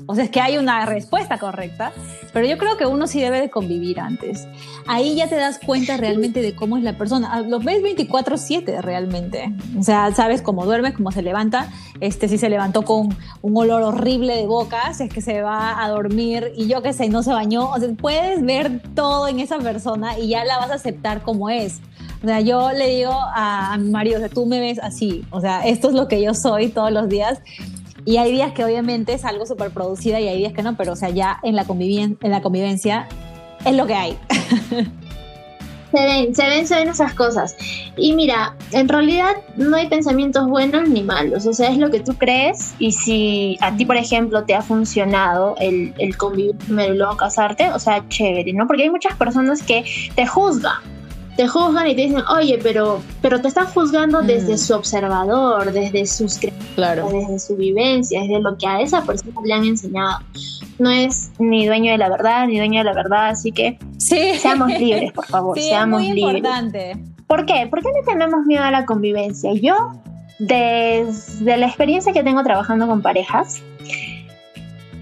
O 0.08 0.16
sea, 0.16 0.24
es 0.26 0.30
que 0.30 0.42
hay 0.42 0.58
una 0.58 0.86
respuesta 0.86 1.38
correcta, 1.38 1.94
pero 2.34 2.46
yo 2.46 2.58
creo 2.58 2.76
que 2.76 2.86
uno 2.86 3.08
sí 3.08 3.22
debe 3.22 3.40
de 3.40 3.50
convivir 3.50 4.00
antes. 4.00 4.48
Ahí 4.88 5.16
ya 5.16 5.30
te 5.30 5.36
das 5.36 5.60
cuenta 5.60 5.96
realmente 5.96 6.42
de 6.42 6.56
cómo 6.56 6.76
es 6.76 6.84
la 6.84 6.98
persona. 6.98 7.30
Ah, 7.32 7.42
Los 7.42 7.64
ves 7.64 7.82
24/7 7.82 8.82
realmente. 8.82 9.54
O 9.78 9.84
sea, 9.84 10.12
sabes 10.14 10.42
cómo 10.42 10.66
duerme, 10.66 10.94
cómo 10.94 11.12
se 11.12 11.22
levanta. 11.22 11.70
Este, 12.02 12.28
si 12.28 12.38
se 12.38 12.50
levantó 12.50 12.82
con 12.82 13.16
un 13.42 13.58
olor 13.58 13.84
horrible 13.84 14.36
de 14.36 14.48
boca, 14.48 14.94
si 14.94 15.04
es 15.04 15.14
que 15.14 15.22
se 15.22 15.44
va 15.44 15.82
a 15.82 15.88
dormir 15.90 16.52
y 16.58 16.68
yo 16.68 16.82
qué 16.82 16.94
sé, 16.94 17.08
no 17.10 17.24
se 17.24 17.32
bañó. 17.32 17.70
O 17.72 17.80
sea, 17.80 17.90
puedes 17.94 18.44
ver 18.44 18.82
todo 18.96 19.28
en 19.28 19.40
esa 19.40 19.60
persona 19.60 20.18
y 20.18 20.30
ya 20.30 20.44
la 20.44 20.58
vas 20.58 20.72
a 20.72 20.76
aceptar 20.76 21.22
como 21.22 21.50
es. 21.50 21.80
O 22.24 22.28
sea, 22.28 22.40
yo 22.40 22.72
le 22.72 22.88
digo 22.88 23.14
a, 23.14 23.78
mi 23.80 23.90
marido, 23.90 24.18
o 24.18 24.20
sea, 24.20 24.30
tú 24.30 24.46
me 24.46 24.60
ves 24.60 24.80
así, 24.80 25.26
o 25.32 25.42
sea, 25.42 25.66
esto 25.66 25.90
es 25.90 25.96
lo 25.96 26.08
que 26.08 26.22
yo 26.22 26.34
soy 26.34 26.70
todos 26.70 26.92
los 26.92 27.10
días. 27.10 27.40
Y 28.06 28.18
hay 28.18 28.32
días 28.32 28.54
que 28.54 28.64
obviamente 28.66 29.14
es 29.14 29.26
algo 29.26 29.46
súper 29.46 29.72
producida 29.72 30.20
y 30.20 30.28
hay 30.28 30.38
días 30.38 30.54
que 30.54 30.64
no, 30.64 30.76
pero 30.76 30.94
o 30.94 30.96
sea, 30.96 31.10
ya 31.10 31.40
en 31.44 31.56
la, 31.56 31.66
en 31.70 32.32
la 32.32 32.42
convivencia 32.42 33.08
es 33.66 33.76
lo 33.76 33.86
que 33.86 33.94
hay. 33.94 34.18
Se 35.92 36.02
ven, 36.02 36.34
se 36.34 36.48
ven, 36.48 36.66
se 36.66 36.76
ven 36.76 36.88
esas 36.88 37.14
cosas. 37.14 37.54
Y 37.98 38.14
mira, 38.14 38.56
en 38.72 38.88
realidad 38.88 39.36
no 39.58 39.76
hay 39.76 39.90
pensamientos 39.90 40.48
buenos 40.48 40.88
ni 40.88 41.04
malos, 41.04 41.46
o 41.46 41.52
sea, 41.52 41.70
es 41.70 41.78
lo 41.78 41.92
que 41.92 42.00
tú 42.00 42.14
crees 42.14 42.74
y 42.80 42.94
si 42.94 43.58
a 43.60 43.76
ti, 43.76 43.86
por 43.86 43.98
ejemplo, 43.98 44.46
te 44.46 44.56
ha 44.56 44.62
funcionado 44.62 45.56
el, 45.60 45.94
el 45.98 46.16
convivir 46.16 46.56
primero 46.56 46.94
y 46.94 46.98
luego 46.98 47.18
casarte, 47.18 47.74
o 47.74 47.80
sea, 47.80 48.08
chévere, 48.08 48.54
¿no? 48.54 48.68
Porque 48.68 48.84
hay 48.84 48.90
muchas 48.90 49.18
personas 49.18 49.62
que 49.64 49.84
te 50.16 50.26
juzgan, 50.26 50.78
te 51.42 51.48
juzgan 51.48 51.88
y 51.88 51.96
te 51.96 52.04
dicen, 52.04 52.22
oye, 52.30 52.60
pero, 52.62 53.02
pero 53.20 53.42
te 53.42 53.48
están 53.48 53.66
juzgando 53.66 54.22
desde 54.22 54.60
su 54.60 54.76
observador, 54.76 55.74
desde 55.74 56.06
sus 56.06 56.38
creencias, 56.38 57.12
desde 57.12 57.40
su 57.40 57.56
vivencia, 57.56 58.22
desde 58.22 58.40
lo 58.42 58.56
que 58.60 58.68
a 58.68 58.80
esa 58.80 59.04
persona 59.04 59.42
le 59.44 59.52
han 59.52 59.66
enseñado. 59.66 60.20
No 60.78 60.92
es 60.92 61.32
ni 61.40 61.66
dueño 61.66 61.94
de 61.94 61.98
la 61.98 62.10
verdad, 62.10 62.46
ni 62.46 62.58
dueño 62.58 62.82
de 62.82 62.84
la 62.84 62.94
verdad, 62.94 63.30
así 63.30 63.52
que 63.52 63.80
seamos 63.98 64.70
libres, 64.78 65.12
por 65.14 65.26
favor, 65.26 65.58
sí, 65.60 65.64
seamos 65.64 66.04
es 66.04 66.10
muy 66.10 66.16
libres. 66.16 66.38
Importante. 66.38 66.98
¿Por 67.26 67.48
qué? 67.48 67.66
¿Por 67.72 67.82
qué 67.82 67.90
no 67.90 68.06
tenemos 68.06 68.46
miedo 68.46 68.64
a 68.64 68.70
la 68.70 68.86
convivencia? 68.86 69.52
Yo, 69.54 69.94
desde 70.38 71.58
la 71.58 71.66
experiencia 71.66 72.14
que 72.14 72.22
tengo 72.22 72.44
trabajando 72.44 72.86
con 72.86 73.02
parejas, 73.02 73.64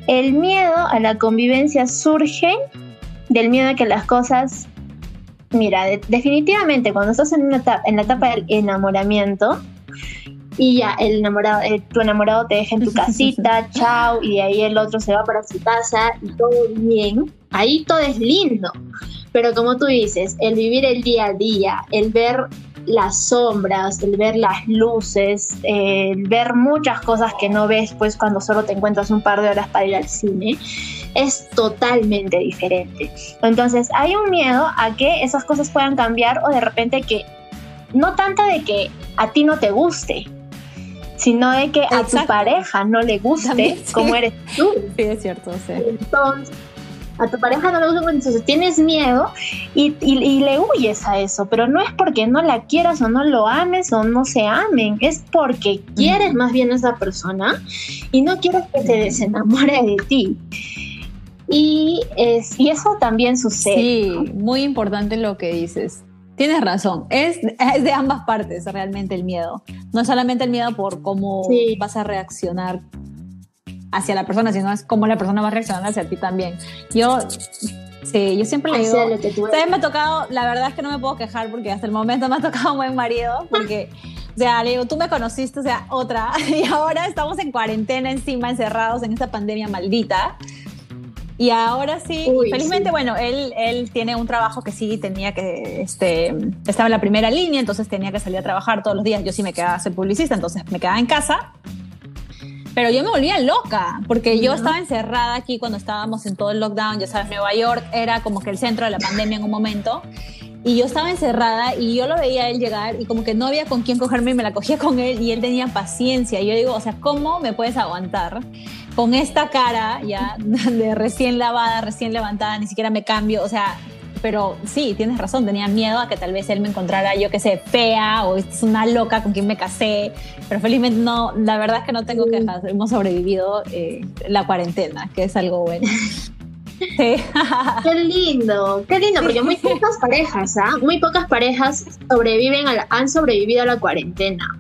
el 0.08 0.32
miedo 0.32 0.88
a 0.90 1.02
la 1.02 1.18
convivencia 1.18 1.86
surge 1.86 2.56
del 3.28 3.50
miedo 3.50 3.72
a 3.72 3.76
que 3.76 3.86
las 3.86 4.06
cosas 4.06 4.69
Mira, 5.52 5.86
definitivamente 6.08 6.94
cuando 6.94 7.12
estás 7.12 7.34
en, 7.34 7.44
una 7.46 7.58
etapa, 7.58 7.82
en 7.86 7.96
la 7.96 8.04
etapa 8.04 8.30
del 8.30 8.46
enamoramiento 8.50 9.60
y 10.58 10.78
ya 10.80 10.96
el 11.00 11.20
enamorado, 11.20 11.62
eh, 11.64 11.82
tu 11.92 12.02
enamorado 12.02 12.46
te 12.48 12.56
deja 12.56 12.76
en 12.76 12.86
tu 12.86 12.94
casita, 12.94 13.68
chao, 13.72 14.22
y 14.22 14.36
de 14.36 14.42
ahí 14.44 14.62
el 14.62 14.78
otro 14.78 15.00
se 15.00 15.14
va 15.14 15.24
para 15.24 15.42
su 15.44 15.60
casa 15.64 16.12
y 16.22 16.30
todo 16.34 16.52
bien, 16.76 17.34
ahí 17.52 17.84
todo 17.86 18.00
es 18.00 18.20
lindo. 18.20 18.72
Pero 19.32 19.54
como 19.54 19.78
tú 19.78 19.86
dices, 19.86 20.36
el 20.40 20.56
vivir 20.56 20.86
el 20.86 21.02
día 21.02 21.26
a 21.26 21.34
día, 21.34 21.82
el 21.92 22.12
ver 22.12 22.46
las 22.90 23.26
sombras, 23.26 24.02
el 24.02 24.18
ver 24.18 24.36
las 24.36 24.68
luces, 24.68 25.56
el 25.64 26.28
ver 26.28 26.56
muchas 26.56 27.02
cosas 27.02 27.34
que 27.40 27.48
no 27.48 27.68
ves 27.68 27.94
pues 27.94 28.18
cuando 28.18 28.42
solo 28.42 28.64
te 28.64 28.74
encuentras 28.74 29.12
un 29.12 29.22
par 29.22 29.42
de 29.42 29.50
horas 29.50 29.68
para 29.68 29.86
ir 29.86 29.96
al 29.96 30.10
cine, 30.10 30.58
es 31.14 31.50
totalmente 31.52 32.38
diferente. 32.40 33.12
Entonces 33.44 33.90
hay 33.94 34.16
un 34.16 34.32
miedo 34.32 34.68
a 34.76 34.96
que 34.98 35.24
esas 35.24 35.46
cosas 35.46 35.70
puedan 35.70 35.96
cambiar 35.96 36.42
o 36.44 36.50
de 36.50 36.62
repente 36.62 37.02
que 37.02 37.26
no 37.94 38.16
tanto 38.16 38.44
de 38.44 38.64
que 38.64 38.92
a 39.18 39.32
ti 39.32 39.44
no 39.44 39.60
te 39.60 39.70
guste, 39.70 40.26
sino 41.16 41.52
de 41.52 41.70
que 41.70 41.84
a 41.92 42.04
tu 42.04 42.26
pareja 42.26 42.86
no 42.86 43.02
le 43.02 43.20
guste 43.20 43.78
como 43.92 44.16
eres 44.16 44.34
tú. 44.56 44.72
Sí, 44.96 45.04
es 45.04 45.22
cierto. 45.22 45.52
Sí. 45.68 45.74
Entonces, 45.74 46.56
a 47.20 47.28
tu 47.28 47.38
pareja 47.40 47.72
no 47.72 47.80
le 47.80 47.92
gusta, 47.92 48.12
entonces 48.12 48.46
tienes 48.46 48.80
miedo 48.80 49.32
y, 49.76 49.94
y, 50.02 50.40
le 50.40 50.60
huyes 50.60 51.06
a 51.06 51.20
eso, 51.20 51.46
pero 51.48 51.68
no 51.68 51.82
es 51.82 51.92
porque 51.98 52.26
no 52.28 52.42
la 52.42 52.64
quieras 52.64 53.02
o 53.02 53.10
no 53.10 53.24
lo 53.24 53.48
ames 53.48 53.92
o 53.92 54.04
no 54.04 54.26
se 54.26 54.46
amen, 54.46 54.98
es 55.02 55.24
porque 55.32 55.82
quieres 55.96 56.34
más 56.34 56.52
bien 56.52 56.72
a 56.72 56.76
esa 56.76 56.96
persona 56.96 57.62
y 58.12 58.22
no 58.22 58.40
quieres 58.40 58.64
que 58.74 58.82
se 58.84 58.94
desenamore 58.94 59.84
de 59.84 59.98
ti. 60.08 60.38
Y, 61.52 62.02
es, 62.16 62.60
y 62.60 62.70
eso 62.70 62.98
también 63.00 63.36
sucede. 63.38 63.76
Sí, 63.76 64.12
muy 64.36 64.62
importante 64.62 65.18
lo 65.18 65.38
que 65.38 65.52
dices. 65.52 66.04
Tienes 66.36 66.62
razón, 66.62 67.06
es, 67.10 67.38
es, 67.38 67.84
de 67.84 67.92
ambas 67.92 68.24
partes 68.26 68.66
realmente 68.66 69.16
el 69.16 69.24
miedo. 69.24 69.64
No 69.92 70.06
solamente 70.06 70.46
el 70.46 70.52
miedo 70.52 70.74
por 70.76 71.02
cómo 71.02 71.42
vas 71.80 71.98
a 71.98 72.04
reaccionar 72.04 72.82
hacia 73.92 74.16
la 74.16 74.26
persona, 74.26 74.52
sino 74.54 74.72
es 74.72 74.84
cómo 74.84 75.08
la 75.08 75.18
persona 75.18 75.42
va 75.42 75.48
a 75.48 75.52
reaccionar 75.52 75.86
hacia 75.86 76.08
ti 76.08 76.16
también. 76.16 76.58
Yo, 76.94 77.20
sí, 78.04 78.38
yo 78.38 78.46
siempre 78.46 78.72
le 78.72 78.80
digo, 78.80 78.94
también 79.50 79.70
me 79.70 79.78
ha 79.78 79.82
tocado, 79.82 80.28
la 80.30 80.46
verdad 80.46 80.70
es 80.70 80.76
que 80.76 80.82
no 80.82 80.92
me 80.92 81.00
puedo 81.00 81.16
quejar 81.16 81.50
porque 81.50 81.72
hasta 81.72 81.86
el 81.86 81.92
momento 81.92 82.28
me 82.30 82.36
ha 82.36 82.40
tocado 82.40 82.72
un 82.72 82.78
buen 82.78 82.96
marido, 82.96 83.48
porque, 83.50 83.90
o 84.36 84.38
sea, 84.38 84.64
le 84.64 84.72
digo, 84.72 84.86
tú 84.86 84.98
me 84.98 85.10
conociste, 85.10 85.60
o 85.60 85.64
sea, 85.64 85.86
otra, 85.90 86.32
y 86.48 86.66
ahora 86.66 87.08
estamos 87.08 87.40
en 87.40 87.52
cuarentena 87.52 88.12
encima, 88.12 88.50
encerrados 88.50 89.04
en 89.04 89.14
esta 89.14 89.32
pandemia 89.32 89.68
maldita. 89.68 90.38
Y 91.38 91.52
ahora 91.52 92.02
sí, 92.02 92.28
felizmente, 92.52 92.92
bueno, 92.92 93.16
él, 93.16 93.54
él 93.56 93.90
tiene 93.92 94.14
un 94.18 94.28
trabajo 94.28 94.62
que 94.62 94.74
sí 94.74 94.98
tenía 94.98 95.34
que, 95.34 95.82
este, 95.82 96.36
estaba 96.68 96.88
en 96.88 96.92
la 96.92 97.00
primera 97.00 97.32
línea, 97.32 97.62
entonces 97.62 97.88
tenía 97.88 98.12
que 98.12 98.20
salir 98.20 98.40
a 98.40 98.44
trabajar 98.44 98.84
todos 98.84 98.98
los 98.98 99.06
días. 99.06 99.24
Yo 99.24 99.32
sí 99.32 99.42
me 99.42 99.54
quedaba 99.54 99.76
a 99.76 99.80
ser 99.80 99.94
publicista, 99.94 100.36
entonces 100.36 100.70
me 100.70 100.82
quedaba 100.82 101.00
en 101.00 101.06
casa. 101.06 101.54
Pero 102.80 102.92
yo 102.92 103.04
me 103.04 103.10
volvía 103.10 103.38
loca, 103.40 104.00
porque 104.08 104.40
yo 104.40 104.54
estaba 104.54 104.78
encerrada 104.78 105.36
aquí 105.36 105.60
cuando 105.60 105.78
estábamos 105.78 106.26
en 106.26 106.38
todo 106.38 106.52
el 106.52 106.62
lockdown, 106.62 106.98
ya 106.98 107.08
sabes, 107.08 107.28
Nueva 107.28 107.54
York 107.54 107.84
era 107.92 108.24
como 108.24 108.40
que 108.40 108.52
el 108.52 108.58
centro 108.58 108.86
de 108.86 108.92
la 108.92 109.00
pandemia 109.00 109.36
en 109.38 109.44
un 109.44 109.52
momento. 109.52 110.02
Y 110.64 110.78
yo 110.78 110.86
estaba 110.86 111.12
encerrada 111.12 111.76
y 111.76 111.94
yo 111.94 112.08
lo 112.08 112.16
veía 112.16 112.44
a 112.44 112.50
él 112.50 112.58
llegar 112.58 112.96
y 112.98 113.04
como 113.04 113.26
que 113.26 113.34
no 113.34 113.48
había 113.48 113.66
con 113.66 113.82
quién 113.82 114.00
cogerme 114.00 114.32
y 114.32 114.34
me 114.34 114.44
la 114.44 114.54
cogía 114.54 114.78
con 114.78 114.98
él 114.98 115.22
y 115.22 115.34
él 115.34 115.42
tenía 115.42 115.68
paciencia. 115.68 116.40
Y 116.40 116.48
yo 116.48 116.56
digo, 116.56 116.74
o 116.74 116.80
sea, 116.80 116.96
¿cómo 117.02 117.42
me 117.42 117.52
puedes 117.52 117.76
aguantar? 117.76 118.40
con 118.96 119.14
esta 119.14 119.50
cara 119.50 120.02
ya 120.04 120.36
de 120.40 120.94
recién 120.96 121.38
lavada, 121.38 121.80
recién 121.80 122.12
levantada, 122.12 122.58
ni 122.60 122.68
siquiera 122.68 122.90
me 122.90 123.06
cambio, 123.06 123.44
o 123.44 123.48
sea, 123.48 123.78
pero 124.22 124.58
sí, 124.66 124.94
tienes 124.96 125.18
razón, 125.18 125.46
tenía 125.46 125.68
miedo 125.68 126.00
a 126.00 126.08
que 126.08 126.18
tal 126.18 126.34
vez 126.34 126.50
él 126.50 126.60
me 126.60 126.70
encontrara, 126.70 127.16
yo 127.16 127.30
que 127.30 127.40
sé, 127.40 127.62
fea 127.66 128.26
o 128.26 128.38
es 128.38 128.64
una 128.64 128.86
loca 128.86 129.24
con 129.24 129.34
quien 129.34 129.48
me 129.48 129.58
casé, 129.58 130.12
pero 130.48 130.62
felizmente 130.62 131.00
no, 131.00 131.34
la 131.38 131.58
verdad 131.58 131.80
es 131.80 131.84
que 131.84 131.92
no 131.92 132.06
tengo 132.06 132.26
quejas, 132.26 132.64
hemos 132.64 132.90
sobrevivido 132.90 133.64
eh, 133.72 134.06
la 134.28 134.46
cuarentena, 134.46 135.10
que 135.14 135.24
es 135.24 135.36
algo 135.36 135.64
bueno. 135.64 135.88
Sí. 136.80 137.16
Qué 137.84 137.94
lindo, 137.94 138.86
qué 138.88 139.00
lindo, 139.00 139.22
porque 139.22 139.42
muy 139.42 139.58
pocas 139.58 139.98
parejas, 140.00 140.56
¿ah? 140.56 140.78
Muy 140.82 140.98
pocas 140.98 141.28
parejas 141.28 142.00
sobreviven 142.10 142.70
a 142.70 142.88
han 142.90 143.10
sobrevivido 143.10 143.64
a 143.64 143.66
la 143.66 143.80
cuarentena 143.82 144.58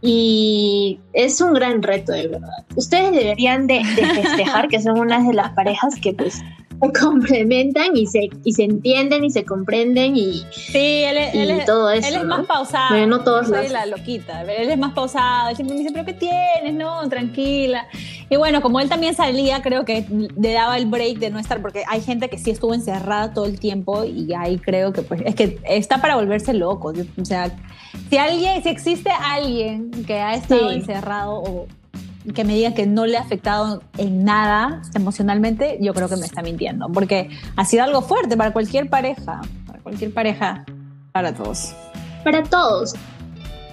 y 0.00 1.00
es 1.12 1.40
un 1.40 1.54
gran 1.54 1.82
reto 1.82 2.12
de 2.12 2.28
verdad. 2.28 2.64
Ustedes 2.76 3.12
deberían 3.12 3.66
de, 3.66 3.84
festejar 3.84 4.68
que 4.68 4.80
son 4.80 4.98
unas 4.98 5.26
de 5.26 5.34
las 5.34 5.50
parejas 5.52 5.96
que 6.00 6.12
pues 6.12 6.40
se 6.80 6.92
complementan 7.00 7.96
y 7.96 8.06
se, 8.06 8.28
y 8.44 8.52
se 8.52 8.64
entienden 8.64 9.24
y 9.24 9.30
se 9.30 9.44
comprenden 9.44 10.16
y, 10.16 10.44
sí, 10.50 11.04
él, 11.04 11.16
es, 11.16 11.64
todo 11.64 11.90
eso. 11.90 12.08
Él 12.08 12.14
es 12.16 12.24
más 12.24 12.46
pausado. 12.46 13.06
no 13.06 13.20
todos 13.24 13.48
soy 13.48 13.68
la 13.68 13.86
loquita. 13.86 14.42
Él 14.42 14.70
es 14.70 14.78
más 14.78 14.92
pausado. 14.92 15.50
Él 15.50 15.56
siempre 15.56 15.76
me 15.76 15.82
dice, 15.82 15.92
¿pero 15.92 16.04
qué 16.04 16.12
tienes? 16.12 16.74
No, 16.74 17.08
tranquila. 17.08 17.86
Y 18.30 18.36
bueno, 18.36 18.60
como 18.60 18.80
él 18.80 18.88
también 18.88 19.14
salía, 19.14 19.62
creo 19.62 19.84
que 19.84 20.06
le 20.10 20.52
daba 20.52 20.76
el 20.76 20.86
break 20.86 21.18
de 21.18 21.30
no 21.30 21.38
estar, 21.38 21.62
porque 21.62 21.84
hay 21.88 22.00
gente 22.00 22.28
que 22.28 22.38
sí 22.38 22.50
estuvo 22.50 22.74
encerrada 22.74 23.32
todo 23.32 23.46
el 23.46 23.58
tiempo 23.58 24.04
y 24.04 24.32
ahí 24.34 24.58
creo 24.58 24.92
que 24.92 25.02
pues 25.02 25.22
es 25.24 25.34
que 25.34 25.58
está 25.64 26.00
para 26.00 26.16
volverse 26.16 26.52
loco. 26.52 26.92
O 27.20 27.24
sea, 27.24 27.50
si 28.10 28.18
alguien, 28.18 28.62
si 28.62 28.68
existe 28.68 29.10
alguien 29.10 29.90
que 30.06 30.20
ha 30.20 30.34
estado 30.34 30.70
encerrado 30.70 31.42
o 31.42 31.66
que 32.34 32.44
me 32.44 32.54
diga 32.54 32.74
que 32.74 32.86
no 32.86 33.06
le 33.06 33.16
ha 33.16 33.20
afectado 33.20 33.82
en 33.96 34.24
nada 34.24 34.82
emocionalmente, 34.94 35.78
yo 35.80 35.94
creo 35.94 36.08
que 36.08 36.16
me 36.16 36.26
está 36.26 36.42
mintiendo, 36.42 36.88
porque 36.88 37.30
ha 37.56 37.64
sido 37.64 37.84
algo 37.84 38.02
fuerte 38.02 38.36
para 38.36 38.52
cualquier 38.52 38.88
pareja, 38.88 39.40
para 39.66 39.78
cualquier 39.80 40.12
pareja, 40.12 40.64
para 41.12 41.34
todos. 41.34 41.74
Para 42.24 42.42
todos. 42.42 42.94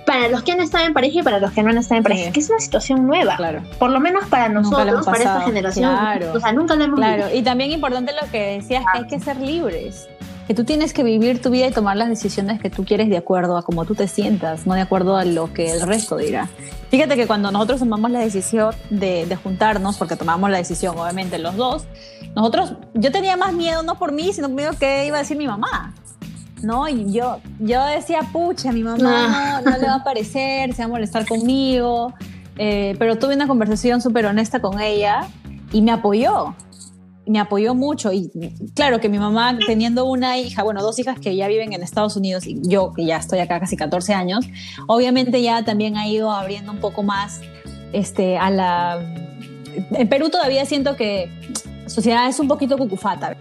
Para 0.06 0.28
los 0.30 0.44
que 0.44 0.52
han 0.52 0.62
estado 0.62 0.86
en 0.86 0.94
pareja 0.94 1.20
y 1.20 1.24
para 1.24 1.39
los 1.39 1.52
que 1.52 1.63
no 1.63 1.72
han 1.72 1.78
estado 1.80 1.98
en 1.98 2.04
pareja, 2.04 2.32
que 2.32 2.39
es 2.39 2.50
una 2.50 2.60
situación 2.60 3.08
nueva. 3.08 3.38
Claro. 3.38 3.63
Por 3.80 3.89
lo 3.89 4.00
menos 4.00 4.26
para 4.26 4.50
nosotros, 4.50 5.06
para 5.06 5.18
esta 5.18 5.41
generación. 5.41 5.91
Claro. 5.91 6.34
O 6.34 6.39
sea, 6.39 6.54
nunca 6.54 6.76
la 6.76 6.86
hemos 6.86 7.00
Claro, 7.00 7.26
y 7.34 7.41
también 7.41 7.72
importante 7.72 8.13
lo 8.13 8.30
que 8.32 8.58
decías, 8.58 8.84
que 8.94 9.00
hay 9.00 9.08
que 9.08 9.20
ser 9.20 9.38
libres 9.38 10.08
que 10.47 10.53
tú 10.53 10.63
tienes 10.63 10.93
que 10.93 11.03
vivir 11.03 11.41
tu 11.41 11.49
vida 11.49 11.67
y 11.67 11.71
tomar 11.71 11.97
las 11.97 12.08
decisiones 12.10 12.62
que 12.62 12.69
tú 12.69 12.86
quieres 12.86 13.10
de 13.10 13.17
acuerdo 13.17 13.58
a 13.58 13.63
cómo 13.63 13.86
tú 13.86 13.95
te 13.95 14.08
sientas, 14.08 14.67
no 14.67 14.75
de 14.75 14.81
acuerdo 14.81 15.17
a 15.17 15.25
lo 15.25 15.51
que 15.53 15.71
el 15.71 15.81
resto 15.81 16.17
dirá. 16.17 16.49
Fíjate 16.89 17.15
que 17.15 17.25
cuando 17.25 17.51
nosotros 17.51 17.79
tomamos 17.79 18.12
la 18.12 18.19
decisión 18.19 18.73
de, 18.89 19.38
juntarnos, 19.41 19.97
porque 19.97 20.15
tomamos 20.15 20.49
la 20.49 20.58
decisión 20.58 20.97
obviamente 20.97 21.39
los 21.39 21.55
dos, 21.55 21.86
nosotros, 22.36 22.73
yo 22.93 23.12
tenía 23.12 23.38
más 23.38 23.53
miedo 23.53 23.81
no 23.81 23.97
por 23.97 24.12
mí, 24.12 24.34
sino 24.34 24.49
miedo 24.49 24.71
que 24.77 25.08
iba 25.08 25.17
a 25.17 25.21
decir 25.21 25.38
mi 25.38 25.47
mamá. 25.47 25.93
¿no? 26.62 26.88
Y 26.88 27.12
yo, 27.12 27.39
yo 27.60 27.86
decía, 27.86 28.21
pucha, 28.31 28.71
mi 28.71 28.84
mamá 28.84 29.62
no, 29.63 29.77
le 29.77 29.86
va 29.86 29.95
a 29.95 30.03
parecer, 30.03 30.73
se 30.73 30.81
va 30.81 30.86
a 30.86 30.88
molestar 30.88 31.27
conmigo, 31.27 32.13
eh, 32.58 32.95
pero 32.97 33.17
tuve 33.17 33.36
una 33.36 33.47
conversación 33.47 34.01
súper 34.01 34.25
honesta 34.25 34.60
con 34.60 34.79
ella 34.79 35.27
y 35.71 35.81
me 35.81 35.91
apoyó 35.91 36.55
me 37.27 37.39
apoyó 37.39 37.75
mucho 37.75 38.11
y 38.11 38.31
claro 38.73 38.99
que 38.99 39.09
mi 39.09 39.19
mamá 39.19 39.57
teniendo 39.65 40.05
una 40.05 40.38
hija, 40.38 40.63
bueno, 40.63 40.81
dos 40.81 40.99
hijas 40.99 41.19
que 41.19 41.35
ya 41.35 41.47
viven 41.47 41.73
en 41.73 41.81
Estados 41.81 42.15
Unidos 42.15 42.45
y 42.45 42.59
yo 42.63 42.93
que 42.93 43.05
ya 43.05 43.17
estoy 43.17 43.39
acá 43.39 43.59
casi 43.59 43.75
14 43.77 44.13
años, 44.13 44.45
obviamente 44.88 45.41
ya 45.41 45.63
también 45.63 45.97
ha 45.97 46.07
ido 46.07 46.31
abriendo 46.31 46.71
un 46.71 46.79
poco 46.79 47.03
más 47.03 47.41
este, 47.93 48.38
a 48.38 48.49
la... 48.49 48.99
En 49.91 50.07
Perú 50.07 50.29
todavía 50.29 50.65
siento 50.65 50.95
que 50.95 51.29
la 51.83 51.89
sociedad 51.89 52.27
es 52.27 52.39
un 52.39 52.47
poquito 52.47 52.77
cucufata, 52.77 53.35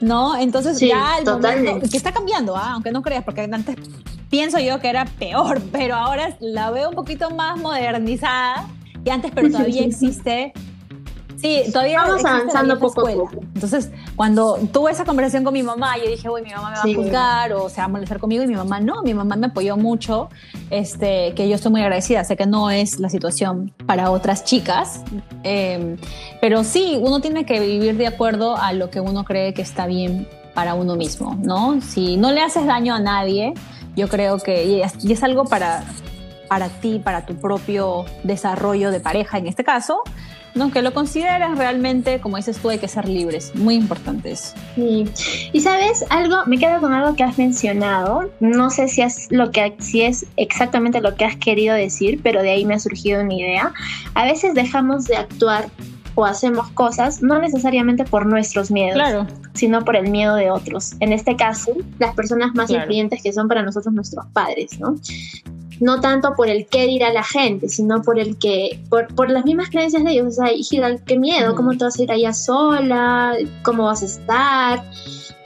¿no? 0.00 0.36
Entonces 0.36 0.78
ya 0.80 1.18
el 1.18 1.24
momento, 1.24 1.88
que 1.88 1.96
está 1.96 2.12
cambiando, 2.12 2.56
¿ah? 2.56 2.72
aunque 2.72 2.92
no 2.92 3.02
creas, 3.02 3.24
porque 3.24 3.42
antes 3.42 3.76
pienso 4.28 4.58
yo 4.58 4.80
que 4.80 4.88
era 4.88 5.04
peor, 5.04 5.60
pero 5.72 5.96
ahora 5.96 6.36
la 6.40 6.70
veo 6.70 6.90
un 6.90 6.94
poquito 6.94 7.30
más 7.30 7.58
modernizada 7.58 8.68
y 9.04 9.10
antes, 9.10 9.32
pero 9.34 9.48
todavía 9.50 9.82
existe 9.82 10.52
Sí, 11.40 11.62
todavía 11.72 12.02
vamos 12.02 12.24
avanzando 12.24 12.78
poco 12.78 13.08
a 13.08 13.12
poco. 13.12 13.30
Entonces, 13.54 13.90
cuando 14.14 14.58
tuve 14.72 14.90
esa 14.90 15.06
conversación 15.06 15.42
con 15.42 15.54
mi 15.54 15.62
mamá, 15.62 15.96
yo 15.96 16.10
dije, 16.10 16.28
uy, 16.28 16.42
mi 16.42 16.50
mamá 16.50 16.70
me 16.70 16.76
va 16.76 16.82
a 16.82 17.02
juzgar 17.02 17.52
o 17.54 17.68
se 17.70 17.80
va 17.80 17.84
a 17.84 17.88
molestar 17.88 18.18
conmigo 18.18 18.42
y 18.42 18.46
mi 18.46 18.56
mamá 18.56 18.80
no, 18.80 19.02
mi 19.02 19.14
mamá 19.14 19.36
me 19.36 19.46
apoyó 19.46 19.78
mucho, 19.78 20.28
este, 20.68 21.32
que 21.34 21.48
yo 21.48 21.54
estoy 21.54 21.72
muy 21.72 21.80
agradecida, 21.80 22.24
sé 22.24 22.36
que 22.36 22.46
no 22.46 22.70
es 22.70 23.00
la 23.00 23.08
situación 23.08 23.72
para 23.86 24.10
otras 24.10 24.44
chicas, 24.44 25.02
em, 25.42 25.96
pero 26.42 26.62
sí, 26.62 26.98
uno 27.00 27.20
tiene 27.20 27.46
que 27.46 27.58
vivir 27.58 27.96
de 27.96 28.06
acuerdo 28.06 28.56
a 28.56 28.74
lo 28.74 28.90
que 28.90 29.00
uno 29.00 29.24
cree 29.24 29.54
que 29.54 29.62
está 29.62 29.86
bien 29.86 30.28
para 30.54 30.74
uno 30.74 30.96
mismo, 30.96 31.38
¿no? 31.40 31.80
Si 31.80 32.18
no 32.18 32.32
le 32.32 32.42
haces 32.42 32.66
daño 32.66 32.94
a 32.94 33.00
nadie, 33.00 33.54
yo 33.96 34.08
creo 34.08 34.38
que, 34.38 34.64
y 34.64 34.82
es, 34.82 35.02
y 35.02 35.12
es 35.12 35.22
algo 35.22 35.44
para, 35.44 35.84
para 36.48 36.68
ti, 36.68 37.00
para 37.02 37.24
tu 37.24 37.36
propio 37.36 38.04
desarrollo 38.24 38.90
de 38.90 39.00
pareja 39.00 39.38
en 39.38 39.46
este 39.46 39.64
caso, 39.64 40.02
¿no? 40.60 40.70
que 40.70 40.82
lo 40.82 40.92
consideres 40.92 41.56
realmente, 41.56 42.20
como 42.20 42.36
dices 42.36 42.58
tú, 42.58 42.68
hay 42.68 42.78
que 42.78 42.86
ser 42.86 43.08
libres. 43.08 43.52
Muy 43.54 43.74
importante 43.74 44.32
eso. 44.32 44.54
Sí. 44.74 45.08
Y 45.52 45.60
sabes, 45.60 46.04
algo, 46.10 46.36
me 46.46 46.58
quedo 46.58 46.80
con 46.80 46.92
algo 46.92 47.16
que 47.16 47.24
has 47.24 47.38
mencionado. 47.38 48.30
No 48.40 48.68
sé 48.68 48.86
si 48.88 49.00
es, 49.00 49.26
lo 49.30 49.50
que, 49.50 49.74
si 49.78 50.02
es 50.02 50.26
exactamente 50.36 51.00
lo 51.00 51.14
que 51.14 51.24
has 51.24 51.36
querido 51.36 51.74
decir, 51.74 52.20
pero 52.22 52.42
de 52.42 52.50
ahí 52.50 52.66
me 52.66 52.74
ha 52.74 52.78
surgido 52.78 53.22
una 53.22 53.34
idea. 53.34 53.72
A 54.14 54.24
veces 54.24 54.52
dejamos 54.54 55.06
de 55.06 55.16
actuar 55.16 55.70
o 56.14 56.26
hacemos 56.26 56.68
cosas 56.72 57.22
no 57.22 57.38
necesariamente 57.38 58.04
por 58.04 58.26
nuestros 58.26 58.70
miedos, 58.70 58.94
claro. 58.94 59.26
sino 59.54 59.82
por 59.84 59.96
el 59.96 60.10
miedo 60.10 60.34
de 60.36 60.50
otros. 60.50 60.94
En 61.00 61.14
este 61.14 61.36
caso, 61.36 61.72
las 61.98 62.14
personas 62.14 62.54
más 62.54 62.70
influyentes 62.70 63.22
que 63.22 63.32
son 63.32 63.48
para 63.48 63.62
nosotros 63.62 63.94
nuestros 63.94 64.26
padres, 64.34 64.78
¿no? 64.78 64.96
No 65.80 66.00
tanto 66.00 66.34
por 66.34 66.48
el 66.48 66.66
qué 66.66 66.86
dirá 66.86 67.12
la 67.12 67.24
gente, 67.24 67.68
sino 67.68 68.02
por 68.02 68.18
el 68.18 68.38
que, 68.38 68.80
por, 68.88 69.30
las 69.30 69.44
mismas 69.44 69.70
creencias 69.70 70.04
de 70.04 70.12
ellos. 70.12 70.26
O 70.26 70.30
sea, 70.30 70.52
hijita, 70.52 70.96
qué 71.04 71.18
miedo, 71.18 71.56
¿cómo 71.56 71.76
te 71.76 71.84
vas 71.84 71.98
a 71.98 72.02
ir 72.02 72.12
allá 72.12 72.32
sola? 72.32 73.34
¿Cómo 73.62 73.84
vas 73.84 74.02
a 74.02 74.06
estar? 74.06 74.84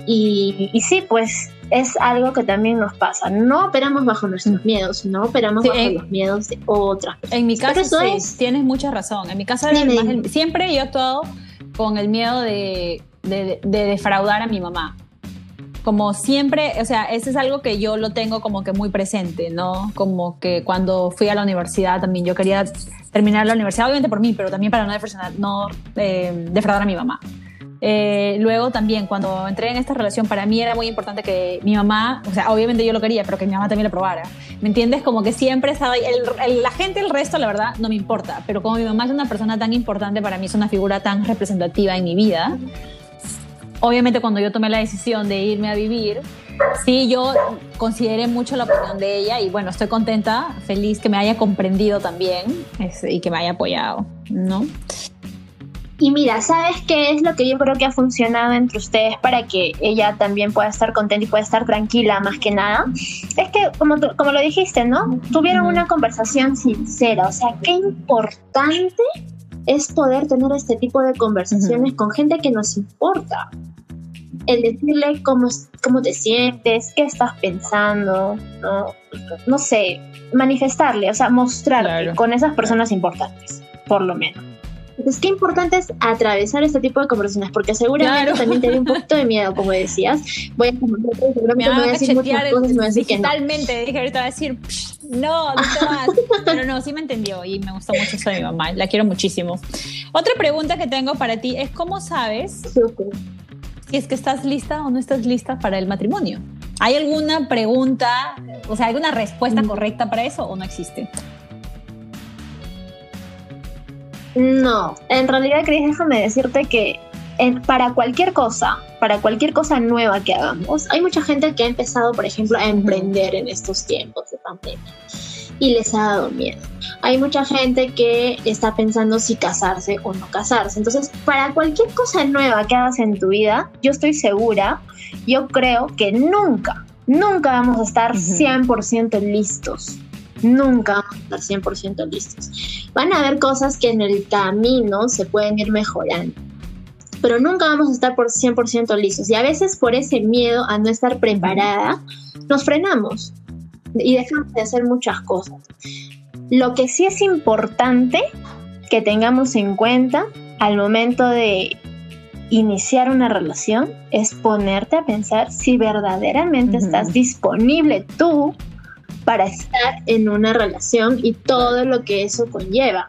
Y, 0.07 0.71
y 0.73 0.81
sí, 0.81 1.03
pues 1.09 1.51
es 1.71 1.97
algo 2.01 2.33
que 2.33 2.43
también 2.43 2.79
nos 2.79 2.95
pasa. 2.95 3.31
No 3.31 3.67
operamos 3.67 4.05
bajo 4.05 4.27
nuestros 4.27 4.65
miedos, 4.65 5.07
no 5.07 5.23
operamos 5.23 5.65
bajo 5.65 5.91
los 5.91 6.11
miedos 6.11 6.49
de 6.49 6.59
otras 6.67 7.17
personas. 7.19 7.41
En 7.41 7.47
mi 7.47 7.57
caso, 7.57 7.85
sí, 7.85 8.37
tienes 8.37 8.65
mucha 8.65 8.91
razón. 8.91 9.31
En 9.31 9.39
mi 9.39 9.47
caso, 9.47 9.69
siempre 10.29 10.69
yo 10.75 10.81
he 10.81 10.81
actuado 10.81 11.23
con 11.77 11.97
el 11.97 12.09
miedo 12.09 12.41
de, 12.41 13.03
de 13.23 13.59
defraudar 13.63 14.43
a 14.43 14.47
mi 14.47 14.61
mamá 14.61 14.97
como 15.85 16.15
siempre, 16.15 16.73
o 16.81 16.85
sea, 16.87 17.05
eso 17.05 17.29
es 17.29 17.37
algo 17.37 17.61
que 17.61 17.79
yo 17.79 17.99
lo 17.99 18.11
tengo 18.11 18.41
como 18.41 18.65
que 18.65 18.73
muy 18.73 18.89
presente, 18.89 19.51
¿no? 19.51 19.93
Como 19.95 20.41
que 20.41 20.65
cuando 20.65 21.11
fui 21.11 21.29
a 21.29 21.35
la 21.35 21.43
universidad 21.43 22.01
también 22.01 22.25
yo 22.25 22.35
quería 22.35 22.65
terminar 23.13 23.47
la 23.47 23.53
universidad, 23.53 23.87
obviamente 23.87 24.09
por 24.09 24.19
mí, 24.19 24.33
pero 24.33 24.51
también 24.51 24.73
para 24.73 24.87
no, 24.87 24.99
no 25.39 25.69
eh, 25.97 26.49
defraudar 26.51 26.83
a 26.83 26.87
mi 26.87 26.97
mamá. 26.97 27.21
Eh, 27.87 28.39
luego 28.41 28.71
también, 28.71 29.07
cuando 29.07 29.47
entré 29.47 29.71
en 29.71 29.77
esta 29.77 29.93
relación, 29.93 30.27
para 30.27 30.47
mí 30.47 30.59
era 30.59 30.75
muy 30.75 30.87
importante 30.87 31.23
que 31.23 31.61
mi 31.65 31.77
mamá, 31.77 32.23
o 32.27 32.33
sea, 32.33 32.51
obviamente 32.51 32.83
yo 32.87 32.95
lo 32.95 33.01
quería, 33.03 33.25
pero 33.25 33.37
que 33.37 33.47
mi 33.47 33.53
mamá 33.53 33.69
también 33.69 33.85
lo 33.85 33.91
probara. 33.91 34.23
¿Me 34.63 34.69
entiendes? 34.69 35.03
Como 35.03 35.23
que 35.23 35.35
siempre 35.35 35.71
estaba 35.71 35.93
ahí. 35.93 36.01
la 36.63 36.71
gente, 36.71 37.01
el 37.01 37.11
resto, 37.11 37.37
la 37.37 37.47
verdad, 37.47 37.75
no 37.79 37.91
me 37.91 37.95
importa. 37.95 38.43
Pero 38.47 38.63
como 38.63 38.77
mi 38.77 38.85
mamá 38.85 39.05
es 39.05 39.11
una 39.11 39.27
persona 39.27 39.59
tan 39.59 39.75
importante 39.75 40.23
para 40.23 40.39
mí, 40.39 40.47
es 40.47 40.55
una 40.55 40.71
figura 40.71 41.01
tan 41.01 41.27
representativa 41.27 41.95
en 41.95 42.05
mi 42.05 42.15
vida, 42.15 42.57
obviamente 43.85 44.21
cuando 44.21 44.41
yo 44.41 44.51
tomé 44.51 44.71
la 44.71 44.79
decisión 44.79 45.29
de 45.29 45.45
irme 45.45 45.69
a 45.71 45.75
vivir, 45.75 46.21
sí, 46.87 47.07
yo 47.07 47.35
consideré 47.77 48.27
mucho 48.29 48.57
la 48.57 48.65
opinión 48.65 48.99
de 48.99 49.19
ella 49.19 49.41
y 49.41 49.51
bueno, 49.51 49.69
estoy 49.69 49.89
contenta, 49.89 50.57
feliz 50.67 51.01
que 51.01 51.11
me 51.11 51.19
haya 51.19 51.37
comprendido 51.37 52.01
también 52.01 52.65
y 53.03 53.21
que 53.21 53.31
me 53.31 53.39
haya 53.39 53.51
apoyado, 53.51 54.07
¿no? 54.31 54.67
Y 55.99 56.11
mira, 56.11 56.41
¿sabes 56.41 56.81
qué 56.89 57.13
es 57.13 57.23
lo 57.23 57.37
que 57.37 57.49
yo 57.49 57.59
creo 57.59 57.75
que 57.77 57.85
ha 57.85 57.93
funcionado 57.93 58.53
entre 58.55 58.79
ustedes 58.79 59.17
para 59.19 59.47
que 59.47 59.73
ella 59.81 60.17
también 60.19 60.53
pueda 60.53 60.69
estar 60.69 60.93
contenta 60.93 61.25
y 61.25 61.29
pueda 61.29 61.45
estar 61.45 61.67
tranquila 61.67 62.21
más 62.21 62.39
que 62.39 62.51
nada? 62.51 62.87
Es 62.95 63.49
que, 63.51 63.71
como, 63.79 63.97
como 64.17 64.33
lo 64.33 64.41
dijiste, 64.41 64.85
¿no? 64.87 65.21
Tuvieron 65.31 65.67
una 65.67 65.87
conversación 65.87 66.57
sincera, 66.57 67.29
o 67.29 67.33
sea, 67.33 67.55
qué 67.63 67.73
importante 67.73 69.03
es 69.67 69.93
poder 69.93 70.27
tener 70.27 70.51
este 70.55 70.77
tipo 70.77 71.01
de 71.01 71.15
conversaciones 71.15 71.95
con 71.95 72.11
gente 72.11 72.39
que 72.39 72.51
nos 72.51 72.77
importa. 72.77 73.51
El 74.47 74.63
decirle 74.63 75.23
cómo, 75.23 75.49
cómo 75.83 76.03
te 76.03 76.13
sientes, 76.13 76.93
qué 76.95 77.05
estás 77.05 77.33
pensando, 77.41 78.37
no, 78.61 78.95
no 79.47 79.59
sé, 79.59 80.01
manifestarle, 80.35 81.11
o 81.11 81.15
sea, 81.15 81.31
mostrarle 81.31 82.15
con 82.15 82.33
esas 82.33 82.55
personas 82.55 82.93
importantes, 82.93 83.63
por 83.87 84.03
lo 84.03 84.15
menos. 84.15 84.45
Entonces, 84.97 85.21
qué 85.21 85.29
importante 85.29 85.77
es 85.77 85.93
atravesar 85.99 86.63
este 86.63 86.81
tipo 86.81 87.01
de 87.01 87.09
conversaciones, 87.09 87.51
porque 87.51 87.75
seguramente 87.75 88.33
también 88.33 88.61
te 88.61 88.71
dio 88.71 88.79
un 88.79 88.85
poquito 88.85 89.17
de 89.17 89.25
miedo, 89.25 89.55
como 89.55 89.73
decías. 89.73 90.23
Voy 90.57 90.69
a 90.69 90.73
seguramente 90.73 91.71
me, 91.71 91.75
voy 91.75 91.89
a 91.89 91.93
decir 91.93 92.15
muchas 92.15 92.53
cosas 92.53 92.69
me 92.69 92.75
voy 92.75 92.85
a 92.85 92.87
decir 92.87 93.07
que 93.07 93.17
no. 93.19 93.23
Totalmente, 93.23 93.85
dije 93.87 93.99
ahorita 93.99 94.21
va 94.21 94.27
a 94.27 94.31
decir, 94.31 94.53
no, 94.55 94.59
no 95.11 95.55
vas. 95.55 96.09
Pero 96.45 96.65
no, 96.65 96.81
sí 96.81 96.93
me 96.93 97.01
entendió 97.01 97.45
y 97.45 97.59
me 97.61 97.73
gustó 97.73 97.93
mucho 97.93 98.17
eso 98.17 98.31
de 98.31 98.37
mi 98.37 98.43
mamá, 98.43 98.73
la 98.73 98.87
quiero 98.87 99.05
muchísimo. 99.05 99.59
Otra 100.13 100.35
pregunta 100.37 100.77
que 100.77 100.87
tengo 100.87 101.15
para 101.15 101.41
ti 101.41 101.57
es, 101.57 101.71
¿cómo 101.71 102.01
sabes 102.01 102.63
si 103.91 103.97
es 103.97 104.07
que 104.07 104.15
estás 104.15 104.45
lista 104.45 104.85
o 104.85 104.91
no 104.91 104.99
estás 104.99 105.27
lista 105.27 105.59
para 105.59 105.79
el 105.79 105.87
matrimonio? 105.87 106.41
¿Hay 106.81 106.97
alguna 106.97 107.49
pregunta, 107.49 108.35
o 108.69 108.77
sea, 108.77 108.87
alguna 108.87 109.11
respuesta 109.11 109.63
mm. 109.63 109.67
correcta 109.67 110.11
para 110.11 110.25
eso 110.25 110.45
o 110.45 110.57
no 110.57 110.65
existe? 110.65 111.09
No, 114.35 114.97
en 115.09 115.29
realidad, 115.29 115.63
Cris, 115.65 115.87
déjame 115.87 116.23
decirte 116.23 116.65
que 116.65 116.99
para 117.67 117.93
cualquier 117.95 118.33
cosa, 118.33 118.79
para 119.01 119.21
cualquier 119.21 119.53
cosa 119.53 119.81
nueva 119.81 120.21
que 120.21 120.35
hagamos, 120.35 120.91
hay 120.91 121.01
mucha 121.01 121.23
gente 121.23 121.55
que 121.55 121.65
ha 121.65 121.67
empezado, 121.67 122.13
por 122.13 122.25
ejemplo, 122.25 122.59
a 122.59 122.67
emprender 122.67 123.35
en 123.35 123.49
estos 123.49 123.85
tiempos 123.85 124.31
de 124.31 124.39
pandemia 124.39 124.95
y 125.59 125.75
les 125.75 125.95
ha 125.95 126.03
dado 126.03 126.31
miedo. 126.31 126.61
Hay 127.03 127.19
mucha 127.19 127.45
gente 127.45 127.93
que 127.95 128.39
está 128.45 128.75
pensando 128.75 129.19
si 129.19 129.37
casarse 129.37 129.99
o 130.03 130.13
no 130.13 130.27
casarse. 130.31 130.79
Entonces, 130.79 131.11
para 131.25 131.53
cualquier 131.55 131.89
cosa 131.95 132.25
nueva 132.25 132.67
que 132.67 132.75
hagas 132.75 132.99
en 132.99 133.19
tu 133.19 133.29
vida, 133.29 133.71
yo 133.83 133.91
estoy 133.91 134.15
segura, 134.15 134.81
yo 135.27 135.47
creo 135.49 135.87
que 135.97 136.13
nunca, 136.13 136.85
nunca 137.07 137.53
vamos 137.53 137.79
a 137.79 137.83
estar 137.85 138.15
100% 138.15 139.21
listos 139.21 139.99
nunca 140.43 140.95
vamos 140.95 141.15
a 141.31 141.37
estar 141.37 141.63
100% 141.63 142.11
listos. 142.11 142.91
Van 142.93 143.13
a 143.13 143.21
haber 143.21 143.39
cosas 143.39 143.79
que 143.79 143.91
en 143.91 144.01
el 144.01 144.27
camino 144.29 145.09
se 145.09 145.27
pueden 145.27 145.59
ir 145.59 145.71
mejorando, 145.71 146.35
pero 147.25 147.41
nunca 147.41 147.65
vamos 147.69 147.89
a 147.89 147.93
estar 147.93 148.15
por 148.15 148.27
100% 148.27 148.95
listos. 149.01 149.31
Y 149.31 149.35
a 149.35 149.41
veces 149.41 149.77
por 149.77 149.95
ese 149.95 150.21
miedo 150.21 150.63
a 150.69 150.77
no 150.77 150.91
estar 150.91 151.21
preparada, 151.21 152.03
nos 152.51 152.65
frenamos 152.67 153.33
y 153.95 154.17
dejamos 154.17 154.53
de 154.53 154.61
hacer 154.61 154.85
muchas 154.85 155.23
cosas. 155.23 155.57
Lo 156.51 156.75
que 156.75 156.87
sí 156.87 157.07
es 157.07 157.23
importante 157.23 158.21
que 158.91 159.01
tengamos 159.01 159.57
en 159.57 159.75
cuenta 159.75 160.27
al 160.61 160.77
momento 160.77 161.27
de 161.27 161.79
iniciar 162.51 163.09
una 163.09 163.31
relación 163.31 163.91
es 164.11 164.35
ponerte 164.35 164.97
a 164.97 165.07
pensar 165.07 165.51
si 165.51 165.79
verdaderamente 165.79 166.77
estás 166.77 167.15
disponible 167.15 168.05
tú 168.19 168.55
para 169.25 169.47
estar 169.47 169.95
en 170.05 170.29
una 170.29 170.53
relación 170.53 171.21
y 171.23 171.33
todo 171.33 171.87
lo 171.87 172.05
que 172.05 172.25
eso 172.25 172.45
conlleva. 172.51 173.07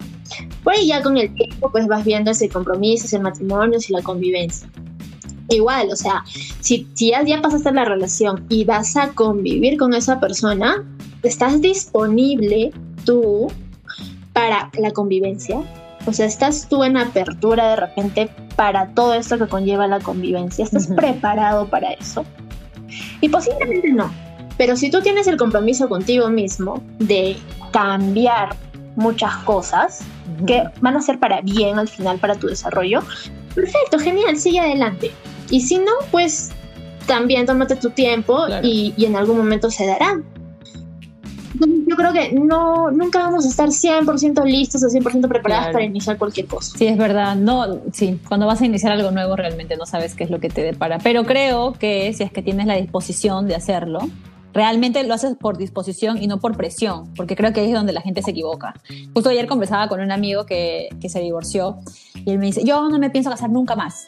Pues 0.64 0.86
ya 0.86 1.02
con 1.02 1.18
el 1.18 1.34
tiempo 1.36 1.72
pues 1.72 1.88
vas 1.88 2.04
viendo 2.04 2.32
ese 2.32 2.50
compromiso, 2.50 3.06
ese 3.06 3.20
matrimonio 3.20 3.80
y 3.88 3.92
la 3.92 4.02
convivencia. 4.02 4.68
Igual, 5.50 5.90
o 5.92 5.96
sea, 5.96 6.24
si, 6.60 6.88
si 6.96 7.12
ya, 7.12 7.24
ya 7.24 7.42
pasaste 7.42 7.72
la 7.72 7.86
relación 7.86 8.46
y 8.50 8.66
vas 8.66 8.98
a 8.98 9.10
convivir 9.10 9.78
con 9.78 9.94
esa 9.94 10.20
persona, 10.20 10.84
¿estás 11.22 11.62
disponible 11.62 12.72
tú 13.06 13.48
para 14.34 14.72
la 14.80 14.92
convivencia? 14.92 15.62
O 16.08 16.14
sea, 16.14 16.26
¿estás 16.26 16.68
tú 16.68 16.84
en 16.84 16.98
apertura 16.98 17.70
de 17.70 17.76
repente 17.76 18.30
para 18.56 18.90
todo 18.90 19.14
esto 19.14 19.38
que 19.38 19.48
conlleva 19.48 19.88
la 19.88 20.00
convivencia? 20.00 20.66
¿Estás 20.66 20.88
preparado 20.88 21.68
para 21.68 21.92
eso? 21.94 22.26
Y 23.22 23.30
posiblemente 23.30 23.92
no. 23.92 24.12
Pero 24.58 24.76
si 24.76 24.90
tú 24.90 25.02
tienes 25.02 25.28
el 25.28 25.38
compromiso 25.38 25.90
contigo 25.90 26.30
mismo 26.30 26.82
de 27.00 27.38
cambiar 27.72 28.56
muchas 28.96 29.36
cosas 29.44 30.02
que 30.46 30.64
van 30.82 30.96
a 30.98 31.02
ser 31.02 31.20
para 31.20 31.42
bien 31.42 31.80
al 31.80 31.88
final 31.88 32.18
para 32.18 32.36
tu 32.36 32.48
desarrollo, 32.48 33.02
perfecto, 33.54 34.00
genial, 34.00 34.38
sigue 34.38 34.60
adelante. 34.60 35.12
Y 35.50 35.62
si 35.62 35.78
no, 35.78 35.92
pues 36.12 36.52
también 37.06 37.46
tómate 37.46 37.76
tu 37.76 37.90
tiempo 37.92 38.46
y, 38.64 38.94
en 38.98 39.16
algún 39.16 39.38
momento 39.38 39.70
se 39.70 39.86
dará. 39.86 40.22
Yo 41.58 41.96
creo 41.96 42.12
que 42.12 42.34
no, 42.34 42.92
nunca 42.92 43.20
vamos 43.20 43.46
a 43.46 43.48
estar 43.48 43.70
100% 43.70 44.44
listos 44.44 44.84
o 44.84 44.88
100% 44.88 45.30
preparados 45.30 45.72
para 45.72 45.86
iniciar 45.86 46.18
cualquier 46.18 46.48
cosa. 46.48 46.78
Sí, 46.78 46.88
es 46.88 46.98
verdad. 46.98 47.36
No, 47.36 47.80
sí, 47.94 48.20
cuando 48.28 48.46
vas 48.46 48.62
a 48.62 48.66
iniciar 48.66 48.92
algo 48.92 49.12
nuevo 49.12 49.38
realmente 49.38 49.78
no 49.78 49.86
sabes 49.86 50.16
qué 50.16 50.26
es 50.26 50.30
lo 50.30 50.42
que 50.42 50.50
te 50.50 50.62
depara. 50.62 50.98
Pero 51.00 51.24
creo 51.24 51.74
que 51.74 52.12
si 52.14 52.24
es 52.24 52.32
que 52.32 52.42
tienes 52.42 52.66
la 52.66 52.76
disposición 52.76 53.48
de 53.48 53.56
hacerlo, 53.56 54.00
realmente 54.56 55.04
lo 55.04 55.14
haces 55.14 55.36
por 55.36 55.58
disposición 55.58 56.22
y 56.22 56.28
no 56.28 56.40
por 56.40 56.56
presión, 56.56 57.14
porque 57.14 57.36
creo 57.36 57.54
que 57.54 57.60
ahí 57.60 57.68
es 57.68 57.74
donde 57.74 57.94
la 57.94 58.02
gente 58.02 58.24
se 58.24 58.32
equivoca. 58.32 58.74
Justo 59.14 59.30
ayer 59.30 59.46
conversaba 59.46 59.90
con 59.90 60.00
un 60.00 60.12
amigo 60.12 60.46
que, 60.46 60.90
que 61.02 61.10
se 61.10 61.20
divorció 61.20 61.78
y 62.16 62.32
él 62.32 62.40
me 62.40 62.48
dice, 62.48 62.64
yo 62.64 62.90
no 62.90 62.98
me 62.98 63.10
pienso 63.10 63.30
casar 63.30 63.50
nunca 63.50 63.76
más. 63.76 64.08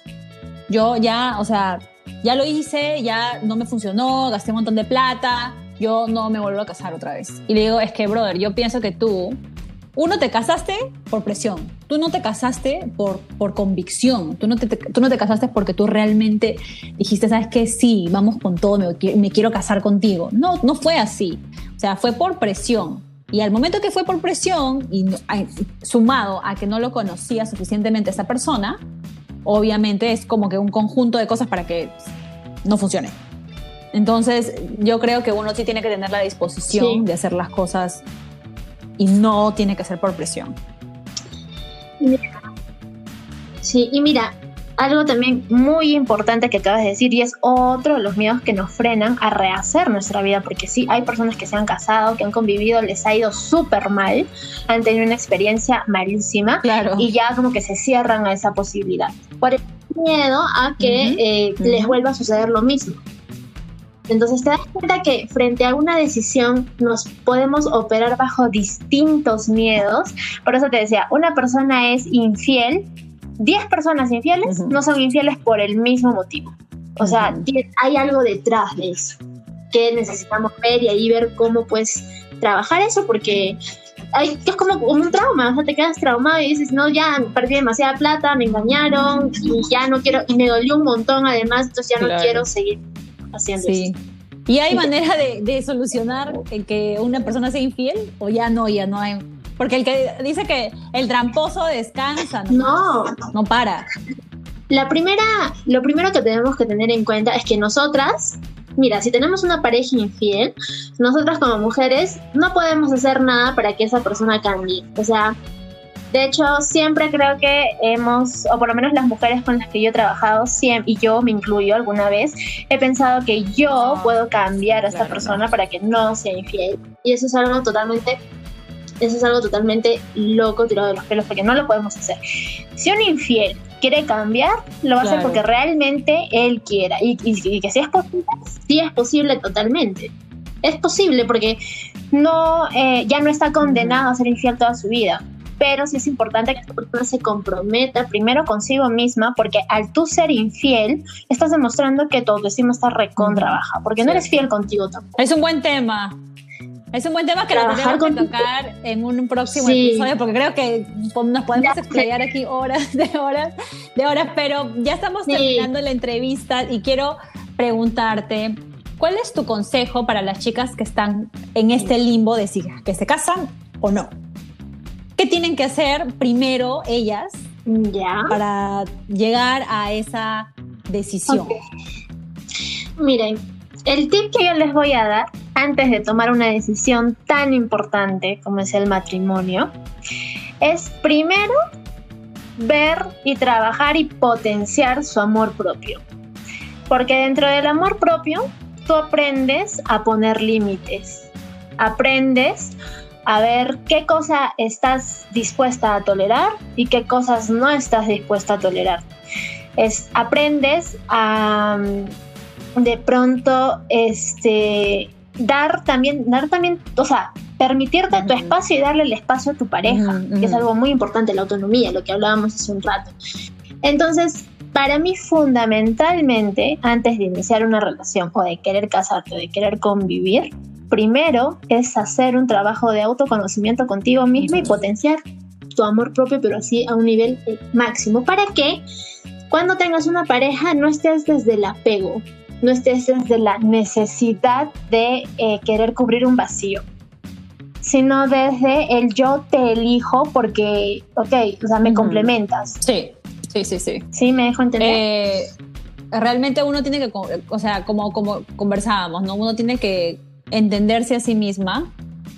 Yo 0.70 0.96
ya, 0.96 1.36
o 1.40 1.46
sea, 1.46 1.80
ya 2.24 2.36
lo 2.36 2.46
hice, 2.46 3.04
ya 3.04 3.42
no 3.44 3.58
me 3.58 3.66
funcionó, 3.66 4.30
gasté 4.30 4.52
un 4.52 4.56
montón 4.56 4.76
de 4.76 4.86
plata, 4.86 5.54
yo 5.80 6.08
no 6.08 6.30
me 6.30 6.40
vuelvo 6.40 6.62
a 6.62 6.66
casar 6.66 6.94
otra 6.94 7.14
vez. 7.14 7.42
Y 7.48 7.54
le 7.54 7.62
digo, 7.62 7.80
es 7.82 7.92
que, 7.92 8.08
brother, 8.08 8.38
yo 8.38 8.56
pienso 8.56 8.80
que 8.80 8.92
tú, 8.92 9.36
uno, 9.98 10.20
te 10.20 10.30
casaste 10.30 10.76
por 11.10 11.24
presión, 11.24 11.72
tú 11.88 11.98
no 11.98 12.10
te 12.10 12.22
casaste 12.22 12.88
por, 12.96 13.18
por 13.40 13.56
convicción, 13.56 14.36
tú 14.36 14.48
no, 14.48 14.56
te, 14.56 14.68
tú 14.68 15.02
no 15.02 15.10
te 15.10 15.18
casaste 15.18 15.48
porque 15.48 15.74
tú 15.74 15.88
realmente 15.88 16.56
dijiste, 17.00 17.28
sabes 17.28 17.48
que 17.48 17.66
sí, 17.66 18.08
vamos 18.12 18.38
con 18.38 18.56
todo, 18.56 18.78
me, 18.78 19.16
me 19.16 19.32
quiero 19.32 19.52
casar 19.52 19.82
contigo. 19.82 20.30
No, 20.32 20.60
no 20.62 20.76
fue 20.76 21.00
así, 21.00 21.40
o 21.76 21.80
sea, 21.80 21.96
fue 21.96 22.14
por 22.14 22.38
presión. 22.38 23.04
Y 23.32 23.42
al 23.42 23.50
momento 23.50 23.82
que 23.82 23.90
fue 23.90 24.06
por 24.06 24.22
presión, 24.22 24.88
y 24.92 25.06
sumado 25.82 26.42
a 26.46 26.54
que 26.54 26.68
no 26.68 26.80
lo 26.80 26.92
conocía 26.92 27.48
suficientemente 27.48 28.12
esa 28.12 28.26
persona, 28.26 28.78
obviamente 29.44 30.12
es 30.12 30.28
como 30.28 30.48
que 30.48 30.60
un 30.60 30.70
conjunto 30.70 31.18
de 31.18 31.26
cosas 31.26 31.48
para 31.48 31.66
que 31.66 31.90
no 32.66 32.78
funcione. 32.78 33.10
Entonces, 33.94 34.54
yo 34.78 35.00
creo 35.00 35.24
que 35.24 35.32
uno 35.32 35.56
sí 35.56 35.64
tiene 35.64 35.82
que 35.82 35.90
tener 35.90 36.12
la 36.12 36.20
disposición 36.20 37.04
de 37.04 37.14
hacer 37.14 37.34
las 37.34 37.50
cosas 37.50 38.04
y 38.98 39.06
no 39.06 39.54
tiene 39.54 39.76
que 39.76 39.84
ser 39.84 40.00
por 40.00 40.14
presión. 40.14 40.56
Sí, 43.62 43.90
y 43.92 44.02
mira, 44.02 44.34
algo 44.78 45.06
también 45.06 45.44
muy 45.50 45.96
importante 45.96 46.50
que 46.50 46.58
acabas 46.58 46.84
de 46.84 46.90
decir 46.90 47.14
y 47.14 47.22
es 47.22 47.34
otro 47.42 47.96
de 47.96 48.00
los 48.02 48.16
miedos 48.16 48.42
que 48.42 48.54
nos 48.54 48.72
frenan 48.72 49.18
a 49.20 49.32
rehacer 49.32 49.90
nuestra 49.90 50.22
vida, 50.22 50.42
porque 50.42 50.68
sí, 50.68 50.86
hay 50.90 51.02
personas 51.02 51.36
que 51.36 51.48
se 51.48 51.56
han 51.56 51.66
casado, 51.66 52.16
que 52.16 52.24
han 52.24 52.32
convivido, 52.32 52.82
les 52.82 53.06
ha 53.06 53.16
ido 53.16 53.34
súper 53.34 53.90
mal, 53.90 54.28
han 54.68 54.84
tenido 54.84 55.04
una 55.04 55.16
experiencia 55.16 55.84
malísima 55.88 56.62
y 56.98 57.12
ya 57.12 57.36
como 57.36 57.52
que 57.52 57.62
se 57.62 57.76
cierran 57.76 58.28
a 58.28 58.34
esa 58.34 58.54
posibilidad. 58.54 59.10
Por 59.40 59.56
el 59.56 59.62
miedo 59.96 60.42
a 60.42 60.76
que 60.78 61.16
eh, 61.18 61.56
les 61.60 61.88
vuelva 61.88 62.12
a 62.12 62.14
suceder 62.14 62.50
lo 62.50 62.62
mismo. 62.62 62.96
Entonces 64.10 64.44
te 64.44 64.50
das 64.50 64.62
cuenta 64.72 65.02
que 65.02 65.28
frente 65.28 65.66
a 65.66 65.76
una 65.76 65.98
decisión 65.98 66.70
nos 66.80 67.06
podemos 67.26 67.66
operar 67.68 68.18
bajo 68.18 68.50
distintos 68.50 69.50
miedos. 69.50 70.14
Por 70.44 70.56
eso 70.56 70.70
te 70.70 70.78
decía, 70.78 71.08
una 71.12 71.34
persona 71.34 71.94
es 71.94 72.06
infiel, 72.12 72.86
10 73.40 73.66
personas 73.68 74.12
infieles 74.12 74.60
no 74.60 74.82
son 74.82 75.00
infieles 75.00 75.38
por 75.38 75.60
el 75.60 75.78
mismo 75.78 76.14
motivo. 76.14 76.56
O 77.00 77.06
sea, 77.06 77.36
hay 77.82 77.96
algo 77.96 78.22
detrás 78.22 78.76
de 78.76 78.92
eso 78.92 79.18
que 79.72 79.94
necesitamos 79.94 80.54
ver 80.62 80.82
y 80.82 80.88
ahí 80.88 81.10
ver 81.10 81.36
cómo 81.36 81.66
puedes 81.68 82.04
trabajar 82.40 82.82
eso 82.82 83.06
porque 83.06 83.58
hay, 84.14 84.40
es 84.46 84.56
como 84.56 84.76
un 84.88 85.12
trauma, 85.12 85.50
o 85.50 85.56
sea, 85.56 85.64
te 85.66 85.76
quedas 85.76 85.98
traumado 85.98 86.40
y 86.42 86.50
dices, 86.50 86.72
no, 86.72 86.88
ya 86.88 87.22
perdí 87.34 87.56
demasiada 87.56 87.98
plata, 87.98 88.36
me 88.36 88.46
engañaron 88.46 89.32
y 89.44 89.62
ya 89.70 89.88
no 89.88 90.02
quiero, 90.02 90.24
y 90.28 90.36
me 90.36 90.48
dolió 90.48 90.78
un 90.78 90.84
montón 90.84 91.28
además, 91.28 91.68
entonces 91.68 91.98
ya 92.00 92.08
no 92.08 92.16
quiero 92.22 92.46
seguir 92.46 92.80
sí. 93.40 93.94
¿Y 94.48 94.60
hay 94.60 94.76
manera 94.76 95.14
de, 95.18 95.62
solucionar 95.62 96.42
que 96.68 96.98
una 97.00 97.20
persona 97.20 97.52
sea 97.52 97.60
infiel 97.60 98.12
o 98.20 98.30
ya 98.30 98.50
no, 98.50 98.70
ya 98.70 98.88
no 98.88 98.98
hay? 98.98 99.20
Porque 99.58 99.76
el 99.76 99.84
que 99.84 100.14
dice 100.24 100.46
que 100.46 100.72
el 100.94 101.08
tramposo 101.08 101.66
descansa, 101.66 102.44
no, 102.50 103.04
no, 103.34 103.44
para. 103.44 103.86
La 104.70 104.88
primera, 104.88 105.24
lo 105.66 105.82
primero 105.82 106.12
que 106.12 106.22
tenemos 106.22 106.56
que 106.56 106.66
tener 106.66 106.92
en 106.92 107.04
cuenta 107.04 107.36
es 107.36 107.44
que 107.44 107.58
nosotras, 107.58 108.38
mira, 108.78 109.02
si 109.02 109.12
tenemos 109.12 109.44
una 109.44 109.62
pareja 109.62 109.98
infiel, 109.98 110.54
nosotras 111.00 111.40
como 111.40 111.58
mujeres 111.58 112.18
no 112.34 112.54
podemos 112.54 112.94
hacer 112.94 113.22
nada 113.22 113.56
para 113.56 113.76
que 113.76 113.84
esa 113.84 114.02
persona 114.02 114.42
cambie. 114.42 114.84
O 114.96 115.04
sea, 115.04 115.36
de 116.14 116.24
hecho, 116.24 116.44
siempre 116.62 117.10
creo 117.12 117.38
que 117.38 117.66
hemos, 117.82 118.46
o 118.52 118.58
por 118.58 118.70
lo 118.70 118.76
menos 118.76 118.94
las 118.94 119.06
mujeres 119.06 119.44
con 119.44 119.60
las 119.60 119.68
que 119.68 119.82
yo 119.82 119.90
he 119.90 119.92
trabajado, 119.92 120.46
y 120.86 120.98
yo 120.98 121.22
me 121.22 121.32
incluyo 121.32 121.76
alguna 121.76 122.10
vez, 122.10 122.34
he 122.70 122.78
pensado 122.78 123.26
que 123.26 123.44
yo 123.44 124.00
puedo 124.04 124.30
cambiar 124.30 124.86
a 124.86 124.88
esta 124.88 125.06
persona 125.08 125.50
para 125.50 125.68
que 125.68 125.80
no 125.80 126.16
sea 126.16 126.38
infiel. 126.38 126.80
Y 127.04 127.12
eso 127.12 127.26
es 127.26 127.36
algo 127.36 127.62
totalmente 127.62 128.18
eso 129.00 129.18
es 129.18 129.24
algo 129.24 129.42
totalmente 129.42 130.00
loco, 130.16 130.66
tirado 130.66 130.88
de 130.88 130.96
los 130.96 131.04
pelos, 131.06 131.26
porque 131.26 131.44
no 131.44 131.54
lo 131.54 131.68
podemos 131.68 131.96
hacer. 131.96 132.18
Si 132.76 132.90
un 132.90 133.00
infiel 133.00 133.56
quiere 133.80 134.06
cambiar, 134.06 134.64
lo 134.82 134.96
va 134.96 135.02
a 135.02 135.06
hacer 135.06 135.22
porque 135.22 135.44
realmente 135.44 136.28
él 136.32 136.62
quiera. 136.62 136.98
Y, 137.00 137.16
que 137.16 137.70
si 137.70 137.80
es 137.80 137.88
posible, 137.90 138.26
sí 138.68 138.80
es 138.80 138.92
posible 138.94 139.38
totalmente. 139.38 140.10
Es 140.64 140.78
posible 140.78 141.26
porque 141.26 141.60
no, 142.12 142.68
eh, 142.74 143.06
ya 143.06 143.20
no 143.20 143.30
está 143.30 143.52
condenado 143.52 144.10
a 144.10 144.16
ser 144.16 144.26
infiel 144.26 144.58
toda 144.58 144.74
su 144.74 144.88
vida 144.88 145.22
pero 145.58 145.88
sí 145.88 145.98
es 145.98 146.08
importante 146.08 146.54
que 146.54 146.62
la 146.68 146.74
persona 146.74 147.04
se 147.04 147.20
comprometa 147.20 148.08
primero 148.08 148.46
consigo 148.46 148.90
misma, 148.90 149.34
porque 149.36 149.60
al 149.70 149.92
tú 149.92 150.06
ser 150.06 150.32
infiel, 150.32 151.04
estás 151.30 151.52
demostrando 151.52 152.08
que 152.08 152.22
tu 152.22 152.32
autoestima 152.32 152.72
está 152.72 152.90
recontra 152.90 153.50
baja, 153.52 153.82
porque 153.84 154.04
no 154.04 154.12
eres 154.12 154.30
fiel 154.30 154.48
contigo 154.48 154.90
tampoco. 154.90 155.22
Es 155.22 155.32
un 155.32 155.42
buen 155.42 155.62
tema. 155.62 156.16
Es 156.94 157.06
un 157.06 157.12
buen 157.12 157.26
tema 157.26 157.46
que 157.48 157.56
lo 157.56 157.76
tenemos 157.76 158.02
que 158.02 158.12
tocar 158.12 158.76
en 158.84 159.04
un 159.04 159.28
próximo 159.28 159.68
episodio, 159.70 160.18
porque 160.18 160.34
creo 160.34 160.54
que 160.54 160.86
nos 160.96 161.44
podemos 161.44 161.78
explayar 161.78 162.22
aquí 162.22 162.46
horas 162.46 162.94
de 162.94 163.18
horas 163.20 163.54
de 163.96 164.06
horas, 164.06 164.30
pero 164.36 164.72
ya 164.78 164.94
estamos 164.94 165.26
terminando 165.26 165.82
la 165.82 165.92
entrevista 165.92 166.64
y 166.64 166.82
quiero 166.82 167.18
preguntarte, 167.58 168.56
¿cuál 168.98 169.16
es 169.22 169.34
tu 169.34 169.46
consejo 169.46 170.06
para 170.06 170.22
las 170.22 170.40
chicas 170.40 170.76
que 170.76 170.84
están 170.84 171.30
en 171.56 171.72
este 171.72 171.98
limbo 171.98 172.36
de 172.38 172.48
si 172.48 172.64
que 172.86 172.94
se 172.94 173.06
casan 173.06 173.50
o 173.82 173.92
no? 173.92 174.10
¿Qué 175.18 175.26
tienen 175.26 175.56
que 175.56 175.64
hacer 175.64 176.14
primero 176.20 176.84
ellas 176.88 177.34
para 178.30 178.84
llegar 179.08 179.64
a 179.68 179.92
esa 179.92 180.54
decisión? 180.90 181.48
Miren, 183.00 183.38
el 183.86 184.10
tip 184.10 184.32
que 184.32 184.46
yo 184.46 184.54
les 184.54 184.74
voy 184.74 184.94
a 184.94 185.08
dar 185.08 185.26
antes 185.56 185.90
de 185.90 186.02
tomar 186.02 186.32
una 186.32 186.46
decisión 186.48 187.18
tan 187.26 187.56
importante 187.56 188.40
como 188.44 188.60
es 188.60 188.76
el 188.76 188.88
matrimonio 188.88 189.72
es 190.60 190.92
primero 191.02 191.54
ver 192.60 193.04
y 193.24 193.36
trabajar 193.36 193.98
y 193.98 194.06
potenciar 194.06 195.04
su 195.04 195.20
amor 195.20 195.54
propio. 195.54 196.00
Porque 196.88 197.16
dentro 197.16 197.48
del 197.48 197.66
amor 197.66 197.98
propio 197.98 198.46
tú 198.86 198.94
aprendes 198.94 199.82
a 199.86 200.04
poner 200.04 200.44
límites, 200.44 201.28
aprendes 201.80 202.78
a 203.28 203.42
ver 203.42 203.80
qué 203.90 204.06
cosa 204.06 204.54
estás 204.58 205.28
dispuesta 205.34 205.96
a 205.96 206.04
tolerar 206.06 206.54
y 206.78 206.88
qué 206.88 207.06
cosas 207.06 207.50
no 207.50 207.70
estás 207.70 208.08
dispuesta 208.08 208.54
a 208.54 208.60
tolerar. 208.60 209.02
Es, 209.76 210.10
aprendes 210.14 210.98
a 211.10 211.78
mm, 211.78 212.84
de 212.84 212.98
pronto 212.98 213.82
este 213.90 215.10
dar 215.38 215.84
también, 215.84 216.30
dar 216.30 216.48
también, 216.48 216.80
o 216.96 217.04
sea, 217.04 217.34
permitirte 217.58 218.24
tu 218.24 218.34
espacio 218.34 218.78
y 218.78 218.80
darle 218.80 219.04
el 219.04 219.12
espacio 219.12 219.52
a 219.52 219.56
tu 219.56 219.68
pareja, 219.68 220.22
que 220.40 220.46
es 220.46 220.54
algo 220.54 220.74
muy 220.74 220.90
importante, 220.90 221.34
la 221.34 221.42
autonomía, 221.42 221.92
lo 221.92 222.06
que 222.06 222.14
hablábamos 222.14 222.56
hace 222.56 222.72
un 222.72 222.82
rato. 222.82 223.12
Entonces, 223.82 224.46
para 224.72 225.00
mí 225.00 225.18
fundamentalmente, 225.18 226.80
antes 226.82 227.18
de 227.18 227.26
iniciar 227.26 227.66
una 227.66 227.82
relación 227.82 228.32
o 228.34 228.42
de 228.44 228.56
querer 228.62 228.88
casarte 228.88 229.36
o 229.36 229.38
de 229.38 229.50
querer 229.50 229.82
convivir, 229.82 230.52
primero 230.90 231.60
es 231.70 231.98
hacer 231.98 232.36
un 232.36 232.48
trabajo 232.48 232.92
de 232.92 233.02
autoconocimiento 233.02 233.88
contigo 233.88 234.26
mismo 234.28 234.58
y 234.58 234.64
potenciar 234.64 235.20
tu 235.76 235.84
amor 235.84 236.14
propio, 236.14 236.42
pero 236.42 236.58
así 236.58 236.86
a 236.88 236.96
un 236.96 237.06
nivel 237.06 237.38
máximo, 237.74 238.24
para 238.24 238.46
que 238.56 238.82
cuando 239.50 239.78
tengas 239.78 240.08
una 240.08 240.26
pareja 240.26 240.74
no 240.74 240.88
estés 240.88 241.26
desde 241.26 241.54
el 241.54 241.66
apego, 241.66 242.22
no 242.62 242.72
estés 242.72 243.06
desde 243.06 243.38
la 243.38 243.60
necesidad 243.60 244.70
de 244.90 245.24
eh, 245.38 245.60
querer 245.64 245.94
cubrir 245.94 246.26
un 246.26 246.36
vacío, 246.36 246.82
sino 247.80 248.28
desde 248.28 248.98
el 248.98 249.14
yo 249.14 249.46
te 249.50 249.74
elijo 249.74 250.24
porque, 250.34 251.04
ok, 251.16 251.64
o 251.64 251.68
sea, 251.68 251.80
me 251.80 251.94
complementas. 251.94 252.76
Sí, 252.80 253.12
sí, 253.54 253.64
sí, 253.64 253.80
sí. 253.80 254.04
Sí, 254.10 254.34
me 254.34 254.46
dejo 254.46 254.64
entender. 254.64 254.96
Eh, 254.96 255.44
realmente 256.12 256.64
uno 256.64 256.82
tiene 256.82 257.00
que, 257.00 257.12
o 257.14 257.60
sea, 257.60 257.86
como, 257.86 258.12
como 258.12 258.42
conversábamos, 258.56 259.24
¿no? 259.24 259.36
Uno 259.36 259.56
tiene 259.56 259.78
que 259.78 260.20
entenderse 260.52 261.16
a 261.16 261.20
sí 261.20 261.36
misma 261.36 261.92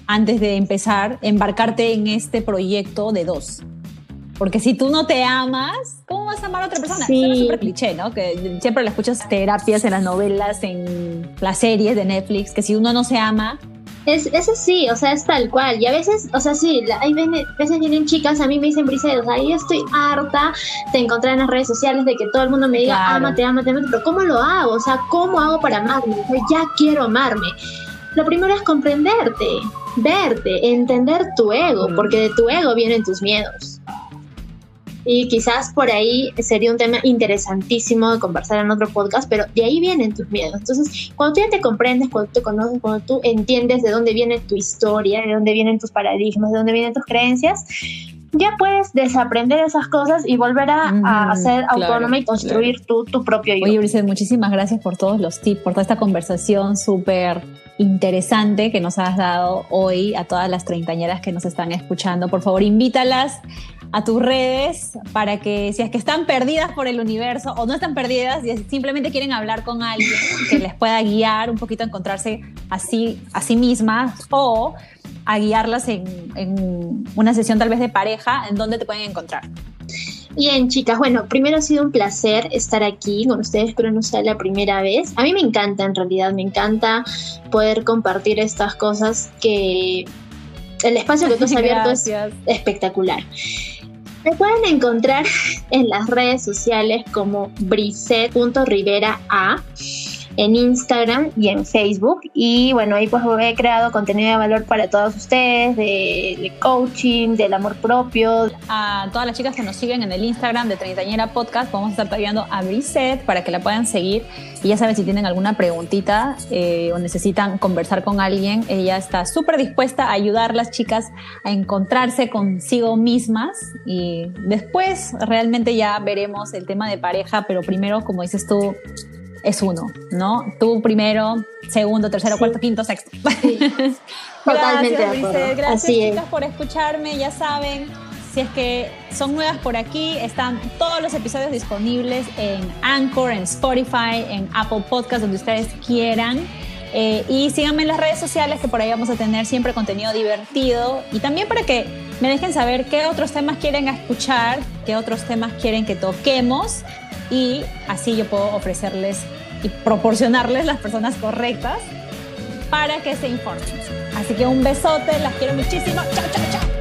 antes 0.07 0.39
de 0.39 0.55
empezar, 0.55 1.19
embarcarte 1.21 1.93
en 1.93 2.07
este 2.07 2.41
proyecto 2.41 3.11
de 3.11 3.25
dos. 3.25 3.61
Porque 4.37 4.59
si 4.59 4.73
tú 4.73 4.89
no 4.89 5.05
te 5.05 5.23
amas, 5.23 6.01
¿cómo 6.07 6.25
vas 6.25 6.41
a 6.41 6.45
amar 6.45 6.63
a 6.63 6.67
otra 6.67 6.79
persona? 6.79 7.05
Sí. 7.05 7.29
es 7.29 7.39
súper 7.39 7.59
cliché, 7.59 7.93
¿no? 7.93 8.11
Que 8.11 8.57
siempre 8.61 8.83
le 8.83 8.89
escuchas 8.89 9.27
terapias 9.27 9.83
en 9.83 9.91
las 9.91 10.01
novelas, 10.01 10.63
en 10.63 11.29
las 11.41 11.57
series 11.57 11.95
de 11.95 12.05
Netflix, 12.05 12.51
que 12.53 12.61
si 12.61 12.75
uno 12.75 12.93
no 12.93 13.03
se 13.03 13.17
ama, 13.17 13.59
es, 14.05 14.27
eso 14.27 14.53
sí, 14.55 14.89
o 14.89 14.95
sea, 14.95 15.11
es 15.11 15.25
tal 15.25 15.49
cual. 15.49 15.81
Y 15.81 15.85
a 15.85 15.91
veces, 15.91 16.29
o 16.33 16.39
sea, 16.39 16.55
sí, 16.55 16.83
hay 17.01 17.13
veces 17.13 17.79
vienen 17.79 18.05
chicas, 18.05 18.39
a 18.39 18.47
mí 18.47 18.59
me 18.59 18.67
dicen, 18.67 18.85
Briseida, 18.85 19.21
o 19.21 19.25
sea, 19.25 19.37
yo 19.37 19.55
estoy 19.55 19.83
harta 19.93 20.53
de 20.93 20.99
encontrar 20.99 21.33
en 21.33 21.39
las 21.41 21.49
redes 21.49 21.67
sociales 21.67 22.05
de 22.05 22.15
que 22.15 22.25
todo 22.31 22.43
el 22.43 22.49
mundo 22.49 22.67
me 22.67 22.79
diga, 22.79 22.95
claro. 22.95 23.17
amate, 23.17 23.43
amate, 23.43 23.69
amate, 23.69 23.87
pero 23.91 24.03
¿cómo 24.03 24.21
lo 24.21 24.39
hago? 24.39 24.71
O 24.71 24.79
sea, 24.79 24.99
¿cómo 25.09 25.39
hago 25.39 25.59
para 25.59 25.77
amarme? 25.77 26.15
O 26.15 26.27
sea, 26.27 26.41
ya 26.49 26.63
quiero 26.77 27.03
amarme. 27.03 27.47
Lo 28.15 28.25
primero 28.25 28.53
es 28.53 28.61
comprenderte, 28.63 29.45
verte, 29.97 30.71
entender 30.71 31.27
tu 31.35 31.51
ego, 31.51 31.87
porque 31.95 32.21
de 32.21 32.29
tu 32.29 32.49
ego 32.49 32.73
vienen 32.75 33.03
tus 33.03 33.21
miedos. 33.21 33.79
Y 35.05 35.27
quizás 35.27 35.73
por 35.73 35.89
ahí 35.89 36.29
sería 36.39 36.71
un 36.71 36.77
tema 36.77 36.97
interesantísimo 37.03 38.11
de 38.11 38.19
conversar 38.19 38.59
en 38.59 38.69
otro 38.69 38.87
podcast, 38.89 39.29
pero 39.29 39.45
de 39.55 39.63
ahí 39.63 39.79
vienen 39.79 40.13
tus 40.13 40.29
miedos. 40.29 40.59
Entonces, 40.59 41.11
cuando 41.15 41.33
tú 41.33 41.41
ya 41.41 41.49
te 41.49 41.61
comprendes, 41.61 42.09
cuando 42.09 42.31
tú 42.31 42.41
conoces, 42.43 42.79
cuando 42.81 42.99
tú 43.05 43.19
entiendes 43.23 43.81
de 43.81 43.91
dónde 43.91 44.13
viene 44.13 44.39
tu 44.39 44.55
historia, 44.55 45.21
de 45.21 45.33
dónde 45.33 45.53
vienen 45.53 45.79
tus 45.79 45.91
paradigmas, 45.91 46.51
de 46.51 46.57
dónde 46.57 46.73
vienen 46.73 46.93
tus 46.93 47.05
creencias, 47.05 47.65
ya 48.33 48.55
puedes 48.59 48.93
desaprender 48.93 49.65
esas 49.65 49.87
cosas 49.87 50.27
y 50.27 50.37
volver 50.37 50.69
a, 50.69 51.33
ser 51.35 51.65
autónoma 51.69 52.19
y 52.19 52.25
construir 52.25 52.81
tu, 52.85 53.05
propio 53.23 53.55
yo. 53.55 53.63
Oye, 53.63 53.79
Brice, 53.79 54.03
muchísimas 54.03 54.51
gracias 54.51 54.79
por 54.81 54.97
todos 54.97 55.19
los 55.19 55.41
tips, 55.41 55.61
por 55.61 55.73
toda 55.73 55.81
esta 55.81 55.97
conversación 55.97 56.77
súper 56.77 57.41
interesante 57.79 58.71
que 58.71 58.81
nos 58.81 58.99
has 58.99 59.15
dado 59.15 59.65
hoy 59.69 60.13
a 60.13 60.25
todas 60.25 60.49
las 60.49 60.65
treintañeras 60.65 61.21
que 61.21 61.31
nos 61.31 61.45
están 61.45 61.71
escuchando. 61.71 62.27
Por 62.27 62.41
favor, 62.41 62.61
invítalas 62.61 63.39
a 63.93 64.03
tus 64.03 64.21
redes 64.21 64.91
para 65.13 65.39
que 65.39 65.71
si 65.73 65.81
es 65.81 65.89
que 65.89 65.97
están 65.97 66.25
perdidas 66.25 66.73
por 66.73 66.87
el 66.87 66.99
universo 66.99 67.53
o 67.53 67.65
no 67.65 67.73
están 67.73 67.95
perdidas 67.95 68.43
y 68.45 68.57
simplemente 68.69 69.11
quieren 69.11 69.31
hablar 69.31 69.63
con 69.63 69.81
alguien 69.81 70.11
que 70.49 70.59
les 70.59 70.73
pueda 70.73 71.01
guiar 71.01 71.49
un 71.49 71.57
poquito 71.57 71.83
a 71.83 71.87
encontrarse 71.87 72.41
así 72.69 73.19
a 73.31 73.41
sí 73.41 73.55
mismas 73.55 74.27
o 74.29 74.75
a 75.25 75.39
guiarlas 75.39 75.87
en, 75.87 76.03
en 76.35 77.05
una 77.15 77.33
sesión 77.33 77.59
tal 77.59 77.69
vez 77.69 77.79
de 77.79 77.87
pareja, 77.87 78.43
¿en 78.49 78.55
dónde 78.55 78.77
te 78.77 78.85
pueden 78.85 79.09
encontrar? 79.09 79.49
Bien, 80.35 80.69
chicas, 80.69 80.97
bueno, 80.97 81.25
primero 81.27 81.57
ha 81.57 81.61
sido 81.61 81.83
un 81.83 81.91
placer 81.91 82.47
estar 82.51 82.83
aquí 82.83 83.25
con 83.27 83.39
ustedes, 83.39 83.73
pero 83.75 83.91
no 83.91 84.01
sea 84.01 84.21
la 84.21 84.37
primera 84.37 84.81
vez. 84.81 85.13
A 85.15 85.23
mí 85.23 85.33
me 85.33 85.41
encanta, 85.41 85.83
en 85.83 85.95
realidad, 85.95 86.33
me 86.33 86.43
encanta 86.43 87.03
poder 87.51 87.83
compartir 87.83 88.39
estas 88.39 88.75
cosas 88.75 89.31
que 89.41 90.05
el 90.83 90.97
espacio 90.97 91.27
que 91.27 91.35
tú 91.35 91.45
has 91.45 91.55
abierto 91.55 91.89
es 91.89 92.09
espectacular. 92.45 93.23
Me 94.23 94.35
pueden 94.35 94.65
encontrar 94.65 95.25
en 95.71 95.89
las 95.89 96.07
redes 96.07 96.43
sociales 96.43 97.03
como 97.11 97.51
A 99.29 99.61
en 100.39 100.55
Instagram 100.55 101.31
y 101.35 101.49
en 101.49 101.65
Facebook. 101.65 102.21
Y 102.33 102.71
bueno, 102.71 102.95
ahí 102.95 103.07
pues 103.07 103.21
he 103.41 103.55
creado 103.55 103.91
contenido 103.91 104.31
de 104.31 104.37
valor 104.37 104.63
para 104.63 104.89
todos 104.89 105.13
ustedes, 105.17 105.75
de, 105.75 106.53
coaching, 106.61 107.35
del 107.35 107.53
amor 107.53 107.75
propio. 107.75 108.49
A 108.69 109.09
todas 109.11 109.27
las 109.27 109.35
chicas 109.35 109.53
que 109.53 109.63
nos 109.63 109.75
siguen 109.75 110.01
en 110.01 110.13
el 110.13 110.23
Instagram 110.23 110.69
de 110.69 110.77
Treintañera 110.77 111.33
Podcast, 111.33 111.73
vamos 111.73 111.89
a 111.89 111.91
estar 111.91 112.07
trayendo 112.07 112.45
a 112.49 112.61
Brisette 112.61 113.25
para 113.25 113.43
que 113.43 113.51
la 113.51 113.59
puedan 113.59 113.85
seguir. 113.85 114.23
Y 114.63 114.69
ya 114.69 114.77
saben, 114.77 114.95
si 114.95 115.03
tienen 115.03 115.25
alguna 115.25 115.57
preguntita 115.57 116.37
eh, 116.51 116.91
o 116.93 116.99
necesitan 116.99 117.57
conversar 117.57 118.05
con 118.05 118.21
alguien, 118.21 118.63
ella 118.69 118.95
está 118.95 119.25
súper 119.25 119.57
dispuesta 119.57 120.05
a 120.05 120.13
ayudar 120.13 120.51
a 120.51 120.53
las 120.53 120.71
chicas 120.71 121.11
a 121.43 121.51
encontrarse 121.51 122.29
consigo 122.29 122.95
mismas. 122.95 123.57
Y 123.85 124.27
después 124.45 125.11
realmente 125.19 125.75
ya 125.75 125.99
veremos 125.99 126.53
el 126.53 126.65
tema 126.65 126.89
de 126.89 126.97
pareja, 126.97 127.43
pero 127.45 127.59
primero, 127.61 128.05
como 128.05 128.21
dices 128.21 128.47
tú, 128.47 128.73
es 129.43 129.61
uno, 129.61 129.87
¿no? 130.11 130.53
Tú 130.59 130.81
primero, 130.81 131.43
segundo, 131.67 132.09
tercero, 132.09 132.37
cuarto, 132.37 132.59
quinto, 132.59 132.83
sexto. 132.83 133.11
Totalmente 134.45 134.97
gracias, 134.97 135.57
Gracias, 135.57 135.85
chicas, 135.85 136.25
por 136.25 136.43
escucharme. 136.43 137.17
Ya 137.17 137.31
saben, 137.31 137.87
si 138.33 138.41
es 138.41 138.49
que 138.49 138.91
son 139.13 139.35
nuevas 139.35 139.57
por 139.57 139.77
aquí, 139.77 140.17
están 140.17 140.59
todos 140.77 141.01
los 141.01 141.13
episodios 141.13 141.51
disponibles 141.51 142.27
en 142.37 142.61
Anchor, 142.81 143.31
en 143.31 143.43
Spotify, 143.43 144.25
en 144.29 144.49
Apple 144.53 144.83
Podcast, 144.89 145.21
donde 145.21 145.37
ustedes 145.37 145.67
quieran. 145.85 146.39
Eh, 146.91 147.23
y 147.29 147.51
síganme 147.51 147.83
en 147.83 147.87
las 147.89 147.97
redes 147.97 148.19
sociales, 148.19 148.59
que 148.59 148.67
por 148.67 148.81
ahí 148.81 148.89
vamos 148.89 149.09
a 149.09 149.15
tener 149.15 149.45
siempre 149.45 149.73
contenido 149.73 150.11
divertido. 150.11 151.03
Y 151.11 151.19
también 151.19 151.47
para 151.47 151.63
que 151.63 151.85
me 152.19 152.29
dejen 152.29 152.51
saber 152.51 152.85
qué 152.85 153.05
otros 153.05 153.31
temas 153.31 153.57
quieren 153.57 153.87
escuchar, 153.87 154.59
qué 154.85 154.95
otros 154.95 155.23
temas 155.23 155.53
quieren 155.61 155.85
que 155.85 155.95
toquemos 155.95 156.83
y 157.29 157.63
así 157.87 158.15
yo 158.15 158.25
puedo 158.25 158.55
ofrecerles 158.55 159.21
y 159.63 159.69
proporcionarles 159.69 160.65
las 160.65 160.77
personas 160.77 161.15
correctas 161.15 161.79
para 162.69 163.01
que 163.01 163.15
se 163.15 163.27
informen. 163.27 163.63
Así 164.15 164.33
que 164.33 164.45
un 164.45 164.63
besote, 164.63 165.17
las 165.19 165.33
quiero 165.35 165.53
muchísimo. 165.53 166.01
Chao, 166.13 166.25
chao. 166.51 166.78